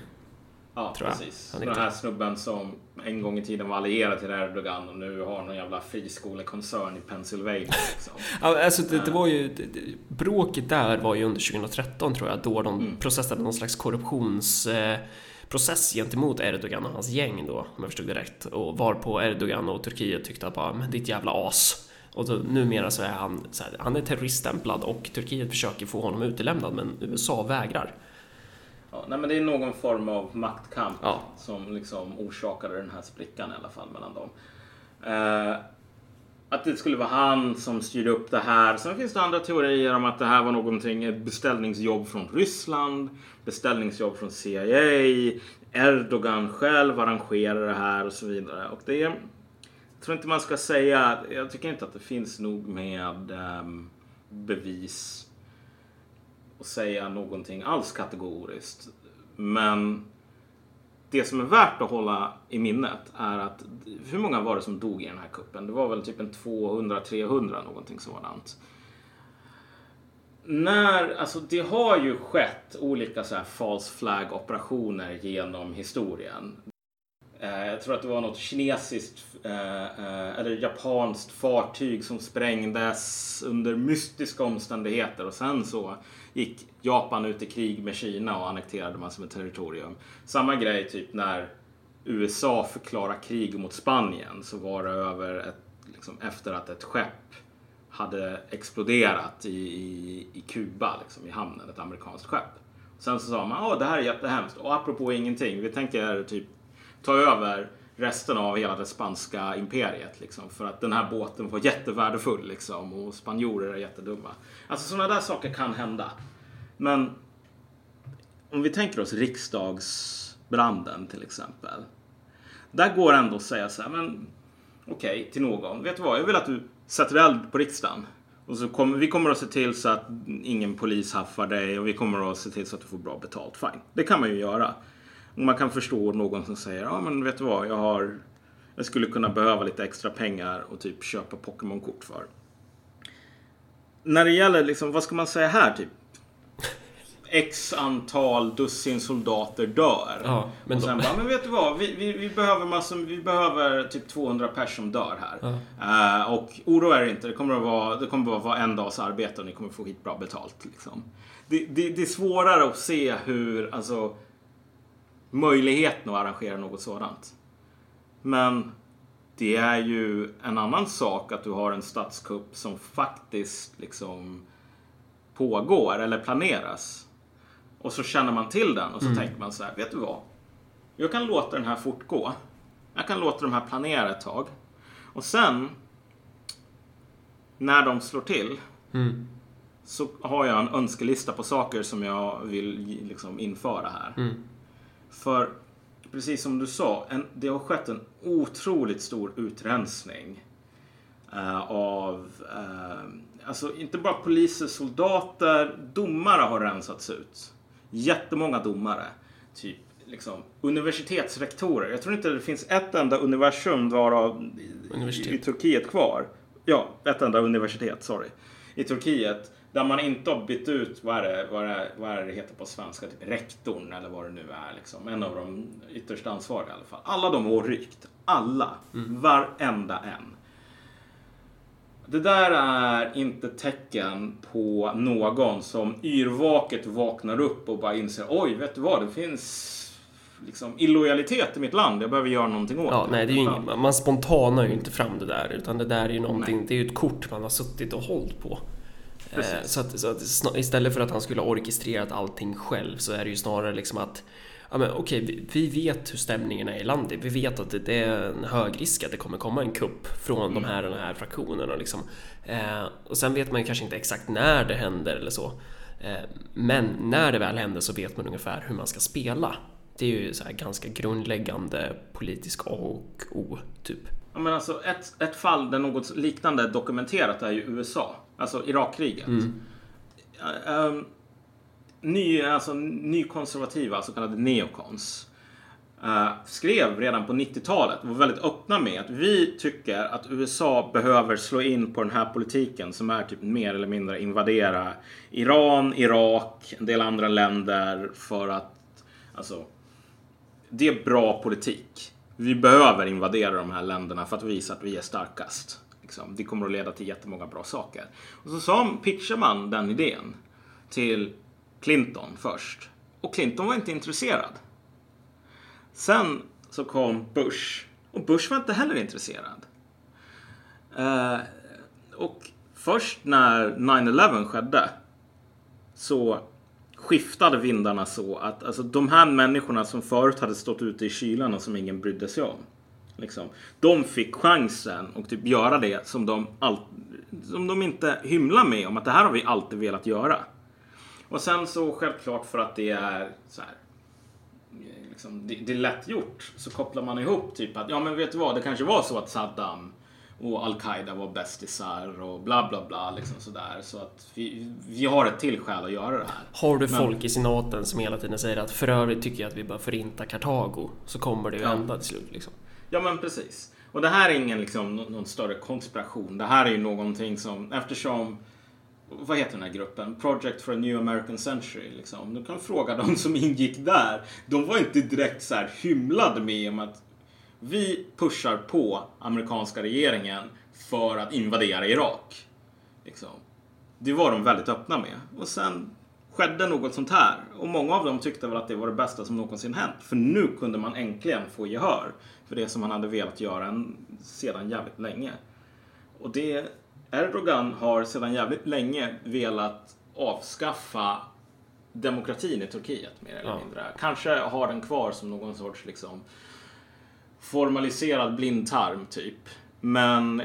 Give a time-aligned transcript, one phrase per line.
[0.80, 1.18] Ja, tror jag.
[1.20, 1.50] precis.
[1.54, 2.72] Han Den här snubben som
[3.06, 7.02] en gång i tiden var allierad till Erdogan och nu har någon jävla friskolekoncern i
[7.10, 7.60] Pennsylvania.
[7.96, 8.14] Liksom.
[8.42, 9.64] Alltså det, det var ju, det,
[10.08, 12.96] bråket där var ju under 2013 tror jag, då de Mm.
[12.98, 18.14] processade någon slags korruptionsprocess eh, gentemot Erdogan och hans gäng då, om jag förstod det
[18.14, 18.46] rätt.
[18.46, 21.90] Och varpå Erdogan och Turkiet tyckte att bara, men ditt jävla as.
[22.14, 26.02] Och då, numera så är han, så här, han är terroriststämplad och Turkiet försöker få
[26.02, 27.96] honom utelämnad men USA vägrar.
[28.92, 31.22] Ja, nej, men det är någon form av maktkamp Ja.
[31.38, 34.30] som liksom orsakade den här sprickan i alla fall mellan dem.
[35.04, 35.56] Eh,
[36.50, 38.78] att det skulle vara han som styrde upp det här.
[38.78, 43.10] Sen finns det andra teorier om att det här var någonting, ett beställningsjobb från Ryssland,
[43.46, 44.82] beställningsjobb från CIA,
[45.74, 48.70] Erdogan själv arrangerade det här och så vidare.
[48.70, 52.40] Och det är, jag tror inte man ska säga, jag tycker inte att det finns
[52.40, 53.90] nog med ehm,
[54.30, 55.29] bevis
[56.60, 58.88] och säga någonting alls kategoriskt.
[59.36, 60.06] Men
[61.10, 63.64] det som är värt att hålla i minnet är att
[64.06, 65.68] hur många var det som dog i den här kuppen?
[65.68, 68.58] Det var väl typ en 200-300 någonting sådant.
[70.44, 76.56] När, alltså det har ju skett olika så här false flag operationer genom historien.
[77.40, 83.44] Eh, jag tror att det var något kinesiskt eh, eh, eller japanskt fartyg som sprängdes
[83.48, 85.96] under mystiska omständigheter och sen så
[86.40, 89.96] gick Japan ut i krig med Kina och annekterade massor med territorium.
[90.26, 91.50] Samma grej typ när
[92.06, 95.62] USA förklarade krig mot Spanien så var det över ett,
[95.94, 97.36] liksom, efter att ett skepp
[97.90, 102.60] hade exploderat i, i, i Kuba, liksom, i hamnen, ett amerikanskt skepp.
[103.00, 106.48] Sen så sa man att det här är jättehemskt och apropå ingenting, vi tänker typ
[107.04, 107.70] ta över
[108.00, 112.94] resten av hela det spanska imperiet liksom, för att den här båten var jättevärdefull liksom,
[112.94, 114.30] och spanjorer är jättedumma.
[114.68, 116.12] Alltså sådana där saker kan hända.
[116.78, 117.10] Men
[118.50, 121.84] om vi tänker oss riksdagsbranden till exempel.
[122.72, 124.28] Där går ändå att säga så här, men
[124.88, 125.84] okej till någon.
[125.84, 128.06] Vet du vad, jag vill att du sätter eld på riksdagen.
[128.46, 130.06] Och så kommer, vi kommer att se till så att
[130.44, 133.20] ingen polis haffar dig och vi kommer att se till så att du får bra
[133.20, 133.58] betalt.
[133.58, 134.74] Fine, det kan man ju göra.
[135.36, 138.20] Och man kan förstå någon som säger, ja men vet du vad, jag har
[138.80, 142.26] jag skulle kunna behöva lite extra pengar och typ köpa Pokémon-kort för.
[144.04, 145.88] När det gäller liksom, vad ska man säga här typ?
[147.32, 150.22] X antal dussin soldater dör.
[150.24, 151.78] Ja, men och sen då- bara, men vet du vad?
[151.78, 155.60] Vi, vi, vi, behöver massor, vi behöver typ 200 pers som dör här.
[156.22, 159.00] Eh, och oroa er inte, det kommer att vara, det kommer att vara en dags
[159.00, 160.66] arbete och ni kommer få skitbra betalt.
[160.66, 161.04] Liksom.
[161.48, 164.16] Det, det, det är svårare att se hur, alltså,
[165.30, 167.36] möjligheten att arrangera något sådant.
[168.22, 168.72] Men
[169.38, 174.42] det är ju en annan sak att du har en statskupp som faktiskt liksom
[175.34, 177.08] pågår eller planeras.
[177.82, 180.22] Och så känner man till den och så tänker man så här, vet du vad?
[180.96, 182.34] Jag kan låta den här fortgå.
[182.94, 184.48] Jag kan låta de här planera ett tag.
[185.14, 185.70] Och sen,
[187.58, 188.60] när de slår till,
[189.84, 194.14] så har jag en önskelista på saker som jag vill liksom införa här.
[195.10, 195.50] För
[196.12, 200.44] precis som du sa, en, det har skett en otroligt stor utrensning
[201.34, 207.54] eh, av, eh, alltså inte bara poliser, soldater, domare har rensats ut.
[207.90, 209.06] Jättemånga domare.
[209.56, 211.90] Typ liksom universitetsrektorer.
[211.90, 214.52] Jag tror inte det finns ett enda universum varav
[215.12, 216.28] i, i Turkiet kvar.
[216.66, 218.28] Ja, ett enda universitet, sorry.
[218.76, 219.52] I Turkiet.
[219.72, 222.34] Där man inte har bytt ut, vad är det, vad är det, vad är det
[222.34, 224.76] heter på svenska, typ rektorn eller vad det nu är.
[224.76, 225.08] Liksom.
[225.08, 227.00] En av de ytterst ansvariga i alla fall.
[227.04, 228.08] Alla de har rykt.
[228.26, 228.70] Alla.
[228.92, 230.36] Varenda en.
[232.06, 238.56] Det där är inte tecken på någon som yrvaket vaknar upp och bara inser oj,
[238.56, 239.76] vet du vad, det finns
[240.46, 242.04] liksom illojalitet i mitt land.
[242.04, 245.20] Jag behöver göra någonting åt Ja, nej, det är ingen, man spontanar ju inte fram
[245.20, 247.50] det där utan det där är ju någonting, det är ju ett kort man har
[247.50, 248.60] suttit och hållit på.
[249.32, 249.72] Eh, Precis.
[249.72, 253.24] så att, så att istället för att han skulle ha orkestrerat allting själv så är
[253.24, 254.24] det ju snarare liksom att
[254.72, 257.20] Ja men okej, vi, vi vet hur stämningen är i landet.
[257.22, 260.08] Vi vet att det, det är en hög risk att det kommer komma en kupp
[260.08, 262.00] från de här, här fraktionerna liksom.
[262.44, 265.52] Eh, och sen vet man ju kanske inte exakt när det händer eller så.
[266.00, 266.18] Eh,
[266.54, 269.56] men när det väl händer så vet man ungefär hur man ska spela.
[269.98, 274.08] Det är ju så här ganska grundläggande politisk A och O, typ.
[274.34, 278.16] Ja, men alltså ett, ett fall där något liknande är dokumenterat är ju USA.
[278.40, 279.28] Alltså Irakkriget.
[280.40, 281.06] Ja, ehm,
[282.02, 285.30] ny, alltså, nykonservativa, så kallade neokons,
[286.04, 290.90] eh, skrev redan på 90-talet och var väldigt öppna med att vi tycker att USA
[290.94, 294.94] behöver slå in på den här politiken som är typ mer eller mindre invadera
[295.32, 299.04] Iran, Irak, en del andra länder för att
[299.36, 299.66] alltså,
[300.70, 302.12] det är bra politik.
[302.36, 305.80] Vi behöver invadera de här länderna för att visa att vi är starkast.
[306.10, 306.36] Liksom.
[306.36, 308.06] Det kommer att leda till jättemånga bra saker.
[308.44, 310.36] Och så sa, pitchar man den idén
[310.90, 311.34] till
[311.80, 312.90] Clinton först.
[313.22, 314.54] Och Clinton var inte intresserad.
[315.94, 317.86] Sen så kom Bush.
[318.12, 319.66] Och Bush var inte heller intresserad.
[320.98, 321.38] Eh,
[322.16, 324.90] och först när 9-11 skedde
[325.96, 326.40] så
[326.96, 331.54] skiftade vindarna så att alltså, de här människorna som förut hade stått ute i kylan
[331.54, 332.58] och som ingen brydde sig om.
[333.20, 333.48] Liksom,
[333.80, 336.78] de fick chansen och typ göra det som de, all,
[337.44, 340.38] som de inte hymlar med om att det här har vi alltid velat göra.
[341.30, 343.72] Och sen så självklart för att det är så här,
[345.10, 348.32] liksom, det, det är lätt gjort så kopplar man ihop typ att ja men vet
[348.32, 349.94] du vad det kanske var så att Saddam
[350.42, 353.78] och Al-Qaida var bästisar och bla bla bla liksom sådär.
[353.82, 356.44] Så att vi, vi har ett till skäl att göra det här.
[356.54, 359.50] Har du Men- folk i senaten som hela tiden säger att för övrigt tycker jag
[359.52, 361.70] att vi bör förinta Kartago så kommer det ju Ja.
[361.70, 362.54] hända till slut liksom.
[362.90, 363.74] Ja men precis.
[363.92, 366.38] Och det här är ingen liksom, någon större konspiration.
[366.38, 368.38] Det här är ju någonting som, eftersom
[369.10, 370.16] vad heter den här gruppen?
[370.16, 371.90] Project for a New American Century.
[371.98, 372.34] Liksom.
[372.34, 374.22] Du kan fråga de som ingick där.
[374.46, 377.04] De var inte direkt så här hymlade med om att
[377.60, 380.50] vi pushar på amerikanska regeringen
[380.90, 382.48] för att invadera Irak.
[383.06, 383.30] Liksom.
[384.00, 385.20] Det var de väldigt öppna med.
[385.38, 385.96] Och sen
[386.40, 387.38] skedde något sånt här.
[387.58, 389.96] Och många av dem tyckte väl att det var det bästa som någonsin hänt.
[390.00, 392.12] För nu kunde man äntligen få gehör
[392.48, 393.84] för det som man hade velat göra
[394.22, 395.32] sedan jävligt länge.
[396.20, 396.66] Och det
[397.12, 401.18] Erdogan har sedan jävligt länge velat avskaffa
[401.94, 403.60] demokratin i Turkiet mer eller Ja.
[403.60, 403.84] mindre.
[404.00, 406.22] Kanske har den kvar som någon sorts liksom
[407.40, 409.50] formaliserad blindtarm typ.
[409.82, 410.44] Men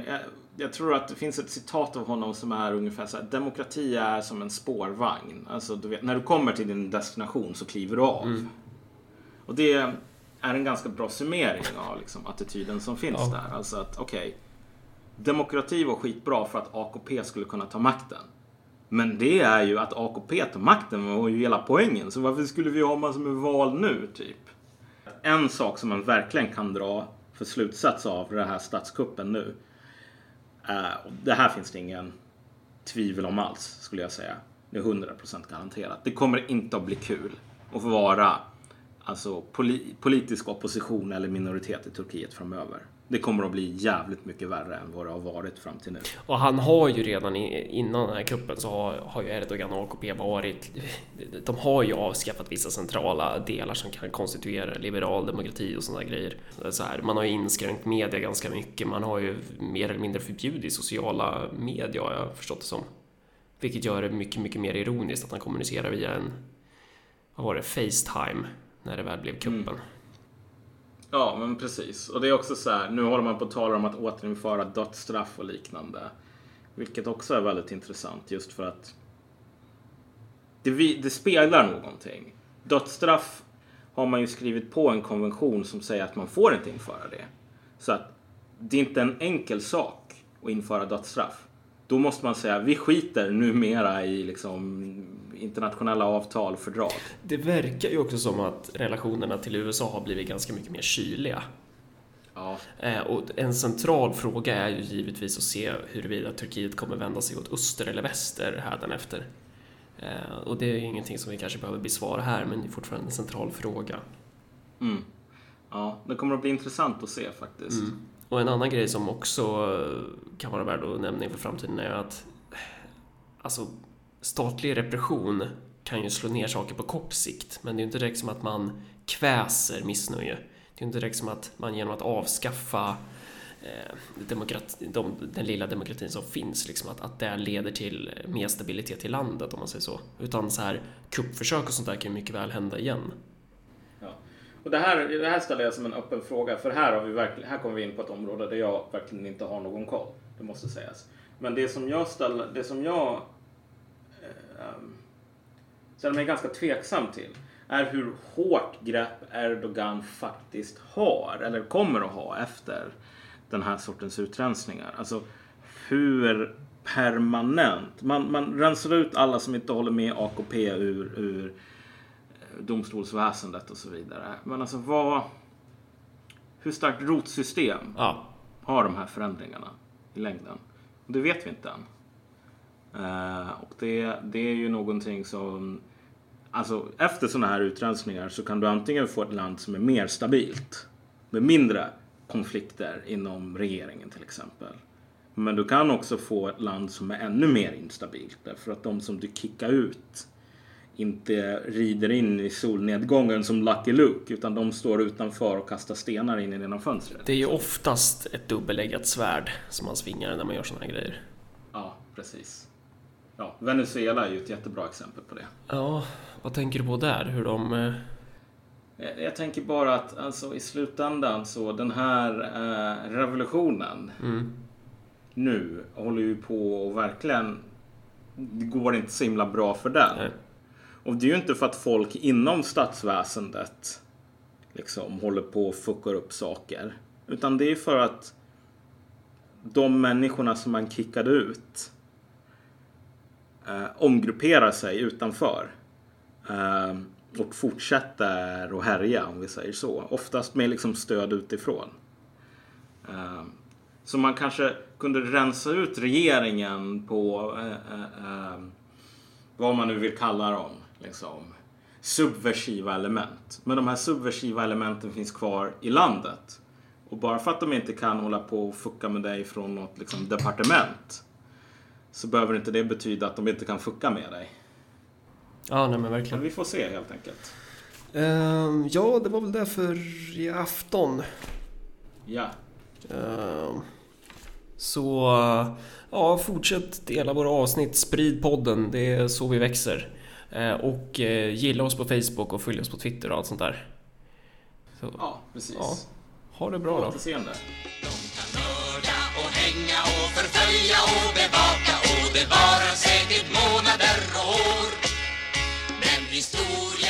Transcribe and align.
jag, 0.57 0.72
tror 0.72 0.94
att 0.94 1.09
det 1.09 1.14
finns 1.14 1.38
ett 1.38 1.50
citat 1.50 1.96
av 1.96 2.07
honom 2.07 2.34
som 2.34 2.52
är 2.52 2.74
ungefär 2.74 3.07
så 3.07 3.16
här. 3.16 3.24
Demokrati 3.30 3.96
är 3.96 4.20
som 4.20 4.42
en 4.42 4.50
spårvagn. 4.50 5.48
Alltså 5.50 5.76
du 5.76 5.88
vet, 5.88 6.02
när 6.02 6.14
du 6.14 6.22
kommer 6.22 6.52
till 6.52 6.68
din 6.68 6.90
destination 6.90 7.55
så 7.55 7.64
kliver 7.64 7.96
du 7.96 8.02
av. 8.02 8.46
Och 9.46 9.55
det 9.55 9.72
är 9.72 9.94
en 10.42 10.64
ganska 10.64 10.88
bra 10.88 11.09
summering 11.09 11.64
av 11.90 11.98
liksom, 11.98 12.26
attityden 12.26 12.80
som 12.80 12.96
finns 12.96 13.16
Ja. 13.18 13.26
där. 13.48 13.57
Alltså 13.57 13.76
att 13.76 13.98
okej, 13.98 14.36
demokrati 15.16 15.84
var 15.84 15.94
skitbra 15.94 16.46
för 16.46 16.59
att 16.59 16.74
AKP 16.74 17.24
skulle 17.24 17.44
kunna 17.44 17.66
ta 17.66 17.78
makten. 17.78 18.22
Men 18.88 19.18
det 19.18 19.40
är 19.40 19.62
ju 19.62 19.78
att 19.78 19.92
AKP 19.92 20.44
tar 20.44 20.61
makten 20.61 21.16
var 21.16 21.28
ju 21.28 21.38
hela 21.38 21.59
poängen. 21.59 22.11
Så 22.11 22.20
varför 22.20 22.44
skulle 22.44 22.70
vi 22.70 22.82
ha 22.82 22.96
massor 22.96 23.20
med 23.20 23.34
val 23.34 23.80
nu, 23.80 24.09
typ? 24.14 24.36
En 25.22 25.48
sak 25.48 25.78
som 25.78 25.88
man 25.88 26.02
verkligen 26.02 26.52
kan 26.52 26.72
dra 26.74 27.09
för 27.32 27.44
slutsats 27.44 28.07
av 28.07 28.30
den 28.30 28.48
här 28.48 28.59
statskuppen 28.59 29.32
nu. 29.32 29.55
Eh, 30.69 31.07
och 31.07 31.12
det 31.23 31.35
här 31.35 31.49
finns 31.49 31.71
det 31.71 31.79
ingen 31.79 32.12
tvivel 32.85 33.27
om 33.27 33.39
alls, 33.39 33.79
skulle 33.81 34.03
jag 34.03 34.12
säga. 34.12 34.37
Det 34.71 34.79
är 34.79 34.83
100% 34.83 35.51
garanterat. 35.51 35.99
Det 36.05 36.12
kommer 36.12 36.51
inte 36.51 36.77
att 36.77 36.85
bli 36.87 36.95
kul 36.95 37.33
att 37.75 37.83
få 37.83 37.89
vara 37.89 38.37
alltså, 39.05 39.43
poli- 39.53 39.95
politisk 40.01 40.49
opposition 40.49 41.12
eller 41.12 41.29
minoritet 41.29 41.87
i 41.87 41.91
Turkiet 41.91 42.35
framöver. 42.35 42.79
Det 43.15 43.21
kommer 43.21 43.45
att 43.45 43.51
bli 43.51 43.75
jävligt 43.77 44.25
mycket 44.25 44.49
värre 44.49 44.77
än 44.77 44.93
vad 44.93 45.07
det 45.07 45.12
har 45.12 45.19
varit 45.19 45.59
fram 45.59 45.79
till 45.79 45.93
nu. 45.93 45.99
Och 46.27 46.39
han 46.39 46.59
har 46.59 46.89
ju 46.89 47.03
redan 47.03 47.37
innan 47.37 48.07
den 48.07 48.17
här 48.17 48.23
kuppen 48.23 48.57
så 48.57 48.71
har, 48.71 48.93
har 48.93 49.23
ju 49.23 49.29
Erdogan 49.29 49.71
och 49.71 49.83
AKP 49.83 50.12
varit... 50.12 50.71
De 51.45 51.57
har 51.57 51.83
ju 51.83 51.93
avskaffat 51.93 52.53
vissa 52.53 52.71
centrala 52.71 53.39
delar 53.39 53.75
som 53.75 53.91
kan 53.91 54.11
konstituera 54.11 54.75
liberal 54.75 55.27
demokrati 55.27 55.77
och 55.77 55.85
sådana 55.85 56.05
grejer. 56.05 56.37
Så 56.71 56.83
här, 56.83 57.03
man 57.03 57.17
har 57.17 57.25
ju 57.25 57.31
inskränkt 57.31 57.85
media 57.85 58.21
ganska 58.21 58.51
mycket. 58.51 58.89
Man 58.89 59.03
har 59.03 59.19
ju 59.19 59.37
mer 59.59 59.89
eller 59.89 60.01
mindre 60.01 60.21
förbjudit 60.21 60.73
sociala 60.73 61.49
medier 61.59 62.03
har 62.03 62.12
jag 62.12 62.37
förstått 62.37 62.61
det 62.61 62.67
som. 62.67 62.83
Vilket 63.61 63.85
gör 63.85 64.03
det 64.03 64.11
mycket, 64.11 64.43
mycket 64.43 64.61
mer 64.61 64.75
ironiskt 64.75 65.25
att 65.25 65.31
han 65.31 65.41
kommunicerar 65.41 65.91
via 65.91 66.15
en... 66.15 66.33
Vad 67.35 67.47
var 67.47 67.55
det? 67.55 67.62
Facetime. 67.62 68.47
När 68.83 68.97
det 68.97 69.03
väl 69.03 69.21
blev 69.21 69.39
kuppen. 69.39 69.75
Ja, 71.15 71.37
men 71.39 71.57
precis. 71.57 72.09
Och 72.09 72.21
det 72.21 72.29
är 72.29 72.33
också 72.33 72.55
så 72.55 72.71
här, 72.71 72.91
nu 72.91 73.03
håller 73.03 73.25
man 73.25 73.39
på 73.39 73.45
att 73.45 73.51
tala 73.51 73.77
om 73.77 73.85
att 73.85 73.95
återinföra 73.95 74.65
dödsstraff 74.65 75.39
och 75.39 75.45
liknande. 75.45 76.01
Vilket 76.75 77.07
också 77.07 77.35
är 77.35 77.41
väldigt 77.41 77.73
intressant 77.73 78.31
just 78.31 78.53
för 78.53 78.62
att 78.62 78.95
det, 80.62 80.71
vi, 80.71 80.97
det 80.97 81.11
speglar 81.11 81.73
någonting. 81.73 82.35
Dödsstraff 82.65 83.43
har 83.95 84.07
man 84.07 84.21
ju 84.21 84.27
skrivit 84.27 84.71
på 84.71 84.91
en 84.91 85.03
konvention 85.03 85.65
som 85.65 85.81
säger 85.81 86.05
att 86.05 86.17
man 86.17 86.29
får 86.29 86.55
inte 86.55 86.71
införa 86.71 87.09
det. 87.11 87.25
Så 87.79 87.93
att 87.93 88.12
det 88.59 88.77
är 88.77 88.81
inte 88.81 89.01
en 89.01 89.17
enkel 89.21 89.61
sak 89.61 90.25
att 90.43 90.51
införa 90.51 90.87
dödsstraff. 90.87 91.47
Då 91.87 91.99
måste 91.99 92.25
man 92.25 92.35
säga 92.35 92.59
vi 92.59 92.77
skiter 92.77 93.31
numera 93.31 94.07
i 94.07 94.23
liksom 94.23 95.07
internationella 95.37 96.05
avtal 96.05 96.57
fördrag. 96.57 96.93
Det 97.22 97.37
verkar 97.37 97.89
ju 97.89 97.99
också 97.99 98.18
som 98.18 98.41
att 98.41 98.70
relationerna 98.74 99.39
till 99.39 99.57
USA 99.57 99.91
har 99.91 100.01
blivit 100.01 100.28
ganska 100.28 100.53
mycket 100.53 100.70
mer 100.70 100.82
kyliga. 100.82 101.43
Ja, 102.35 102.57
Eh, 102.78 103.01
Och 103.01 103.22
en 103.37 103.55
central 103.55 104.12
fråga 104.14 104.57
är 104.57 104.68
ju 104.68 104.80
givetvis 104.82 105.37
att 105.37 105.43
se 105.43 105.72
huruvida 105.93 106.32
Turkiet 106.32 106.76
kommer 106.76 106.97
vända 106.97 107.20
sig 107.20 107.37
åt 107.37 107.53
öster 107.53 107.87
eller 107.87 108.03
väster 108.03 108.62
hädanefter. 108.70 109.26
Eh, 109.99 110.39
Och 110.47 110.57
det 110.57 110.66
är 110.66 110.76
ingenting 110.76 111.18
som 111.18 111.30
vi 111.30 111.39
kanske 111.39 111.59
behöver 111.59 111.78
besvara 111.78 112.22
här, 112.22 112.45
men 112.45 112.61
det 112.62 112.66
är 112.68 112.70
fortfarande 112.70 113.07
en 113.09 113.12
central 113.12 113.51
fråga. 113.51 113.99
ja, 115.70 115.99
det 116.07 116.14
kommer 116.14 116.35
att 116.35 116.41
bli 116.41 116.51
intressant 116.51 117.03
att 117.03 117.09
se 117.09 117.30
faktiskt. 117.39 117.82
Och 118.28 118.41
en 118.41 118.49
annan 118.49 118.70
grej 118.70 118.89
som 118.89 119.09
också 119.09 119.45
kan 120.39 120.53
vara 120.53 120.64
värd 120.64 120.85
att 120.85 121.01
nämna 121.01 121.24
inför 121.24 121.39
framtiden 121.39 121.78
är 121.78 121.91
att 121.91 122.26
alltså, 123.43 123.66
statlig 124.25 124.77
repression 124.77 125.45
kan 125.83 126.03
ju 126.03 126.11
slå 126.11 126.31
ner 126.31 126.47
saker 126.47 126.75
på 126.75 126.83
kort 126.83 127.12
sikt, 127.12 127.61
men 127.62 127.77
det 127.77 127.81
är 127.81 127.83
ju 127.83 127.87
inte 127.87 127.99
direkt 127.99 128.18
som 128.18 128.29
att 128.29 128.43
man 128.43 128.83
kväser 129.07 129.83
missnöje. 129.85 130.35
Det 130.35 130.81
är 130.81 130.83
ju 130.83 130.87
inte 130.87 130.99
direkt 130.99 131.16
som 131.16 131.29
att 131.29 131.53
man 131.57 131.75
genom 131.75 131.95
att 131.95 132.03
avskaffa 132.03 132.97
eh, 133.62 133.97
demokrati, 134.29 134.87
de, 134.93 135.14
den 135.35 135.47
lilla 135.47 135.66
demokratin 135.66 136.09
som 136.09 136.22
finns, 136.22 136.68
liksom 136.68 136.91
att, 136.91 137.01
att 137.01 137.18
det 137.18 137.37
leder 137.37 137.70
till 137.70 138.11
mer 138.29 138.49
stabilitet 138.49 139.05
i 139.05 139.09
landet 139.09 139.53
om 139.55 139.59
man 139.59 139.68
säger 139.68 139.83
så. 139.83 140.01
Utan 140.18 140.51
så 140.51 140.62
här 140.62 140.83
kuppförsök 141.11 141.64
och 141.64 141.72
sånt 141.72 141.89
där 141.89 141.97
kan 141.97 142.11
ju 142.12 142.14
mycket 142.14 142.35
väl 142.35 142.51
hända 142.51 142.79
igen. 142.79 143.12
Ja. 144.01 144.14
Och 144.64 144.70
det, 144.70 144.79
här, 144.79 144.97
det 144.97 145.29
här 145.29 145.41
ställer 145.41 145.64
jag 145.64 145.75
som 145.75 145.87
en 145.87 145.95
öppen 145.95 146.22
fråga 146.29 146.57
för 146.57 146.70
här, 146.70 146.93
har 146.93 147.05
vi 147.05 147.12
verkligen, 147.12 147.51
här 147.51 147.59
kommer 147.59 147.75
vi 147.75 147.83
in 147.83 147.97
på 147.97 148.03
ett 148.03 148.11
område 148.11 148.49
där 148.49 148.57
jag 148.57 148.87
verkligen 148.93 149.27
inte 149.27 149.45
har 149.45 149.61
någon 149.61 149.87
koll. 149.87 150.07
Det 150.39 150.45
måste 150.45 150.68
sägas. 150.68 151.09
Men 151.39 151.55
det 151.55 151.68
som 151.68 151.89
jag 151.89 152.09
ställer, 152.09 152.47
det 152.55 152.64
som 152.64 152.85
jag 152.85 153.22
eh, 154.59 154.64
ehm, 154.66 154.92
ställer 155.96 156.14
mig 156.14 156.24
ganska 156.24 156.48
tveksam 156.48 157.07
till 157.12 157.30
är 157.68 157.84
hur 157.84 158.12
hårt 158.34 158.80
grepp 158.80 159.32
Erdogan 159.32 160.02
faktiskt 160.02 160.78
har 160.78 161.38
eller 161.42 161.62
kommer 161.62 162.00
att 162.00 162.11
ha 162.11 162.38
efter 162.38 162.88
den 163.50 163.62
här 163.62 163.76
sortens 163.76 164.18
utrensningar. 164.18 164.94
Alltså 164.96 165.22
hur 165.88 166.55
permanent. 166.84 168.02
Man, 168.02 168.32
man 168.32 168.59
rensar 168.59 168.94
ut 168.94 169.14
alla 169.14 169.38
som 169.38 169.55
inte 169.55 169.72
håller 169.72 169.90
med 169.90 170.12
AKP 170.16 170.70
ur, 170.70 171.18
ur 171.18 171.52
domstolsväsendet 172.61 173.70
och 173.70 173.76
så 173.76 173.90
vidare. 173.90 174.34
Men 174.44 174.61
alltså 174.61 174.76
vad... 174.76 175.22
Hur 176.59 176.72
starkt 176.72 177.02
rotsystem 177.02 177.94
Ja, 177.96 178.26
har 178.62 178.84
de 178.84 178.96
här 178.96 179.07
förändringarna 179.07 179.70
i 180.14 180.20
längden? 180.20 180.59
Det 181.07 181.20
vet 181.20 181.46
vi 181.46 181.50
inte 181.50 181.68
än. 181.68 181.86
Eh, 182.97 183.51
och 183.62 183.74
det, 183.78 184.16
det 184.22 184.38
är 184.38 184.55
ju 184.55 184.68
någonting 184.68 185.24
som... 185.24 185.80
Alltså 186.51 186.88
efter 186.99 187.28
sådana 187.28 187.47
här 187.47 187.61
utrensningar 187.61 188.28
så 188.28 188.42
kan 188.42 188.61
du 188.61 188.68
antingen 188.68 189.09
få 189.09 189.22
ett 189.22 189.32
land 189.32 189.61
som 189.61 189.74
är 189.74 189.78
mer 189.78 190.07
stabilt 190.07 190.88
med 191.30 191.42
mindre 191.42 191.88
konflikter 192.26 193.03
inom 193.07 193.59
regeringen 193.59 194.11
till 194.11 194.22
exempel. 194.22 194.72
Men 195.34 195.57
du 195.57 195.64
kan 195.64 195.90
också 195.90 196.16
få 196.18 196.49
ett 196.49 196.61
land 196.61 196.90
som 196.90 197.11
är 197.11 197.18
ännu 197.18 197.47
mer 197.47 197.72
instabilt 197.72 198.38
därför 198.45 198.72
att 198.72 198.82
de 198.82 199.01
som 199.01 199.20
du 199.20 199.30
kickar 199.34 199.68
ut 199.68 200.26
inte 200.97 201.61
rider 201.66 202.11
in 202.11 202.40
i 202.40 202.51
solnedgången 202.51 203.45
som 203.45 203.62
Lucky 203.62 203.92
Luke 203.92 204.34
utan 204.34 204.55
de 204.55 204.72
står 204.72 205.03
utanför 205.03 205.57
och 205.57 205.68
kastar 205.68 205.95
stenar 205.95 206.38
in 206.38 206.53
i 206.53 206.59
genom 206.59 206.80
fönstret. 206.80 207.26
det 207.26 207.32
är 207.32 207.36
ju 207.36 207.47
oftast 207.47 208.26
ett 208.26 208.49
dubbeleggat 208.49 209.07
svärd 209.07 209.51
som 209.70 209.86
man 209.86 209.97
svingar 209.97 210.36
när 210.36 210.45
man 210.45 210.55
gör 210.55 210.62
såna 210.62 210.80
här 210.80 210.88
grejer. 210.88 211.22
Ja, 211.72 211.97
precis. 212.14 212.64
Ja, 213.37 213.55
Venezuela 213.59 214.26
är 214.26 214.32
ju 214.32 214.43
ett 214.43 214.51
jättebra 214.51 214.85
exempel 214.87 215.24
på 215.24 215.35
det. 215.35 215.45
Ja, 215.68 216.05
vad 216.43 216.55
tänker 216.55 216.78
du 216.78 216.87
på 216.87 216.97
där? 216.97 217.24
Hur 217.24 217.45
de... 217.45 217.72
eh, 217.72 217.93
Jag 218.97 219.22
jag 219.22 219.37
tänker 219.37 219.62
bara 219.62 219.95
att 219.95 220.18
alltså, 220.18 220.55
i 220.55 220.61
slutändan 220.61 221.47
så 221.47 221.72
den 221.72 221.91
här 221.91 222.30
eh, 222.41 223.11
revolutionen 223.11 224.11
nu 225.35 225.85
håller 225.95 226.22
ju 226.22 226.37
på 226.37 226.87
och 226.87 226.97
verkligen 226.99 227.59
det 228.37 228.66
går 228.66 228.97
inte 228.97 229.12
så 229.12 229.24
himla 229.24 229.47
bra 229.47 229.74
för 229.74 229.91
den. 229.91 230.16
Nej. 230.18 230.30
Och 231.05 231.16
det 231.16 231.26
är 231.26 231.30
ju 231.30 231.37
inte 231.37 231.55
för 231.55 231.66
att 231.66 231.76
folk 231.76 232.16
inom 232.16 232.62
statsväsendet 232.62 234.03
liksom 234.72 235.20
håller 235.20 235.43
på 235.43 235.68
och 235.68 235.74
fuckar 235.74 236.14
upp 236.14 236.32
saker. 236.32 236.97
Utan 237.26 237.59
det 237.59 237.70
är 237.70 237.76
för 237.76 237.99
att 237.99 238.35
de 239.62 240.01
människorna 240.01 240.57
som 240.57 240.72
man 240.72 240.91
kickade 240.91 241.30
ut 241.30 241.93
eh, 243.69 243.85
omgrupperar 243.97 244.71
sig 244.71 245.01
utanför. 245.01 245.67
Eh, 246.49 246.95
och 247.39 247.55
fortsätter 247.55 248.79
att 248.79 248.85
härja 248.85 249.27
om 249.27 249.41
vi 249.41 249.49
säger 249.49 249.73
så. 249.73 250.05
Oftast 250.11 250.55
med 250.55 250.71
liksom 250.71 250.95
stöd 250.95 251.33
utifrån. 251.33 251.89
Eh, 253.09 253.43
så 254.05 254.19
man 254.19 254.35
kanske 254.35 254.73
kunde 254.99 255.21
rensa 255.21 255.71
ut 255.71 255.99
regeringen 255.99 257.07
på 257.07 257.55
eh, 257.59 257.67
eh, 257.67 258.53
eh, 258.53 258.61
vad 259.57 259.75
man 259.75 259.89
nu 259.89 259.99
vill 259.99 260.17
kalla 260.17 260.51
dem. 260.51 260.71
Liksom, 260.99 261.45
subversiva 262.01 262.95
element. 262.95 263.61
Men 263.65 263.77
de 263.77 263.89
här 263.89 263.97
subversiva 263.97 264.65
elementen 264.65 265.12
finns 265.12 265.33
kvar 265.33 265.73
i 265.81 265.91
landet. 265.91 266.61
Och 267.09 267.19
bara 267.19 267.39
för 267.39 267.51
att 267.51 267.61
de 267.61 267.73
inte 267.73 267.93
kan 267.93 268.19
hålla 268.19 268.39
på 268.39 268.69
och 268.69 268.75
fucka 268.75 269.09
med 269.09 269.23
dig 269.23 269.45
från 269.45 269.75
något 269.75 269.99
liksom, 269.99 270.29
departement 270.29 271.25
så 272.15 272.27
behöver 272.27 272.55
inte 272.57 272.71
det 272.71 272.85
betyda 272.85 273.27
att 273.27 273.37
de 273.37 273.49
inte 273.49 273.65
kan 273.65 273.79
fucka 273.79 274.11
med 274.11 274.31
dig. 274.33 274.51
Ja, 275.69 275.81
nej 275.83 275.91
men 275.91 276.03
Men 276.03 276.12
verkligen. 276.12 276.41
vi 276.43 276.51
får 276.51 276.65
se 276.65 276.89
helt 276.89 277.11
enkelt. 277.11 277.53
Ehm, 278.12 278.89
ja, 278.91 279.21
det 279.25 279.29
var 279.29 279.41
väl 279.41 279.53
det 279.53 279.67
för 279.67 279.99
i 280.39 280.51
afton. 280.51 281.23
Ja. 282.27 282.47
Ehm, 283.11 283.81
så 284.77 285.29
ja, 286.11 286.39
fortsätt 286.39 287.07
dela 287.07 287.33
våra 287.33 287.51
avsnitt, 287.51 287.97
sprid 287.97 288.43
podden, 288.43 288.89
det 288.91 289.12
är 289.15 289.29
så 289.29 289.49
vi 289.49 289.59
växer. 289.59 290.09
Eh, 290.51 290.73
och 290.73 291.21
eh, 291.21 291.55
gilla 291.55 291.85
oss 291.85 291.95
på 291.97 292.05
Facebook 292.05 292.53
och 292.53 292.62
följ 292.62 292.81
oss 292.81 292.89
på 292.89 292.97
Twitter 292.97 293.31
och 293.31 293.37
allt 293.39 293.47
sånt 293.47 293.61
där. 293.61 293.89
Så, 295.01 295.15
Ja, 295.19 295.41
precis. 295.53 295.77
ja, 295.79 295.97
ha 296.53 296.71
det 296.71 296.79
bra 296.79 296.97
På 296.97 297.03
då. 297.03 297.09
återseende 297.09 297.51
mörda 300.75 301.03
och 301.03 301.35
bevaka 301.35 301.95
och 302.11 302.33
det 302.35 302.47
varar 302.47 302.95
säkert 302.95 303.47
månader 303.53 304.18
och 304.35 304.49
år. 304.49 304.91
Men 306.01 306.27
historien 306.31 307.03